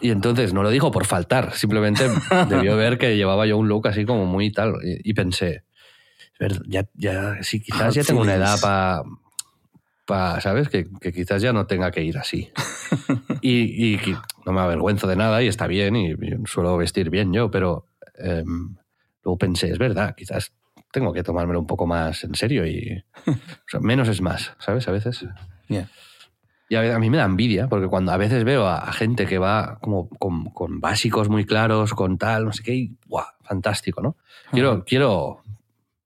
[0.03, 2.11] Y entonces no lo dijo por faltar, simplemente
[2.51, 4.75] debió ver que llevaba yo un look así como muy tal.
[4.85, 5.65] Y, y pensé,
[6.35, 9.19] "Es verdad, ya, ya, sí, quizás ya tengo una edad Feelings.
[10.13, 10.69] Para, ¿sabes?
[10.69, 12.53] Que, que quizás ya no tenga que ir así.
[13.41, 16.15] y, y no me avergüenzo de nada y está bien y,
[16.45, 17.87] suelo vestir bien yo, pero
[18.19, 18.77] em,
[19.25, 20.53] luego pensé, es verdad, quizás
[20.93, 23.35] tengo que tomármelo un poco más en serio y o
[23.67, 24.87] sea, menos es más, ¿sabes?
[24.87, 25.25] A veces.
[25.69, 25.89] yeah.
[26.69, 29.79] Y a, mí me da envidia, porque cuando a veces veo a, gente que va
[29.81, 33.27] como con, con básicos muy claros, con tal, no sé qué, y ¡guau!
[33.43, 34.17] Fantástico, ¿no?
[34.51, 35.43] Quiero, quiero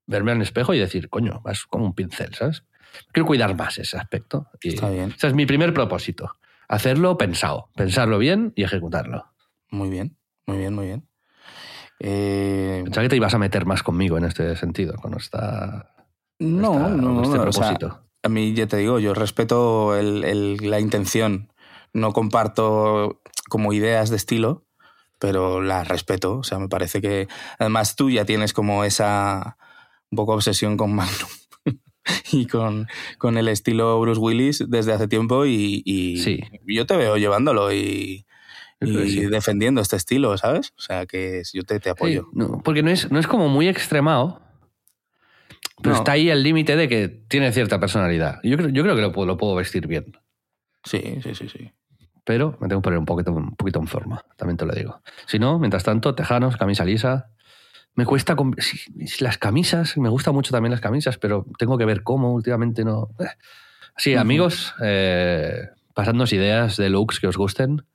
[0.07, 2.63] verme al espejo y decir, coño, vas como un pincel, ¿sabes?
[3.13, 4.47] Quiero cuidar más ese aspecto.
[4.63, 5.13] Y Está bien.
[5.17, 6.33] Ese es mi primer propósito.
[6.69, 9.27] Hacerlo pensado, pensarlo bien y ejecutarlo.
[9.71, 10.17] Muy bien,
[10.47, 11.09] muy bien, muy bien.
[11.99, 15.95] Eh, Pensaba que te ibas a meter más conmigo en este sentido, con esta,
[16.39, 18.03] no, esta- no, este no, o sea, propósito.
[18.23, 21.53] a mí ya te digo, yo respeto el- el- la intención.
[21.93, 24.67] No comparto como ideas de estilo,
[25.19, 26.39] pero las respeto.
[26.39, 27.29] O sea, me parece que
[27.59, 29.57] además tú ya tienes como esa
[30.11, 31.31] un poco obsesión con Magnum
[32.33, 32.87] y con,
[33.19, 36.41] con el estilo Bruce Willis desde hace tiempo y, y Sí.
[36.67, 38.27] yo te veo llevándolo y,
[38.81, 39.21] y sí.
[39.27, 40.73] defendiendo este estilo, ¿sabes?
[40.79, 42.23] O sea, que yo te, te apoyo.
[42.23, 44.41] Sí, no, porque no es, no es como muy extremado,
[45.83, 45.99] pero No.
[45.99, 48.39] está ahí el límite de que tiene cierta personalidad.
[48.43, 50.17] Yo creo, yo creo que lo puedo, lo puedo vestir bien,
[50.85, 51.73] Sí, sí, sí, sí.
[52.25, 55.01] pero me tengo que poner un poquito, un poquito en forma, también te lo digo.
[55.27, 57.31] Si no, mientras tanto, tejanos, camisa lisa.
[57.97, 58.37] Me cuesta...
[59.21, 63.09] las camisas, me gustan mucho también las camisas, pero tengo que ver cómo últimamente no...
[63.19, 63.27] Eh.
[63.97, 67.87] Sí, amigos, eh, pasadnos ideas de looks que os gusten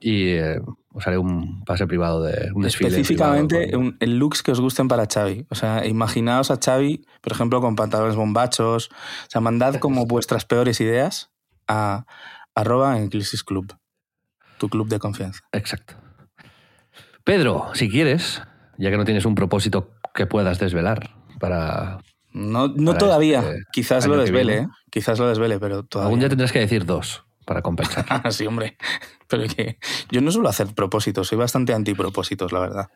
[0.00, 0.60] y eh,
[0.94, 2.88] os haré un pase privado de un desfile.
[2.88, 5.46] Específicamente privado el looks que os gusten para Xavi.
[5.50, 8.88] O sea, imaginaos a Xavi, por ejemplo, con pantalones bombachos.
[8.88, 11.30] O sea, mandad como vuestras peores ideas
[11.68, 12.06] a
[12.54, 13.76] arroba en Club.
[14.58, 15.40] Tu club de confianza.
[15.52, 15.94] Exacto.
[17.24, 18.42] Pedro, si quieres,
[18.82, 21.98] ya que no tienes un propósito que puedas desvelar para...
[22.32, 23.40] No, no Para todavía.
[23.40, 24.58] este Quizás lo desvele.
[24.58, 24.68] ¿eh?
[24.90, 26.06] Quizás lo desvele, pero todavía.
[26.08, 28.04] Algún día tendrás que decir dos para compensar.
[28.32, 28.76] Sí, hombre.
[29.28, 29.78] Pero que
[30.10, 32.88] yo no suelo hacer propósitos, soy bastante antipropósitos, la verdad.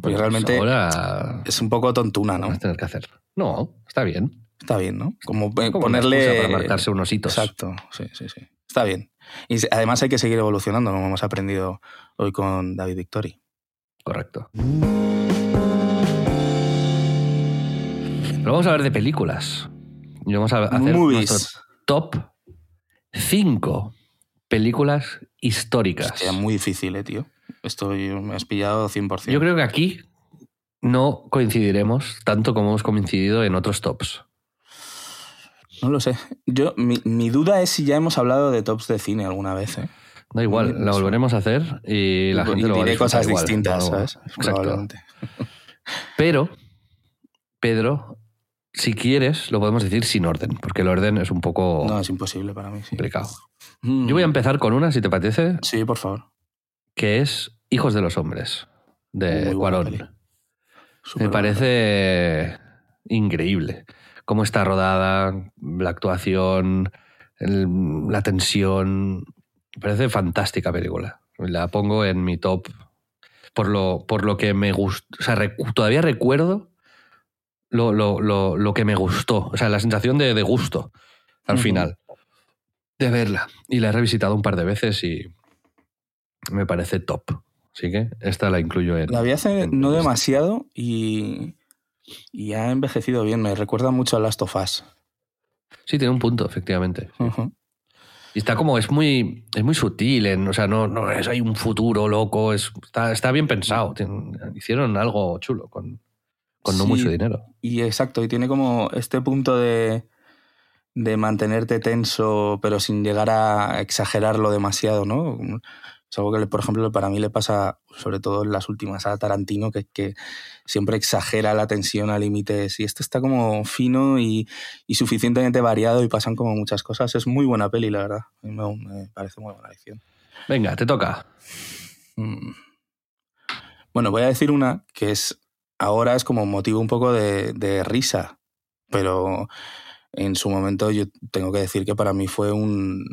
[0.00, 2.48] Porque Pues realmente Ahora es un poco tontuna, ¿no?
[2.48, 3.08] vas a tener que hacer.
[3.34, 4.44] No, está bien.
[4.60, 5.14] Está bien, ¿no?
[5.24, 6.36] Como, eh, Como ponerle.
[6.36, 7.36] para marcarse unos hitos.
[7.36, 8.42] Exacto, sí, sí, sí.
[8.66, 9.10] Está bien.
[9.48, 11.80] Y además hay que seguir evolucionando, como hemos aprendido
[12.16, 13.40] hoy con David Victory.
[14.08, 14.48] Correcto.
[18.38, 19.68] Pero vamos a hablar de películas.
[20.24, 21.30] Y vamos a hacer Movies.
[21.30, 22.16] nuestro top
[23.12, 23.94] 5
[24.48, 26.12] películas históricas.
[26.12, 27.26] Hostia, muy difícil, ¿eh, tío?
[27.62, 29.30] Estoy, me has pillado 100%.
[29.30, 30.00] Yo creo que aquí
[30.80, 34.24] no coincidiremos tanto como hemos coincidido en otros tops.
[35.82, 36.16] No lo sé.
[36.46, 39.76] Yo, mi, mi duda es si ya hemos hablado de tops de cine alguna vez,
[39.76, 39.90] ¿eh?
[40.34, 43.26] Da igual, la volveremos a hacer y la gente y lo va a diré cosas
[43.26, 43.44] igual.
[43.46, 44.18] distintas, ¿sabes?
[44.36, 45.00] Probablemente.
[46.18, 46.50] Pero,
[47.60, 48.18] Pedro,
[48.74, 52.08] si quieres, lo podemos decir sin orden, porque el orden es un poco No, es
[52.10, 52.90] imposible para mí, sí.
[52.90, 53.28] complicado.
[53.82, 54.06] Mm.
[54.08, 56.24] Yo voy a empezar con una, si te parece, Sí, por favor.
[56.94, 58.66] que es Hijos de los Hombres,
[59.12, 60.10] de Cuarón.
[61.16, 62.58] Me parece
[63.04, 63.84] increíble
[64.26, 66.90] cómo está rodada, la actuación,
[67.38, 67.66] el-
[68.10, 69.24] la tensión.
[69.78, 71.20] Me parece fantástica película.
[71.38, 72.66] La pongo en mi top
[73.54, 75.06] por lo, por lo que me gustó.
[75.20, 76.68] O sea, recu- todavía recuerdo
[77.70, 79.46] lo, lo- lo- lo que me gustó.
[79.52, 80.90] O sea, la sensación de, de gusto
[81.46, 81.96] al final
[82.98, 83.46] de verla.
[83.68, 85.32] Y la he revisitado un par de veces y
[86.50, 87.22] me parece top.
[87.72, 89.10] Así que esta la incluyo en.
[89.12, 91.54] La vi hace en no demasiado y,
[92.32, 93.42] y ha envejecido bien.
[93.42, 94.84] Me recuerda mucho a Last of Us.
[95.84, 97.10] Sí, tiene un punto, efectivamente.
[98.34, 101.40] Y está como, es muy, es muy sutil, en, o sea, no, no es hay
[101.40, 103.94] un futuro loco, es, está, está bien pensado.
[104.54, 106.00] Hicieron algo chulo con,
[106.62, 106.88] con no Sí.
[106.90, 107.42] mucho dinero.
[107.60, 110.04] Y exacto, y tiene como este punto de,
[110.94, 115.38] de mantenerte tenso, pero sin llegar a exagerarlo demasiado, ¿no?
[116.10, 119.16] Es algo que, por ejemplo, para mí le pasa, sobre todo en las últimas, a
[119.18, 120.14] Tarantino, que, que
[120.64, 122.80] siempre exagera la tensión a límites.
[122.80, 124.48] Y este está como fino y,
[124.86, 127.14] y suficientemente variado y pasan como muchas cosas.
[127.14, 128.20] Es muy buena peli, la verdad.
[128.42, 130.00] A mí me, me parece muy buena elección.
[130.48, 131.26] Venga, te toca.
[132.16, 132.52] Mm.
[133.92, 135.40] Bueno, voy a decir una que es
[135.78, 138.38] ahora es como motivo un poco de, de risa,
[138.90, 139.48] pero
[140.12, 143.04] en su momento yo tengo que decir que para mí fue un-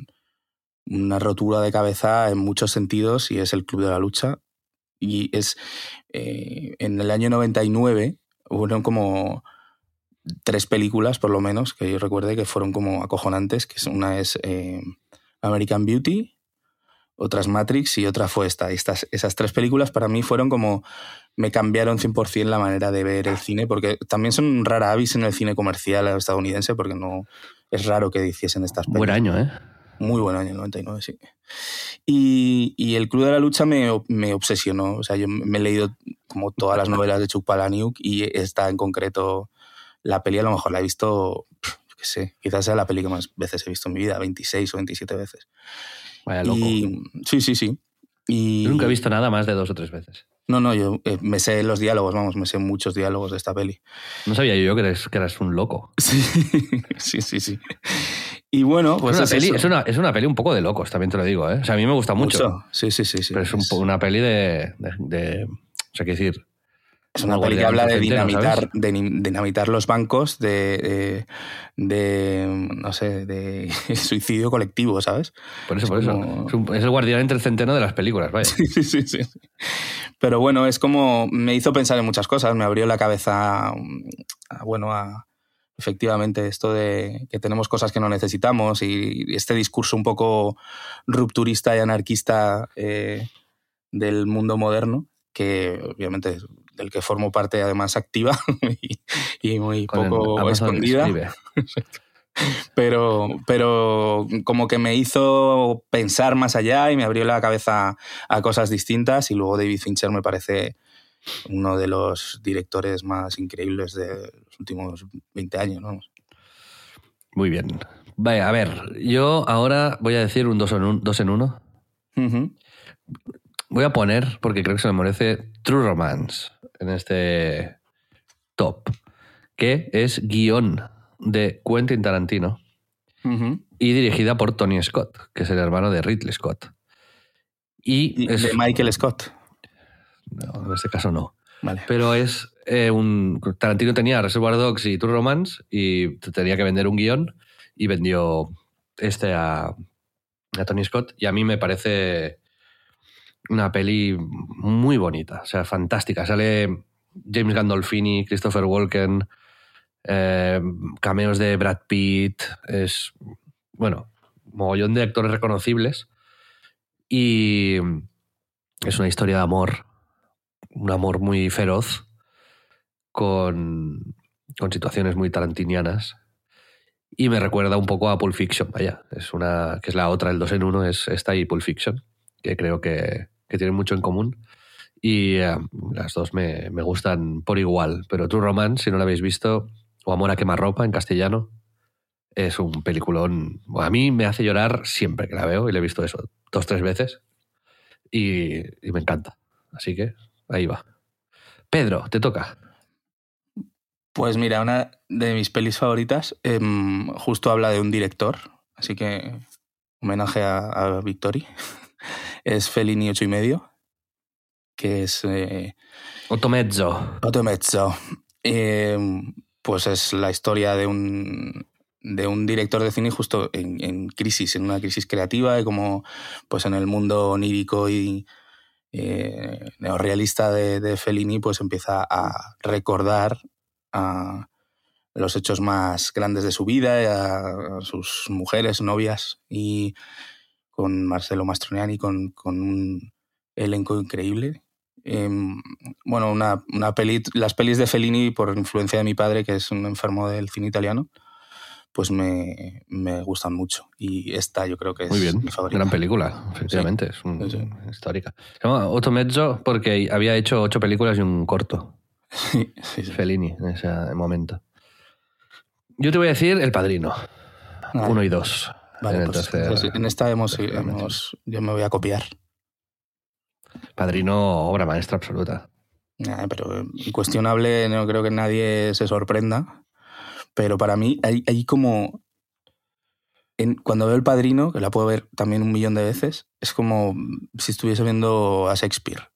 [0.86, 4.40] una rotura de cabeza en muchos sentidos y es el Club de la Lucha.
[5.00, 5.58] Y es
[6.14, 8.18] eh, en el año 99
[8.50, 9.44] hubo como
[10.44, 14.40] tres películas, por lo menos, que yo recuerde que fueron como acojonantes, que una es
[14.44, 14.82] eh,
[15.42, 16.36] American Beauty,
[17.16, 18.72] otra es Matrix y otra fue esta.
[18.72, 20.84] Estas, esas tres películas para mí fueron como,
[21.36, 25.24] me cambiaron 100% la manera de ver el cine, porque también son rara avis en
[25.24, 27.26] el cine comercial estadounidense, porque no
[27.72, 29.16] es raro que hiciesen estas Buen películas.
[29.16, 29.75] año, ¿eh?
[30.00, 31.20] Muy buen año, el 99, sí.
[32.06, 34.96] Y, y el Club de la Lucha me, me obsesionó.
[34.96, 35.96] O sea, yo me he leído
[36.28, 39.50] como todas las novelas de Chuck Palahniuk y esta en concreto,
[40.04, 43.02] la peli a lo mejor la he visto, yo qué sé, quizás sea la peli
[43.02, 45.48] que más veces he visto en mi vida, 26 o 27 veces.
[46.26, 46.58] Vaya loco.
[46.60, 47.78] Y, sí, sí, sí.
[48.28, 50.26] Y, Yo nunca he visto nada más de dos o tres veces.
[50.48, 53.54] No, no, yo eh, me sé los diálogos, vamos, me sé muchos diálogos de esta
[53.54, 53.80] peli.
[54.28, 55.92] No sabía yo que eres, que eras un loco.
[55.98, 56.22] Sí,
[56.98, 57.60] sí, sí, sí.
[58.58, 59.56] Y bueno, pues es, una es peli, eso.
[59.56, 61.60] es, una, es una peli un poco de locos, también te lo digo, ¿eh?
[61.62, 62.64] O sea, a mí me gusta mucho.
[62.72, 63.34] Sí, sí, sí, sí.
[63.34, 65.58] Pero es un una peli de, de, de- O
[65.94, 66.46] sea, quiero decir.
[67.14, 71.26] Es una una peli que habla de dinamitar, de dinamitar los bancos, de,
[71.78, 75.34] de, no sé, de suicidio colectivo, ¿sabes?
[75.68, 76.12] Por eso, Es por eso.
[76.12, 78.46] como- Es, un- es el guardián entre el centeno de las películas, vaya.
[78.50, 79.20] Sí, sí, sí, sí.
[80.20, 84.10] Pero bueno, es como me hizo pensar en muchas cosas, me abrió la cabeza, mm,
[84.50, 85.26] a, bueno, a
[85.78, 90.58] efectivamente esto de que tenemos cosas que no necesitamos y este discurso un poco
[91.06, 93.28] rupturista y anarquista eh,
[93.92, 96.38] del mundo moderno, que obviamente
[96.76, 98.38] del que formo parte además activa
[98.82, 99.00] y,
[99.42, 101.34] y muy Con poco escondida.
[102.76, 107.98] pero, pero como que me hizo pensar más allá y me abrió la cabeza
[108.28, 110.76] a cosas distintas y luego David Fincher me parece
[111.50, 115.82] uno de los directores más increíbles de los últimos 20 años.
[115.82, 116.00] ¿no?
[117.34, 117.68] Muy bien.
[118.18, 121.62] Vaya, a ver, yo ahora voy a decir un dos en, un, dos en uno.
[123.70, 126.50] Voy a poner, porque creo que se me merece, True Romance
[126.80, 127.78] en este
[128.56, 128.90] top,
[129.58, 130.82] que es guion
[131.20, 132.60] de Quentin Tarantino
[133.80, 136.72] y dirigida por Tony Scott, que es el hermano de Ridley Scott.
[137.82, 139.32] Y, Y es- de Michael Scott.
[140.32, 141.36] no, en este caso no.
[141.62, 141.82] Vale.
[141.88, 143.40] Pero es eh, un.
[143.60, 147.36] Tarantino tenía Reservoir Dogs y True Romance y tenía que vender un guion
[147.76, 148.50] y vendió
[148.98, 149.76] este a,
[150.58, 151.14] a Tony Scott.
[151.18, 152.40] Y a mí me parece
[153.50, 156.26] una peli muy bonita, o sea, fantástica.
[156.26, 156.84] Sale
[157.32, 159.28] James Gandolfini, Christopher Walken,
[160.04, 160.62] eh,
[161.02, 162.42] cameos de Brad Pitt.
[162.68, 163.14] Es.
[163.74, 164.12] Bueno,
[164.46, 166.08] mogollón de actores reconocibles.
[167.08, 167.78] Y
[168.86, 169.86] es una historia de amor
[170.76, 172.05] un amor muy feroz
[173.16, 174.14] con,
[174.60, 176.18] con situaciones muy tarantinianas
[177.16, 180.32] y me recuerda un poco a Pulp Fiction, vaya, es una que es la otra,
[180.32, 182.04] el 2 en 1 es esta y Pulp Fiction,
[182.44, 184.46] que creo que, que tienen mucho en común.
[185.02, 185.56] Y eh,
[185.94, 189.68] las dos me, me gustan por igual, pero True Romance, si no la habéis visto,
[190.04, 191.52] o Amor a quemarropa en castellano,
[192.36, 195.82] es un peliculón, a mí me hace llorar siempre que la veo y la he
[195.82, 197.22] visto eso dos, tres veces.
[198.12, 199.38] Y, y me encanta,
[199.72, 200.16] así que
[200.50, 200.84] ahí va.
[201.70, 202.58] Pedro, te toca.
[204.16, 208.38] Pues mira, una de mis pelis favoritas em, justo habla de un director,
[208.78, 209.42] así que
[210.02, 211.46] homenaje a, a Victori.
[212.46, 213.74] es Fellini ocho y medio,
[214.78, 215.76] que es eh,
[216.30, 217.18] Otomezzo.
[217.22, 217.94] Otto Mezzo.
[218.42, 221.68] Em, pues es la historia de un,
[222.00, 226.06] de un director de cine justo en, en crisis, en una crisis creativa, y como
[226.48, 228.26] pues en el mundo onírico y
[228.94, 233.42] eh, neorrealista de, de Fellini, pues empieza a recordar
[233.96, 234.50] a
[235.14, 239.96] los hechos más grandes de su vida, a, sus mujeres, novias, y
[240.70, 243.14] con Marcelo Mastroianni, con, con un
[243.56, 244.62] elenco increíble.
[245.06, 245.62] Em,
[246.04, 249.72] bueno, una, una peli, las pelis de Fellini, por influencia de mi padre, que es
[249.72, 251.08] un enfermo del cine italiano,
[251.94, 253.90] pues me, me gustan mucho.
[253.98, 255.78] Y esta yo creo que es Muy bien, mi favorita.
[255.78, 257.70] gran película, efectivamente, es un- Sí, sí.
[257.90, 258.34] histórica.
[258.60, 261.94] Se llama Otomezzo porque había hecho ocho películas y un corto,
[262.32, 263.12] Sí, sí, sí.
[263.12, 264.62] Fellini, en ese momento.
[265.98, 267.14] Yo te voy a decir El Padrino,
[267.94, 268.12] Vale.
[268.12, 268.72] uno y dos.
[269.02, 270.58] Vale, en pues, tercer- pues en esta hemos,
[271.46, 272.24] yo me voy a copiar.
[273.96, 275.70] Padrino, obra maestra absoluta.
[276.18, 279.84] Pero eh, incuestionable, no creo que nadie se sorprenda.
[280.54, 282.22] Pero para mí hay, hay como...
[283.58, 286.74] en- cuando veo El Padrino, que la puedo ver también un millón de veces, es
[286.74, 287.14] como
[287.58, 289.30] si estuviese viendo a Shakespeare.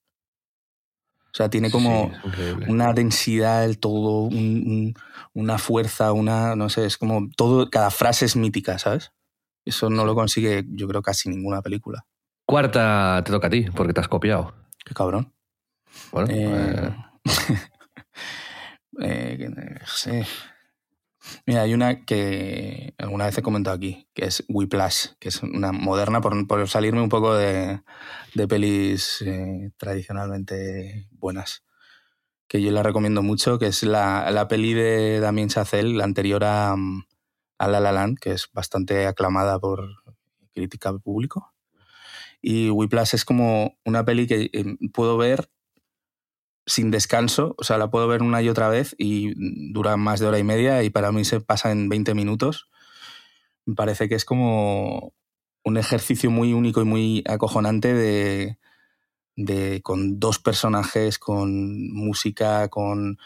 [1.32, 4.34] O sea, tiene como Sí, una densidad del todo, un-
[4.66, 4.94] un-
[5.34, 6.56] una fuerza, una...
[6.56, 7.70] No sé, es como todo...
[7.70, 9.12] Cada frase es mítica, ¿sabes?
[9.64, 12.04] Eso no lo consigue, yo creo, casi ninguna película.
[12.46, 14.54] Cuarta te toca a ti, porque te has copiado.
[14.84, 15.32] Qué cabrón.
[16.10, 16.92] Bueno, Eh,
[19.00, 20.26] eh, eh, sé.
[21.46, 25.72] Mira, hay una que alguna vez he comentado aquí, que es Whiplash, que es una
[25.72, 27.82] moderna, por, por salirme un poco de,
[28.34, 31.64] de pelis eh, tradicionalmente buenas,
[32.48, 36.42] que yo la recomiendo mucho, que es la, la peli de Damien Chazelle, la anterior
[36.44, 39.88] a, a La La Land, que es bastante aclamada por
[40.54, 41.52] crítica público.
[42.42, 45.50] Y Whiplash es como una peli que eh, puedo ver
[46.66, 49.32] sin descanso, o sea, la puedo ver una y otra vez y
[49.72, 52.68] dura más de hora y media y para mí se pasa en 20 minutos.
[53.66, 55.14] Me parece que es como
[55.64, 58.58] un ejercicio muy único y muy acojonante de,
[59.36, 63.18] de con dos personajes, con música, con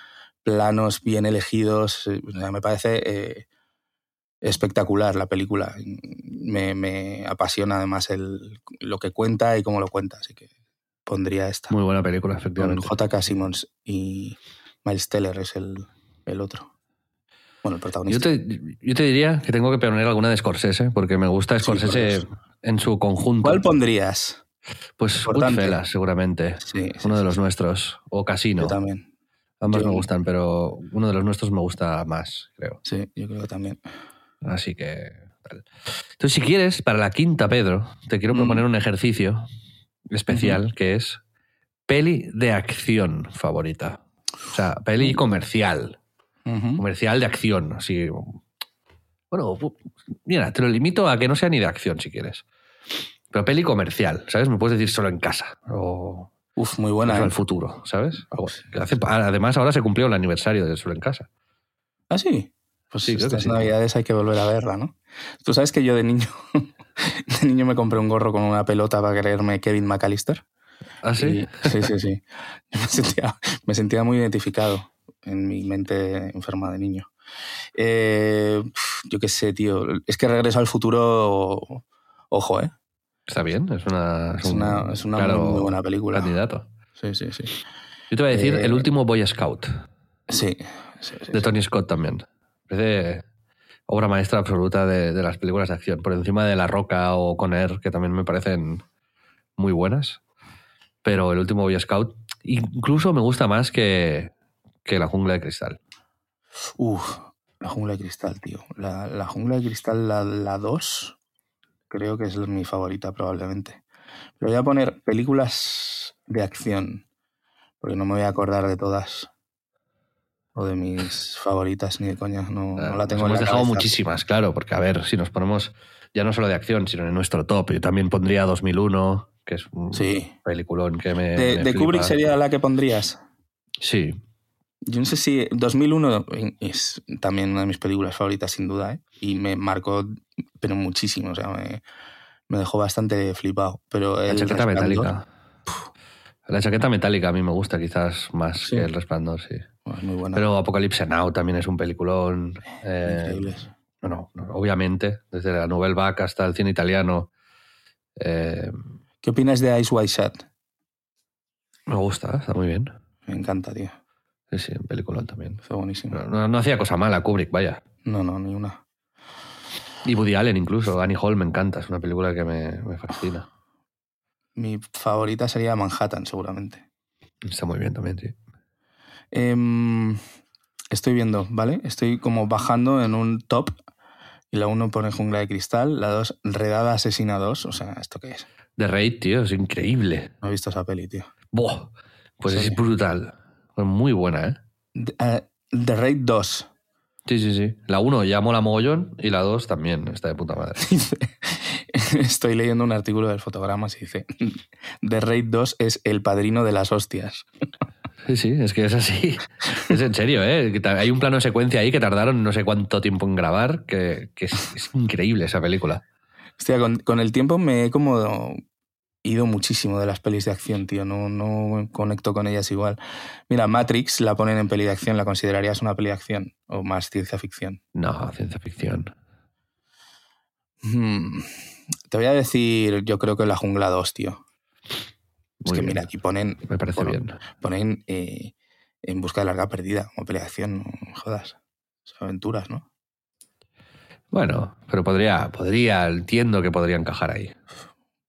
[0.43, 2.07] planos bien elegidos.
[2.07, 3.47] Eh, o sea, Me parece eh,
[4.41, 5.75] espectacular la película.
[6.25, 10.49] Me, me apasiona además el, lo que cuenta y cómo lo cuenta, así que
[11.05, 11.69] pondría esta.
[11.71, 12.87] muy buena película, Con efectivamente.
[12.87, 13.23] J.K.
[13.23, 14.37] Simmons y
[14.85, 15.77] Miles Teller es el,
[16.27, 16.73] el otro.
[17.63, 18.29] Bueno, el Yo protagonista.
[18.31, 22.27] te, yo te diría que tengo que poner alguna de Scorsese, porque me gusta Scorsese
[22.63, 23.43] en su conjunto.
[23.49, 24.45] ¿Cuál pondrías?
[24.97, 25.25] Pues.
[25.25, 26.57] Goodfellas, seguramente.
[26.59, 28.01] Sí, sí, uno de los nuestros.
[28.11, 28.63] O Casino.
[28.63, 29.15] Yo también.
[29.61, 32.81] Ambos Yo- me gustan, pero uno de los nuestros me gusta más, creo.
[32.83, 33.81] Sí, yo creo que también.
[34.43, 35.11] Así que.
[35.49, 35.65] tal.
[36.13, 38.39] Entonces, si quieres, para la quinta, Pedro, te quiero Mm.
[38.39, 39.47] proponer un ejercicio
[40.11, 41.21] especial que es
[41.87, 44.05] peli de acción favorita.
[44.53, 46.01] O sea, peli comercial.
[46.45, 47.73] Comercial de acción.
[47.73, 48.09] Así.
[49.31, 49.59] Bueno,
[50.25, 52.45] mira, te lo limito a que no sea ni de acción si quieres.
[53.31, 54.49] Pero peli comercial, ¿sabes?
[54.49, 55.59] Me puedes decir solo en casa.
[55.69, 57.19] O Uf, muy buena.
[57.19, 57.23] ¿eh?
[57.23, 58.27] al futuro, ¿sabes?
[58.81, 61.31] Hace- además, ahora se cumplió el aniversario de Solo en Casa.
[62.09, 62.53] ¿Ah, sí?
[62.93, 63.49] Pues Sí, creo que estas sí.
[63.49, 64.97] navidades hay que volver a verla, ¿no?
[65.45, 66.29] Tú sabes que yo de niño,
[67.41, 70.45] de niño me compré un gorro con una pelota para creerme Kevin McAllister.
[71.03, 71.27] ¿Ah, sí?
[71.27, 72.23] Y- sí, sí, sí.
[72.71, 74.93] Yo me sentía, me sentía muy identificado
[75.23, 77.07] en mi mente enferma de niño.
[77.77, 78.63] Eh,
[79.05, 79.87] yo qué sé, tío.
[80.07, 81.85] Es que Regreso al Futuro,
[82.29, 82.71] ojo, ¿eh?
[83.27, 86.19] Está bien, es una, Es un una- es una claro muy, buena película.
[86.21, 86.67] Candidato.
[86.93, 87.45] Sí, sí, sí.
[88.11, 89.67] Yo te voy a decir Eh, el último Boy Scout,
[90.29, 90.57] Sí,
[91.01, 91.41] sí, sí, de.
[91.41, 92.23] Tony Scott también.
[92.69, 93.25] Parece
[93.87, 97.37] obra maestra absoluta de, de las películas de acción, por encima de La Roca o
[97.37, 98.83] Con Air, que también me parecen
[99.57, 100.23] muy buenas.
[101.03, 104.33] Pero el último Boy Scout incluso me gusta más que,
[104.83, 105.81] que La Jungla de Cristal.
[106.77, 107.19] Uf,
[107.65, 108.65] la jungla de cristal, tío.
[108.77, 111.19] La, la jungla de cristal, la, la 2,
[111.89, 113.85] creo que es mi favorita probablemente.
[114.39, 117.09] Pero voy a poner películas de acción,
[117.81, 119.31] porque no me voy a acordar de todas.
[120.57, 122.43] O de mis favoritas, ni de coña.
[122.43, 123.69] No, no la Nos tengo en hemos la dejado cabeza.
[123.75, 125.75] muchísimas, claro, porque a ver, si nos ponemos
[126.15, 129.67] ya no solo de acción, sino en nuestro top, yo también pondría 2001, que es
[129.73, 130.33] un Sí.
[130.45, 131.31] peliculón que me.
[131.31, 131.79] De, me de flipa.
[131.79, 133.21] Kubrick sería la que pondrías.
[133.81, 134.15] Sí,
[134.87, 136.27] Yo no sé si 2001
[136.61, 139.01] es también una de mis películas favoritas, sin duda, ¿eh?
[139.21, 140.07] y me marcó,
[140.61, 141.83] pero muchísimo, o sea, me,
[142.49, 143.81] me dejó bastante flipado.
[143.89, 145.27] Pero la chaqueta metálica.
[146.47, 148.77] La chaqueta metálica a mí me gusta quizás más Sí.
[148.77, 149.57] que el resplandor, sí.
[149.87, 150.35] Es muy buena.
[150.35, 152.55] Pero Apocalypse Now también es un peliculón.
[152.83, 153.69] eh, Increíbles.
[154.03, 157.31] no, no, obviamente, desde la Nouvelle Vague hasta el cine italiano.
[158.17, 158.71] eh,
[159.21, 160.43] ¿Qué opinas de Ice White Shut?
[161.87, 162.85] me gusta, está muy bien.
[163.27, 163.91] Me encanta, tío.
[164.51, 165.59] Sí, sí, un peliculón también.
[165.59, 166.15] Fue buenísimo.
[166.15, 167.83] No, no- no hacía cosa mala Kubrick, vaya.
[168.05, 168.87] No, no, ni una.
[170.07, 171.01] Y Woody Allen incluso.
[171.01, 173.49] Annie Hall me encanta, es una película que me, me fascina.
[174.55, 176.91] Mi favorita sería Manhattan, seguramente.
[177.41, 178.29] Está muy bien también, sí.
[179.31, 180.17] Em,
[180.91, 181.81] estoy viendo, ¿vale?
[181.85, 183.71] Estoy como bajando en un top.
[184.51, 187.67] Y la 1 pone Jungla de Cristal, la 2 Redada Asesina 2.
[187.67, 188.47] O sea, ¿esto qué es?
[188.77, 190.33] The Raid, tío, es increíble.
[190.41, 191.25] No he visto esa peli, tío.
[191.51, 191.89] ¡Buah!
[192.39, 192.67] Pues Sí.
[192.67, 193.35] es brutal.
[193.75, 194.55] Fue Muy buena, ¿eh?
[194.95, 196.69] The, eh, The Raid 2.
[197.27, 197.77] Sí, sí, sí.
[197.89, 200.75] La 1 ya mola mogollón y la 2 también está de puta madre.
[202.21, 204.27] Estoy leyendo un artículo del Fotogramas y dice,
[205.09, 207.45] The Raid 2 es el padrino de las hostias.
[208.27, 209.37] Sí, sí, es que es así.
[209.91, 210.73] Es en serio, ¿eh?
[210.85, 214.47] Hay un plano secuencia ahí que tardaron no sé cuánto tiempo en grabar, que, que
[214.47, 216.03] es, es increíble esa película.
[216.59, 218.57] Hostia, con, con el tiempo me he como
[219.23, 221.05] ido muchísimo de las pelis de acción, tío.
[221.05, 222.97] No, no conecto con ellas igual.
[223.49, 225.17] Mira, Matrix la ponen en peli de acción.
[225.17, 227.83] ¿La considerarías una peli de acción o más ciencia ficción?
[227.93, 229.15] No, ciencia ficción.
[230.83, 231.41] Hmm,
[232.11, 234.47] Te voy a decir, yo creo que La Jungla 2, tío.
[235.65, 235.87] Es Muy que bien.
[235.87, 237.33] mira, aquí ponen, Me parece bien.
[237.61, 238.55] ponen eh,
[239.03, 240.79] En busca de larga perdida como peli de acción.
[240.79, 241.57] No jodas.
[242.05, 242.91] Son aventuras, ¿no?
[244.29, 247.53] Bueno, pero podría, podría, entiendo que podría encajar ahí.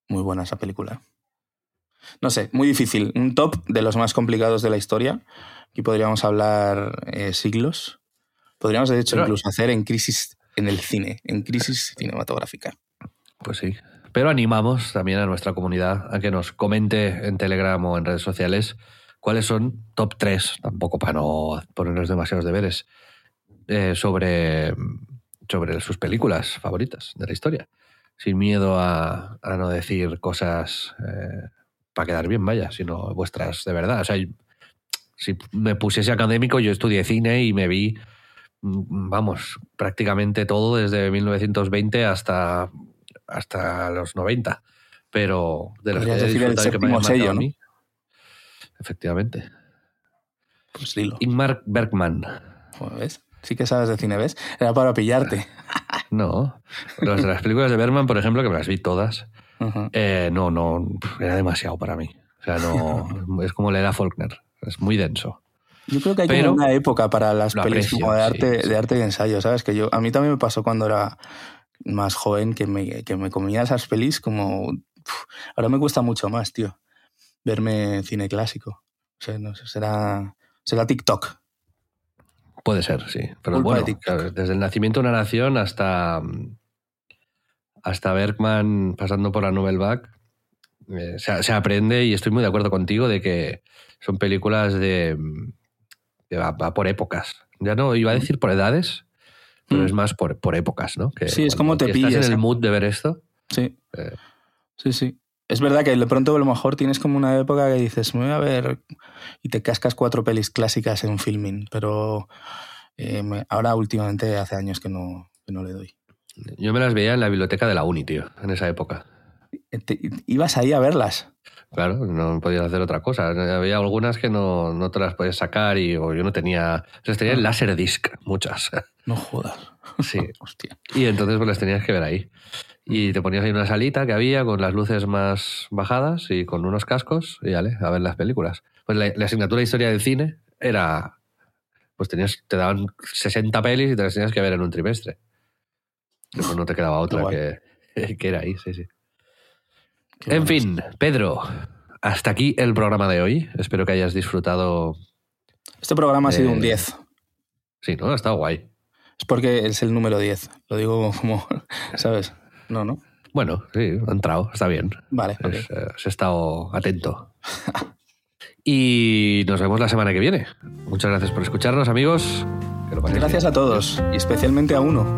[0.07, 1.01] Muy buena esa película.
[2.21, 3.11] No sé, muy difícil.
[3.15, 5.25] Un top de los más complicados de la historia.
[5.71, 7.99] Aquí podríamos hablar eh, siglos.
[8.59, 12.73] Podríamos, de hecho, Pero- incluso hacer en crisis en el cine, en crisis cinematográfica.
[13.39, 13.75] Pues sí.
[14.15, 18.21] Pero animamos también a nuestra comunidad a que nos comente en Telegram o en redes
[18.21, 18.77] sociales
[19.19, 22.85] cuáles son top 3, tampoco para no ponernos demasiados deberes,
[23.67, 24.73] eh, sobre,
[25.49, 27.67] sobre sus películas favoritas de la historia.
[28.15, 31.49] Sin miedo a, a no decir cosas eh,
[31.93, 33.99] para quedar bien, vaya, sino vuestras de verdad.
[33.99, 34.15] O sea,
[35.17, 37.97] si me pusiese académico, yo estudié cine y me vi,
[38.61, 42.71] mm, vamos, prácticamente todo desde 1920 hasta,
[43.27, 44.61] hasta los 90.
[45.11, 47.39] Pero de los que Podrías decir el y que séptimo sello, ¿no?
[47.39, 47.55] mí,
[48.79, 49.49] Efectivamente.
[50.73, 51.17] Pues dilo.
[51.19, 52.25] Ingmar Bergman.
[52.99, 53.21] ¿Ves?
[53.41, 54.35] Sí que sabes de cine, ¿ves?
[54.59, 55.47] Era para pillarte.
[56.11, 56.61] No.
[56.99, 59.27] Las, las películas de Bergman, por ejemplo, que me las vi todas,
[59.59, 59.89] Ujú.
[59.91, 60.85] eh, no, no,
[61.19, 62.15] era demasiado para mí.
[62.41, 63.07] O sea, no,
[63.43, 64.39] es como leer a Faulkner.
[64.61, 65.41] Es muy denso.
[65.87, 68.69] Yo creo que hay Pero una época para las como de sí, arte, sí.
[68.69, 69.63] de arte y ensayo, ¿sabes?
[69.63, 71.17] Que yo, a mí también me pasó cuando era
[71.85, 74.67] más joven que me, que me comía esas pelis como...
[74.67, 75.23] uf,
[75.55, 76.79] ahora me cuesta mucho más, tío,
[77.43, 78.83] verme cine clásico.
[79.21, 81.37] O sea, no sé, será, será TikTok.
[82.63, 83.19] Puede ser, sí.
[83.43, 86.21] Pero Culpa bueno, de desde el nacimiento de una nación hasta,
[87.83, 90.09] hasta Bergman pasando por la Nouvelle Vague,
[90.89, 93.63] eh, se, se aprende y estoy muy de acuerdo contigo de que
[93.99, 95.17] son películas de,
[96.29, 97.35] que va, va por épocas.
[97.59, 99.04] Ya no iba a decir por edades,
[99.67, 99.85] pero Mm.
[99.85, 101.11] es más por, por épocas, ¿no?
[101.11, 102.41] Que Sí, es como te estás pillas, en el ¿eh?
[102.41, 103.21] mood de ver esto.
[103.49, 103.77] Sí.
[103.97, 104.15] Eh.
[104.77, 105.19] Sí, sí.
[105.47, 108.21] Es verdad que de pronto a lo mejor tienes como una época que dices, me
[108.25, 108.79] voy a ver
[109.43, 112.27] y te cascas cuatro pelis clásicas en filming, pero
[112.97, 115.95] eh, me- ahora últimamente hace años que no, que no le doy.
[116.57, 119.05] Yo me las veía en la biblioteca de la Uni, tío, en esa época.
[119.85, 121.29] Te- ibas ahí a verlas.
[121.75, 123.27] Claro, no podías hacer otra cosa.
[123.27, 126.85] Había algunas que no, no te las podías sacar y o yo no tenía...
[127.01, 128.71] O sea, tenía el Laserdisc, muchas.
[129.05, 129.73] No jodas.
[129.99, 130.19] Sí.
[130.39, 130.77] Hostia.
[130.93, 132.29] Y entonces pues las tenías que ver ahí.
[132.85, 136.65] Y te ponías ahí una salita que había con las luces más bajadas y con
[136.65, 138.63] unos cascos y vale, a ver las películas.
[138.85, 141.17] Pues la, la asignatura de historia del cine era.
[141.97, 145.17] Pues tenías, te daban 60 pelis y te las tenías que ver en un trimestre.
[146.31, 148.85] Pues no te quedaba otra que, que era ahí, sí, sí.
[150.19, 151.41] Qué En fin, Pedro,
[152.01, 153.49] hasta aquí el programa de hoy.
[153.57, 154.95] Espero que hayas disfrutado.
[155.81, 156.95] Este programa ha sido un 10.
[157.81, 158.11] Sí, ¿no?
[158.11, 158.69] Ha estado guay.
[159.19, 160.49] Es porque es el número 10.
[160.69, 161.47] Lo digo como,
[161.95, 162.33] ¿sabes?
[162.69, 162.99] No, no.
[163.33, 164.91] Bueno, sí, ha entrado, está bien.
[165.09, 165.53] Vale, ok.
[165.53, 167.33] Has, eh, has estado atento.
[168.63, 170.47] y nos vemos la semana que viene.
[170.85, 172.45] Muchas gracias por escucharnos, amigos.
[172.89, 173.51] Que lo paséis Gracias bien.
[173.51, 175.17] a todos y especialmente a uno.